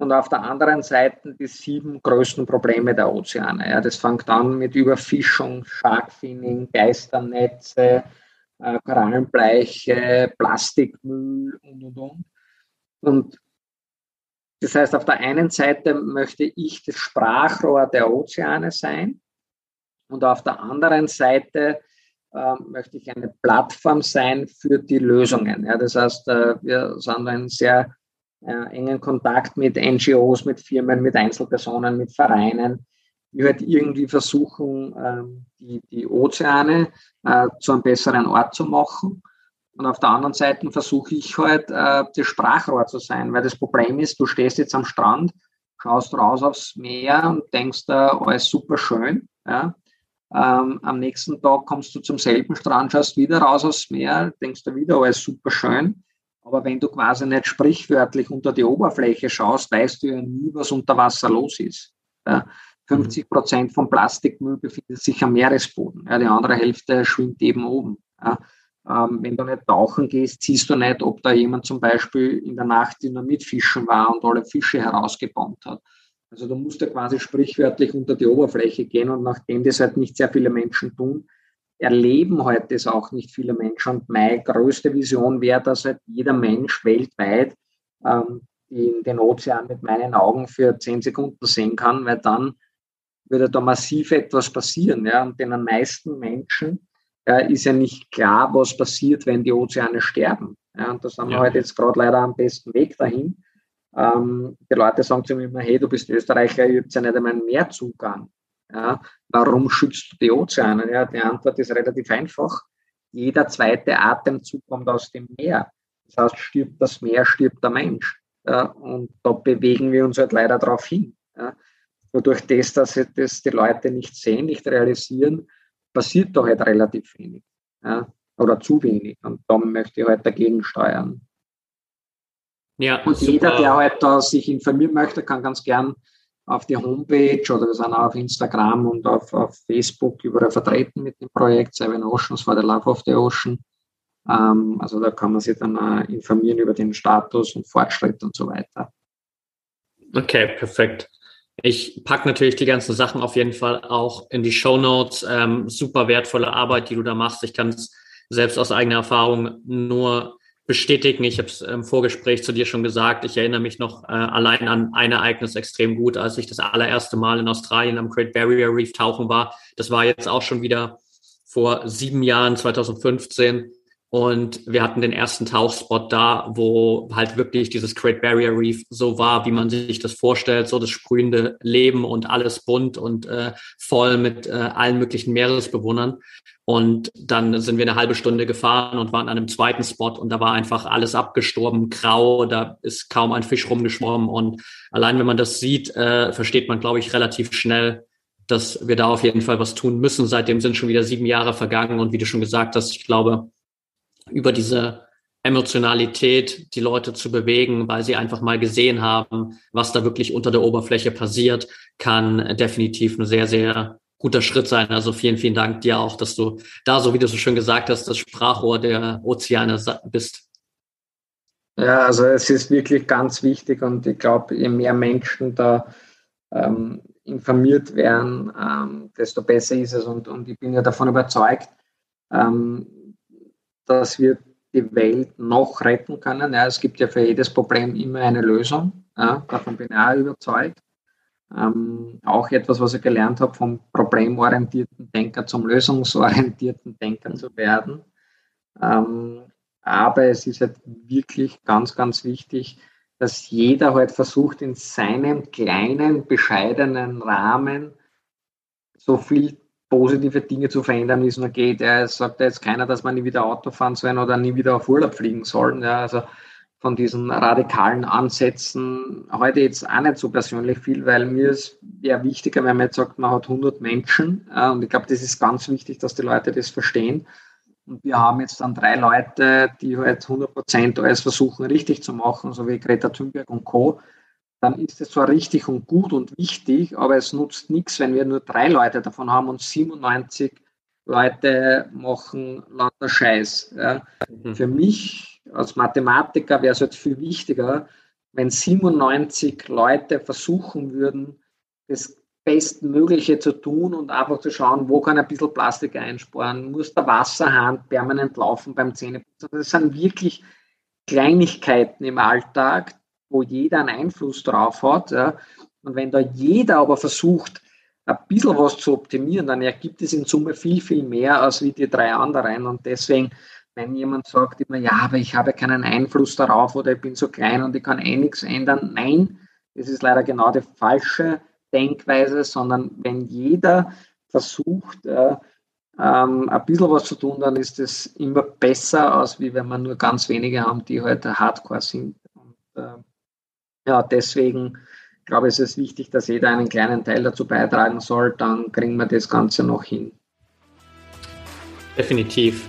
und 0.00 0.12
auf 0.12 0.30
der 0.30 0.42
anderen 0.42 0.82
Seite 0.82 1.34
die 1.34 1.46
sieben 1.46 2.00
größten 2.02 2.46
Probleme 2.46 2.94
der 2.94 3.12
Ozeane. 3.12 3.68
Ja, 3.68 3.82
das 3.82 3.96
fängt 3.96 4.28
an 4.30 4.56
mit 4.56 4.74
Überfischung, 4.74 5.62
Sharkfinning, 5.66 6.70
Geisternetze, 6.72 8.02
äh, 8.60 8.78
Korallenbleiche, 8.82 10.32
Plastikmüll 10.38 11.60
und 11.62 11.84
und 11.84 11.98
und. 11.98 12.24
Und 13.02 13.40
das 14.60 14.74
heißt, 14.74 14.94
auf 14.94 15.04
der 15.04 15.20
einen 15.20 15.50
Seite 15.50 15.94
möchte 15.94 16.44
ich 16.44 16.82
das 16.82 16.96
Sprachrohr 16.96 17.86
der 17.86 18.10
Ozeane 18.10 18.70
sein 18.70 19.20
und 20.08 20.24
auf 20.24 20.42
der 20.42 20.60
anderen 20.60 21.08
Seite 21.08 21.80
äh, 22.32 22.54
möchte 22.66 22.96
ich 22.96 23.14
eine 23.14 23.34
Plattform 23.42 24.00
sein 24.00 24.48
für 24.48 24.78
die 24.78 24.98
Lösungen. 24.98 25.66
Ja, 25.66 25.76
das 25.76 25.94
heißt, 25.94 26.26
äh, 26.28 26.54
wir 26.62 26.94
sind 27.00 27.28
ein 27.28 27.50
sehr 27.50 27.94
äh, 28.42 28.76
engen 28.76 29.00
Kontakt 29.00 29.56
mit 29.56 29.76
NGOs, 29.76 30.44
mit 30.44 30.60
Firmen, 30.60 31.02
mit 31.02 31.16
Einzelpersonen, 31.16 31.96
mit 31.96 32.14
Vereinen, 32.14 32.86
die 33.32 33.44
halt 33.44 33.62
irgendwie 33.62 34.08
versuchen, 34.08 34.94
ähm, 34.98 35.46
die, 35.58 35.80
die 35.90 36.06
Ozeane 36.06 36.88
äh, 37.24 37.48
zu 37.60 37.72
einem 37.72 37.82
besseren 37.82 38.26
Ort 38.26 38.54
zu 38.54 38.64
machen. 38.64 39.22
Und 39.76 39.86
auf 39.86 40.00
der 40.00 40.10
anderen 40.10 40.34
Seite 40.34 40.70
versuche 40.70 41.14
ich 41.14 41.36
halt, 41.38 41.70
äh, 41.70 42.04
das 42.14 42.26
Sprachrohr 42.26 42.86
zu 42.86 42.98
sein, 42.98 43.32
weil 43.32 43.42
das 43.42 43.56
Problem 43.56 43.98
ist, 43.98 44.18
du 44.18 44.26
stehst 44.26 44.58
jetzt 44.58 44.74
am 44.74 44.84
Strand, 44.84 45.32
schaust 45.80 46.12
raus 46.14 46.42
aufs 46.42 46.76
Meer 46.76 47.28
und 47.28 47.42
denkst, 47.54 47.84
äh, 47.88 47.92
alles 47.92 48.46
super 48.46 48.76
schön. 48.76 49.28
Ja? 49.46 49.74
Ähm, 50.34 50.80
am 50.82 50.98
nächsten 50.98 51.40
Tag 51.40 51.66
kommst 51.66 51.94
du 51.94 52.00
zum 52.00 52.18
selben 52.18 52.54
Strand, 52.56 52.92
schaust 52.92 53.16
wieder 53.16 53.38
raus 53.38 53.64
aufs 53.64 53.90
Meer, 53.90 54.32
denkst 54.40 54.64
du 54.64 54.74
wieder, 54.74 54.96
alles 54.96 55.22
super 55.22 55.50
schön. 55.50 56.02
Aber 56.50 56.64
wenn 56.64 56.80
du 56.80 56.88
quasi 56.88 57.26
nicht 57.26 57.46
sprichwörtlich 57.46 58.28
unter 58.28 58.52
die 58.52 58.64
Oberfläche 58.64 59.30
schaust, 59.30 59.70
weißt 59.70 60.02
du 60.02 60.06
ja 60.08 60.20
nie, 60.20 60.50
was 60.52 60.72
unter 60.72 60.96
Wasser 60.96 61.30
los 61.30 61.60
ist. 61.60 61.92
Ja, 62.26 62.44
50 62.88 63.30
Prozent 63.30 63.72
vom 63.72 63.88
Plastikmüll 63.88 64.56
befindet 64.56 65.00
sich 65.00 65.22
am 65.22 65.32
Meeresboden. 65.32 66.06
Ja, 66.10 66.18
die 66.18 66.26
andere 66.26 66.56
Hälfte 66.56 67.04
schwimmt 67.04 67.40
eben 67.40 67.64
oben. 67.64 67.98
Ja, 68.20 68.38
ähm, 68.88 69.20
wenn 69.22 69.36
du 69.36 69.44
nicht 69.44 69.64
tauchen 69.64 70.08
gehst, 70.08 70.42
siehst 70.42 70.68
du 70.68 70.74
nicht, 70.74 71.02
ob 71.04 71.22
da 71.22 71.30
jemand 71.30 71.66
zum 71.66 71.78
Beispiel 71.78 72.38
in 72.38 72.56
der 72.56 72.64
Nacht 72.64 73.04
in 73.04 73.14
der 73.14 73.22
Mitfischen 73.22 73.86
war 73.86 74.12
und 74.12 74.24
alle 74.24 74.44
Fische 74.44 74.82
herausgebombt 74.82 75.64
hat. 75.66 75.80
Also 76.32 76.48
du 76.48 76.56
musst 76.56 76.80
ja 76.80 76.88
quasi 76.88 77.20
sprichwörtlich 77.20 77.94
unter 77.94 78.16
die 78.16 78.26
Oberfläche 78.26 78.86
gehen 78.86 79.08
und 79.08 79.22
nachdem 79.22 79.62
das 79.62 79.78
halt 79.78 79.96
nicht 79.96 80.16
sehr 80.16 80.28
viele 80.28 80.50
Menschen 80.50 80.96
tun, 80.96 81.28
erleben 81.80 82.44
heute 82.44 82.74
das 82.74 82.86
auch 82.86 83.10
nicht 83.10 83.30
viele 83.30 83.54
Menschen. 83.54 83.96
Und 83.96 84.08
meine 84.08 84.42
größte 84.42 84.92
Vision 84.92 85.40
wäre, 85.40 85.62
dass 85.62 85.86
halt 85.86 85.98
jeder 86.06 86.34
Mensch 86.34 86.84
weltweit 86.84 87.54
ähm, 88.04 88.42
den, 88.68 89.18
Ozean 89.18 89.66
mit 89.66 89.82
meinen 89.82 90.14
Augen 90.14 90.46
für 90.46 90.78
zehn 90.78 91.02
Sekunden 91.02 91.44
sehen 91.44 91.74
kann, 91.74 92.04
weil 92.04 92.18
dann 92.18 92.52
würde 93.28 93.50
da 93.50 93.60
massiv 93.60 94.12
etwas 94.12 94.50
passieren. 94.50 95.06
Ja? 95.06 95.22
Und 95.22 95.40
den 95.40 95.48
meisten 95.64 96.18
Menschen 96.18 96.86
äh, 97.24 97.50
ist 97.52 97.64
ja 97.64 97.72
nicht 97.72 98.10
klar, 98.12 98.52
was 98.52 98.76
passiert, 98.76 99.26
wenn 99.26 99.42
die 99.42 99.52
Ozeane 99.52 100.00
sterben. 100.00 100.56
Ja? 100.76 100.92
Und 100.92 101.04
da 101.04 101.08
sind 101.08 101.30
ja. 101.30 101.30
wir 101.30 101.38
heute 101.38 101.44
halt 101.44 101.54
jetzt 101.54 101.74
gerade 101.74 101.98
leider 101.98 102.18
am 102.18 102.36
besten 102.36 102.74
Weg 102.74 102.96
dahin. 102.98 103.42
Ähm, 103.96 104.56
die 104.70 104.74
Leute 104.74 105.02
sagen 105.02 105.24
zu 105.24 105.34
mir 105.34 105.44
immer, 105.44 105.60
hey, 105.60 105.78
du 105.78 105.88
bist 105.88 106.10
Österreicher, 106.10 106.66
ihr 106.66 106.82
habt 106.82 106.94
ja 106.94 107.00
nicht 107.00 107.16
einmal 107.16 107.32
einen 107.32 107.46
Meerzugang. 107.46 108.28
Ja? 108.72 109.00
Warum 109.28 109.70
schützt 109.70 110.12
du 110.12 110.16
die 110.20 110.30
Ozeane? 110.30 110.90
Ja, 110.90 111.04
die 111.04 111.20
Antwort 111.20 111.58
ist 111.58 111.74
relativ 111.74 112.10
einfach. 112.10 112.62
Jeder 113.12 113.48
zweite 113.48 113.98
Atemzug 113.98 114.64
kommt 114.66 114.88
aus 114.88 115.10
dem 115.10 115.28
Meer. 115.36 115.70
Das 116.06 116.16
heißt, 116.16 116.38
stirbt 116.38 116.80
das 116.80 117.00
Meer, 117.00 117.24
stirbt 117.24 117.62
der 117.62 117.70
Mensch. 117.70 118.20
Ja? 118.46 118.62
Und 118.62 119.10
da 119.22 119.32
bewegen 119.32 119.92
wir 119.92 120.04
uns 120.04 120.18
halt 120.18 120.32
leider 120.32 120.58
darauf 120.58 120.84
hin. 120.84 121.16
Ja? 121.36 121.56
Nur 122.12 122.22
durch 122.22 122.46
das, 122.46 122.72
dass 122.72 123.00
das 123.14 123.42
die 123.42 123.50
Leute 123.50 123.90
nicht 123.90 124.16
sehen, 124.16 124.46
nicht 124.46 124.66
realisieren, 124.66 125.48
passiert 125.92 126.36
doch 126.36 126.46
halt 126.46 126.60
relativ 126.62 127.14
wenig. 127.18 127.44
Ja? 127.82 128.12
Oder 128.36 128.58
zu 128.60 128.82
wenig. 128.82 129.18
Und 129.22 129.42
da 129.46 129.58
möchte 129.58 130.00
ich 130.00 130.06
halt 130.06 130.24
dagegen 130.24 130.62
steuern. 130.62 131.20
Ja, 132.78 133.04
und 133.04 133.16
super. 133.16 133.32
jeder, 133.32 133.56
der 133.58 133.74
halt 133.74 134.02
da 134.02 134.22
sich 134.22 134.48
informieren 134.48 134.94
möchte, 134.94 135.22
kann 135.22 135.42
ganz 135.42 135.62
gern 135.62 135.94
auf 136.50 136.66
die 136.66 136.76
Homepage 136.76 137.52
oder 137.52 137.66
wir 137.66 137.74
sind 137.74 137.92
auch 137.92 138.06
auf 138.06 138.14
Instagram 138.14 138.86
und 138.86 139.06
auf, 139.06 139.32
auf 139.32 139.56
Facebook 139.66 140.22
überall 140.24 140.50
vertreten 140.50 141.02
mit 141.02 141.20
dem 141.20 141.28
Projekt 141.32 141.74
Seven 141.74 142.02
Oceans 142.02 142.42
for 142.42 142.56
the 142.56 142.66
Love 142.66 142.88
of 142.90 143.02
the 143.06 143.14
Ocean. 143.14 143.58
Ähm, 144.28 144.78
also 144.80 145.00
da 145.00 145.10
kann 145.10 145.32
man 145.32 145.40
sich 145.40 145.58
dann 145.58 145.76
äh, 145.76 146.12
informieren 146.12 146.58
über 146.58 146.74
den 146.74 146.92
Status 146.92 147.54
und 147.54 147.68
Fortschritt 147.68 148.22
und 148.22 148.34
so 148.34 148.48
weiter. 148.48 148.92
Okay, 150.14 150.48
perfekt. 150.58 151.08
Ich 151.62 152.02
packe 152.04 152.26
natürlich 152.26 152.56
die 152.56 152.66
ganzen 152.66 152.94
Sachen 152.94 153.20
auf 153.20 153.36
jeden 153.36 153.52
Fall 153.52 153.84
auch 153.84 154.28
in 154.30 154.42
die 154.42 154.52
Show 154.52 154.76
Notes. 154.76 155.24
Ähm, 155.28 155.68
super 155.68 156.08
wertvolle 156.08 156.52
Arbeit, 156.52 156.90
die 156.90 156.96
du 156.96 157.02
da 157.02 157.14
machst. 157.14 157.44
Ich 157.44 157.54
kann 157.54 157.68
es 157.68 157.94
selbst 158.28 158.58
aus 158.58 158.72
eigener 158.72 158.96
Erfahrung 158.96 159.60
nur 159.66 160.39
bestätigen. 160.70 161.24
Ich 161.24 161.38
habe 161.38 161.48
es 161.48 161.62
im 161.62 161.82
Vorgespräch 161.82 162.44
zu 162.44 162.52
dir 162.52 162.64
schon 162.64 162.84
gesagt. 162.84 163.24
Ich 163.24 163.36
erinnere 163.36 163.58
mich 163.58 163.80
noch 163.80 164.04
äh, 164.04 164.12
allein 164.12 164.68
an 164.68 164.92
ein 164.94 165.10
Ereignis 165.10 165.56
extrem 165.56 165.96
gut, 165.96 166.16
als 166.16 166.38
ich 166.38 166.46
das 166.46 166.60
allererste 166.60 167.16
Mal 167.16 167.40
in 167.40 167.48
Australien 167.48 167.98
am 167.98 168.08
Great 168.08 168.32
Barrier 168.32 168.68
Reef 168.72 168.92
tauchen 168.92 169.28
war. 169.28 169.52
Das 169.74 169.90
war 169.90 170.04
jetzt 170.04 170.28
auch 170.28 170.42
schon 170.42 170.62
wieder 170.62 171.00
vor 171.44 171.88
sieben 171.88 172.22
Jahren, 172.22 172.56
2015. 172.56 173.72
Und 174.12 174.66
wir 174.66 174.82
hatten 174.82 175.00
den 175.00 175.12
ersten 175.12 175.46
Tauchspot 175.46 176.12
da, 176.12 176.50
wo 176.56 177.08
halt 177.14 177.36
wirklich 177.36 177.70
dieses 177.70 177.94
Great 177.94 178.20
Barrier 178.20 178.50
Reef 178.50 178.82
so 178.90 179.18
war, 179.18 179.46
wie 179.46 179.52
man 179.52 179.70
sich 179.70 180.00
das 180.00 180.14
vorstellt, 180.14 180.68
so 180.68 180.80
das 180.80 180.90
sprühende 180.90 181.56
Leben 181.62 182.04
und 182.04 182.28
alles 182.28 182.64
bunt 182.64 182.98
und 182.98 183.26
äh, 183.26 183.52
voll 183.78 184.18
mit 184.18 184.48
äh, 184.48 184.50
allen 184.50 184.98
möglichen 184.98 185.32
Meeresbewohnern. 185.32 186.18
Und 186.64 187.12
dann 187.14 187.60
sind 187.60 187.78
wir 187.78 187.84
eine 187.84 187.94
halbe 187.94 188.16
Stunde 188.16 188.46
gefahren 188.46 188.98
und 188.98 189.12
waren 189.12 189.28
an 189.28 189.36
einem 189.36 189.48
zweiten 189.48 189.84
Spot 189.84 190.10
und 190.10 190.28
da 190.28 190.40
war 190.40 190.52
einfach 190.52 190.86
alles 190.86 191.14
abgestorben, 191.14 191.88
grau, 191.88 192.46
da 192.46 192.78
ist 192.82 193.10
kaum 193.10 193.32
ein 193.32 193.44
Fisch 193.44 193.70
rumgeschwommen. 193.70 194.28
Und 194.28 194.60
allein 194.90 195.20
wenn 195.20 195.26
man 195.26 195.36
das 195.36 195.60
sieht, 195.60 195.94
äh, 195.94 196.32
versteht 196.32 196.68
man, 196.68 196.80
glaube 196.80 196.98
ich, 196.98 197.12
relativ 197.12 197.52
schnell, 197.52 198.06
dass 198.48 198.88
wir 198.88 198.96
da 198.96 199.06
auf 199.06 199.22
jeden 199.22 199.40
Fall 199.40 199.60
was 199.60 199.76
tun 199.76 200.00
müssen. 200.00 200.26
Seitdem 200.26 200.60
sind 200.60 200.76
schon 200.76 200.88
wieder 200.88 201.04
sieben 201.04 201.26
Jahre 201.26 201.54
vergangen 201.54 202.00
und 202.00 202.12
wie 202.12 202.18
du 202.18 202.26
schon 202.26 202.40
gesagt 202.40 202.74
hast, 202.74 202.90
ich 202.90 203.04
glaube, 203.04 203.50
über 204.30 204.52
diese 204.52 205.06
Emotionalität 205.42 206.74
die 206.74 206.80
Leute 206.80 207.14
zu 207.14 207.30
bewegen, 207.30 207.88
weil 207.88 208.02
sie 208.02 208.16
einfach 208.16 208.42
mal 208.42 208.58
gesehen 208.58 209.00
haben, 209.00 209.58
was 209.72 209.92
da 209.92 210.04
wirklich 210.04 210.34
unter 210.34 210.50
der 210.50 210.60
Oberfläche 210.60 211.10
passiert, 211.10 211.66
kann 211.98 212.56
definitiv 212.56 213.18
ein 213.18 213.24
sehr, 213.24 213.46
sehr 213.46 213.98
guter 214.18 214.42
Schritt 214.42 214.68
sein. 214.68 214.88
Also 214.90 215.12
vielen, 215.12 215.38
vielen 215.38 215.54
Dank 215.54 215.80
dir 215.80 215.98
auch, 215.98 216.16
dass 216.16 216.36
du 216.36 216.60
da, 216.84 217.00
so 217.00 217.14
wie 217.14 217.18
du 217.18 217.26
so 217.26 217.38
schön 217.38 217.54
gesagt 217.54 217.88
hast, 217.88 218.06
das 218.06 218.18
Sprachrohr 218.18 218.78
der 218.78 219.20
Ozeane 219.24 219.82
bist. 220.04 220.46
Ja, 221.76 222.00
also 222.00 222.26
es 222.26 222.50
ist 222.50 222.70
wirklich 222.70 223.06
ganz 223.06 223.42
wichtig 223.42 223.80
und 223.80 224.06
ich 224.06 224.18
glaube, 224.18 224.54
je 224.54 224.68
mehr 224.68 224.92
Menschen 224.92 225.54
da 225.54 225.86
ähm, 226.52 227.00
informiert 227.24 227.94
werden, 227.94 228.52
ähm, 228.60 229.10
desto 229.16 229.42
besser 229.42 229.76
ist 229.76 229.94
es. 229.94 230.04
Und, 230.04 230.28
und 230.28 230.48
ich 230.48 230.58
bin 230.58 230.74
ja 230.74 230.82
davon 230.82 231.08
überzeugt, 231.08 231.70
ähm, 232.30 232.86
dass 233.90 234.18
wir 234.18 234.38
die 234.72 234.94
Welt 234.94 235.38
noch 235.38 235.80
retten 235.80 236.20
können. 236.20 236.54
Ja, 236.54 236.66
es 236.66 236.80
gibt 236.80 237.00
ja 237.00 237.08
für 237.08 237.20
jedes 237.20 237.50
Problem 237.52 237.96
immer 237.96 238.20
eine 238.20 238.40
Lösung. 238.40 239.04
Ja, 239.16 239.44
davon 239.48 239.76
bin 239.76 239.88
ich 239.90 239.96
auch 239.96 240.14
überzeugt. 240.14 240.80
Ähm, 241.56 242.20
auch 242.24 242.50
etwas, 242.52 242.78
was 242.78 242.94
ich 242.94 243.02
gelernt 243.02 243.40
habe, 243.40 243.54
vom 243.54 243.80
problemorientierten 243.92 245.10
Denker 245.10 245.46
zum 245.46 245.66
lösungsorientierten 245.66 246.96
Denker 246.98 247.34
zu 247.34 247.54
werden. 247.56 248.04
Ähm, 248.80 249.42
aber 249.82 250.24
es 250.24 250.46
ist 250.46 250.60
halt 250.60 250.76
wirklich 250.84 251.64
ganz, 251.64 251.96
ganz 251.96 252.24
wichtig, 252.24 252.78
dass 253.18 253.50
jeder 253.50 253.94
halt 253.94 254.12
versucht, 254.12 254.62
in 254.62 254.74
seinem 254.74 255.50
kleinen, 255.50 256.26
bescheidenen 256.26 257.20
Rahmen 257.20 257.92
so 258.96 259.16
viel 259.16 259.59
positive 259.90 260.40
Dinge 260.40 260.70
zu 260.70 260.82
verändern, 260.82 261.22
wie 261.22 261.26
es 261.26 261.36
nur 261.36 261.50
geht. 261.50 261.82
Es 261.82 262.16
sagt 262.16 262.40
ja 262.40 262.46
jetzt 262.46 262.62
keiner, 262.62 262.86
dass 262.86 263.02
man 263.02 263.16
nie 263.16 263.24
wieder 263.24 263.44
Auto 263.44 263.70
fahren 263.70 263.96
soll 263.96 264.16
oder 264.16 264.36
nie 264.38 264.54
wieder 264.54 264.76
auf 264.76 264.88
Urlaub 264.88 265.14
fliegen 265.14 265.44
soll. 265.44 265.82
Ja, 265.82 266.00
also 266.00 266.22
von 266.78 266.96
diesen 266.96 267.30
radikalen 267.30 268.06
Ansätzen 268.06 269.26
heute 269.30 269.60
jetzt 269.60 269.86
auch 269.86 270.00
nicht 270.00 270.16
so 270.16 270.30
persönlich 270.30 270.78
viel, 270.78 271.04
weil 271.04 271.26
mir 271.26 271.50
ist 271.50 271.78
ja 272.00 272.22
wichtiger, 272.24 272.64
wenn 272.64 272.78
man 272.78 272.86
jetzt 272.86 272.96
sagt, 272.96 273.18
man 273.18 273.32
hat 273.32 273.50
100 273.50 273.82
Menschen. 273.82 274.48
Und 274.48 274.82
ich 274.82 274.88
glaube, 274.88 275.06
das 275.06 275.20
ist 275.20 275.38
ganz 275.38 275.68
wichtig, 275.68 275.98
dass 275.98 276.14
die 276.14 276.22
Leute 276.22 276.52
das 276.52 276.70
verstehen. 276.70 277.26
Und 277.86 278.02
wir 278.04 278.16
haben 278.18 278.40
jetzt 278.40 278.60
dann 278.60 278.74
drei 278.74 278.94
Leute, 278.94 279.72
die 279.82 279.98
halt 279.98 280.22
100 280.22 280.54
Prozent 280.54 280.98
alles 280.98 281.20
versuchen, 281.20 281.66
richtig 281.66 282.02
zu 282.02 282.14
machen, 282.14 282.52
so 282.54 282.66
wie 282.66 282.78
Greta 282.78 283.10
Thunberg 283.10 283.50
und 283.50 283.64
Co 283.64 284.00
dann 284.60 284.78
ist 284.78 285.00
es 285.00 285.10
zwar 285.10 285.28
richtig 285.28 285.68
und 285.68 285.86
gut 285.86 286.12
und 286.12 286.36
wichtig, 286.36 286.96
aber 286.96 287.16
es 287.16 287.32
nutzt 287.32 287.70
nichts, 287.70 287.98
wenn 287.98 288.14
wir 288.14 288.24
nur 288.24 288.40
drei 288.40 288.68
Leute 288.68 289.00
davon 289.00 289.30
haben 289.30 289.48
und 289.48 289.62
97 289.62 290.52
Leute 291.06 291.88
machen 291.92 292.62
lauter 292.70 293.08
Scheiß. 293.08 293.74
Ja. 293.76 294.02
Mhm. 294.28 294.54
Für 294.54 294.66
mich 294.66 295.42
als 295.52 295.76
Mathematiker 295.76 296.62
wäre 296.62 296.72
es 296.72 296.80
jetzt 296.80 296.96
viel 296.96 297.18
wichtiger, 297.18 297.88
wenn 298.32 298.50
97 298.50 299.68
Leute 299.68 300.20
versuchen 300.20 300.92
würden, 300.92 301.42
das 301.88 302.16
Bestmögliche 302.44 303.38
zu 303.38 303.52
tun 303.52 303.94
und 303.94 304.10
einfach 304.10 304.38
zu 304.38 304.50
schauen, 304.50 304.88
wo 304.88 305.00
kann 305.00 305.18
ein 305.18 305.26
bisschen 305.26 305.52
Plastik 305.52 305.96
einsparen, 305.96 306.70
muss 306.70 306.94
der 306.94 307.06
Wasserhahn 307.06 307.86
permanent 307.88 308.36
laufen 308.36 308.74
beim 308.74 308.94
Zähneputzen. 308.94 309.48
Das 309.50 309.70
sind 309.70 309.94
wirklich 309.94 310.44
Kleinigkeiten 311.06 312.04
im 312.04 312.18
Alltag, 312.18 312.94
wo 313.30 313.42
jeder 313.42 313.80
einen 313.80 313.88
Einfluss 313.88 314.42
drauf 314.42 314.82
hat. 314.82 315.12
Ja. 315.12 315.36
Und 315.82 315.94
wenn 315.94 316.10
da 316.10 316.20
jeder 316.20 316.78
aber 316.78 316.96
versucht, 316.96 317.62
ein 318.04 318.18
bisschen 318.28 318.58
was 318.58 318.76
zu 318.76 318.92
optimieren, 318.92 319.46
dann 319.46 319.62
ergibt 319.62 320.02
es 320.02 320.12
in 320.12 320.24
Summe 320.24 320.54
viel, 320.54 320.80
viel 320.80 321.02
mehr 321.02 321.40
als 321.40 321.62
wie 321.62 321.72
die 321.72 321.88
drei 321.88 322.12
anderen. 322.12 322.66
Und 322.66 322.84
deswegen, 322.84 323.30
wenn 323.74 323.94
jemand 323.94 324.26
sagt 324.26 324.60
immer, 324.60 324.78
ja, 324.78 324.92
aber 325.02 325.16
ich 325.16 325.34
habe 325.34 325.52
keinen 325.52 325.84
Einfluss 325.84 326.36
darauf 326.36 326.74
oder 326.74 326.92
ich 326.92 327.00
bin 327.00 327.14
so 327.14 327.28
klein 327.28 327.62
und 327.62 327.74
ich 327.76 327.82
kann 327.82 327.98
eh 327.98 328.16
nichts 328.16 328.42
ändern, 328.42 328.90
nein, 328.94 329.38
das 329.74 329.88
ist 329.88 330.02
leider 330.02 330.22
genau 330.22 330.50
die 330.50 330.62
falsche 330.76 331.40
Denkweise, 331.72 332.42
sondern 332.44 332.90
wenn 332.98 333.22
jeder 333.22 333.92
versucht, 334.28 335.06
äh, 335.06 335.36
ähm, 335.98 336.48
ein 336.48 336.64
bisschen 336.64 336.90
was 336.90 337.04
zu 337.04 337.14
tun, 337.14 337.40
dann 337.40 337.56
ist 337.56 337.78
es 337.78 338.06
immer 338.06 338.42
besser, 338.42 339.14
als 339.14 339.38
wie 339.38 339.52
wenn 339.52 339.68
man 339.68 339.82
nur 339.82 339.96
ganz 339.96 340.28
wenige 340.28 340.62
haben, 340.62 340.84
die 340.84 341.00
heute 341.00 341.28
halt 341.28 341.40
hardcore 341.40 341.80
sind. 341.80 342.16
Und, 342.34 342.56
äh, 342.74 342.94
ja, 343.86 344.02
deswegen 344.02 344.78
glaube 345.26 345.48
ich, 345.48 345.52
ist 345.52 345.60
es 345.60 345.78
wichtig, 345.78 346.10
dass 346.10 346.28
jeder 346.28 346.48
einen 346.48 346.68
kleinen 346.68 347.04
Teil 347.04 347.22
dazu 347.22 347.46
beitragen 347.46 348.00
soll, 348.00 348.34
dann 348.36 348.70
kriegen 348.72 348.96
wir 348.96 349.06
das 349.06 349.28
Ganze 349.28 349.62
noch 349.62 349.84
hin. 349.84 350.12
Definitiv. 351.96 352.66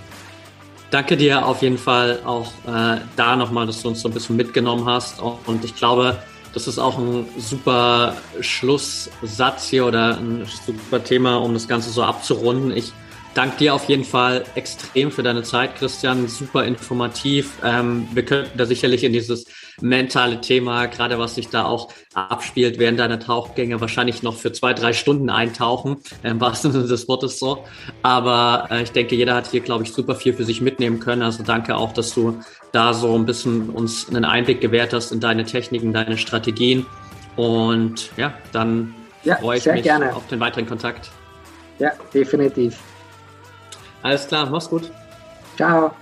Danke 0.90 1.16
dir 1.16 1.44
auf 1.44 1.62
jeden 1.62 1.78
Fall 1.78 2.20
auch 2.24 2.52
äh, 2.66 2.98
da 3.16 3.36
nochmal, 3.36 3.66
dass 3.66 3.82
du 3.82 3.88
uns 3.88 4.02
so 4.02 4.08
ein 4.08 4.14
bisschen 4.14 4.36
mitgenommen 4.36 4.84
hast. 4.86 5.20
Und 5.22 5.64
ich 5.64 5.74
glaube, 5.74 6.18
das 6.52 6.68
ist 6.68 6.78
auch 6.78 6.98
ein 6.98 7.26
super 7.38 8.14
Schlusssatz 8.40 9.68
hier 9.68 9.86
oder 9.86 10.18
ein 10.18 10.44
super 10.44 11.02
Thema, 11.02 11.36
um 11.36 11.54
das 11.54 11.66
Ganze 11.66 11.90
so 11.90 12.02
abzurunden. 12.02 12.76
Ich 12.76 12.92
danke 13.34 13.56
dir 13.56 13.74
auf 13.74 13.88
jeden 13.88 14.04
Fall 14.04 14.44
extrem 14.54 15.10
für 15.10 15.22
deine 15.22 15.42
Zeit, 15.42 15.76
Christian. 15.76 16.28
Super 16.28 16.64
informativ. 16.64 17.58
Ähm, 17.64 18.08
wir 18.12 18.24
könnten 18.24 18.56
da 18.56 18.66
sicherlich 18.66 19.04
in 19.04 19.12
dieses 19.12 19.46
mentale 19.80 20.40
Thema, 20.40 20.86
gerade 20.86 21.18
was 21.18 21.34
sich 21.34 21.48
da 21.48 21.64
auch 21.64 21.92
abspielt 22.14 22.78
während 22.78 22.98
deiner 22.98 23.18
Tauchgänge, 23.18 23.80
wahrscheinlich 23.80 24.22
noch 24.22 24.36
für 24.36 24.52
zwei, 24.52 24.74
drei 24.74 24.92
Stunden 24.92 25.30
eintauchen. 25.30 25.98
Ähm, 26.24 26.40
was 26.40 26.62
des 26.62 27.08
Wortes 27.08 27.38
so. 27.38 27.64
Aber 28.02 28.68
äh, 28.70 28.82
ich 28.82 28.92
denke, 28.92 29.14
jeder 29.14 29.34
hat 29.34 29.48
hier, 29.50 29.60
glaube 29.60 29.84
ich, 29.84 29.92
super 29.92 30.14
viel 30.14 30.34
für 30.34 30.44
sich 30.44 30.60
mitnehmen 30.60 31.00
können. 31.00 31.22
Also 31.22 31.42
danke 31.42 31.76
auch, 31.76 31.92
dass 31.92 32.14
du 32.14 32.40
da 32.72 32.94
so 32.94 33.14
ein 33.14 33.26
bisschen 33.26 33.70
uns 33.70 34.08
einen 34.08 34.24
Einblick 34.24 34.60
gewährt 34.60 34.92
hast 34.92 35.12
in 35.12 35.20
deine 35.20 35.44
Techniken, 35.44 35.92
deine 35.92 36.18
Strategien. 36.18 36.86
Und 37.36 38.10
ja, 38.16 38.34
dann 38.52 38.94
ja, 39.24 39.36
freue 39.36 39.58
ich 39.58 39.66
mich 39.66 39.82
gerne. 39.82 40.14
auf 40.14 40.26
den 40.28 40.40
weiteren 40.40 40.66
Kontakt. 40.66 41.10
Ja, 41.78 41.92
definitiv. 42.12 42.78
Alles 44.02 44.26
klar, 44.26 44.46
mach's 44.50 44.68
gut. 44.68 44.90
Ciao. 45.56 45.94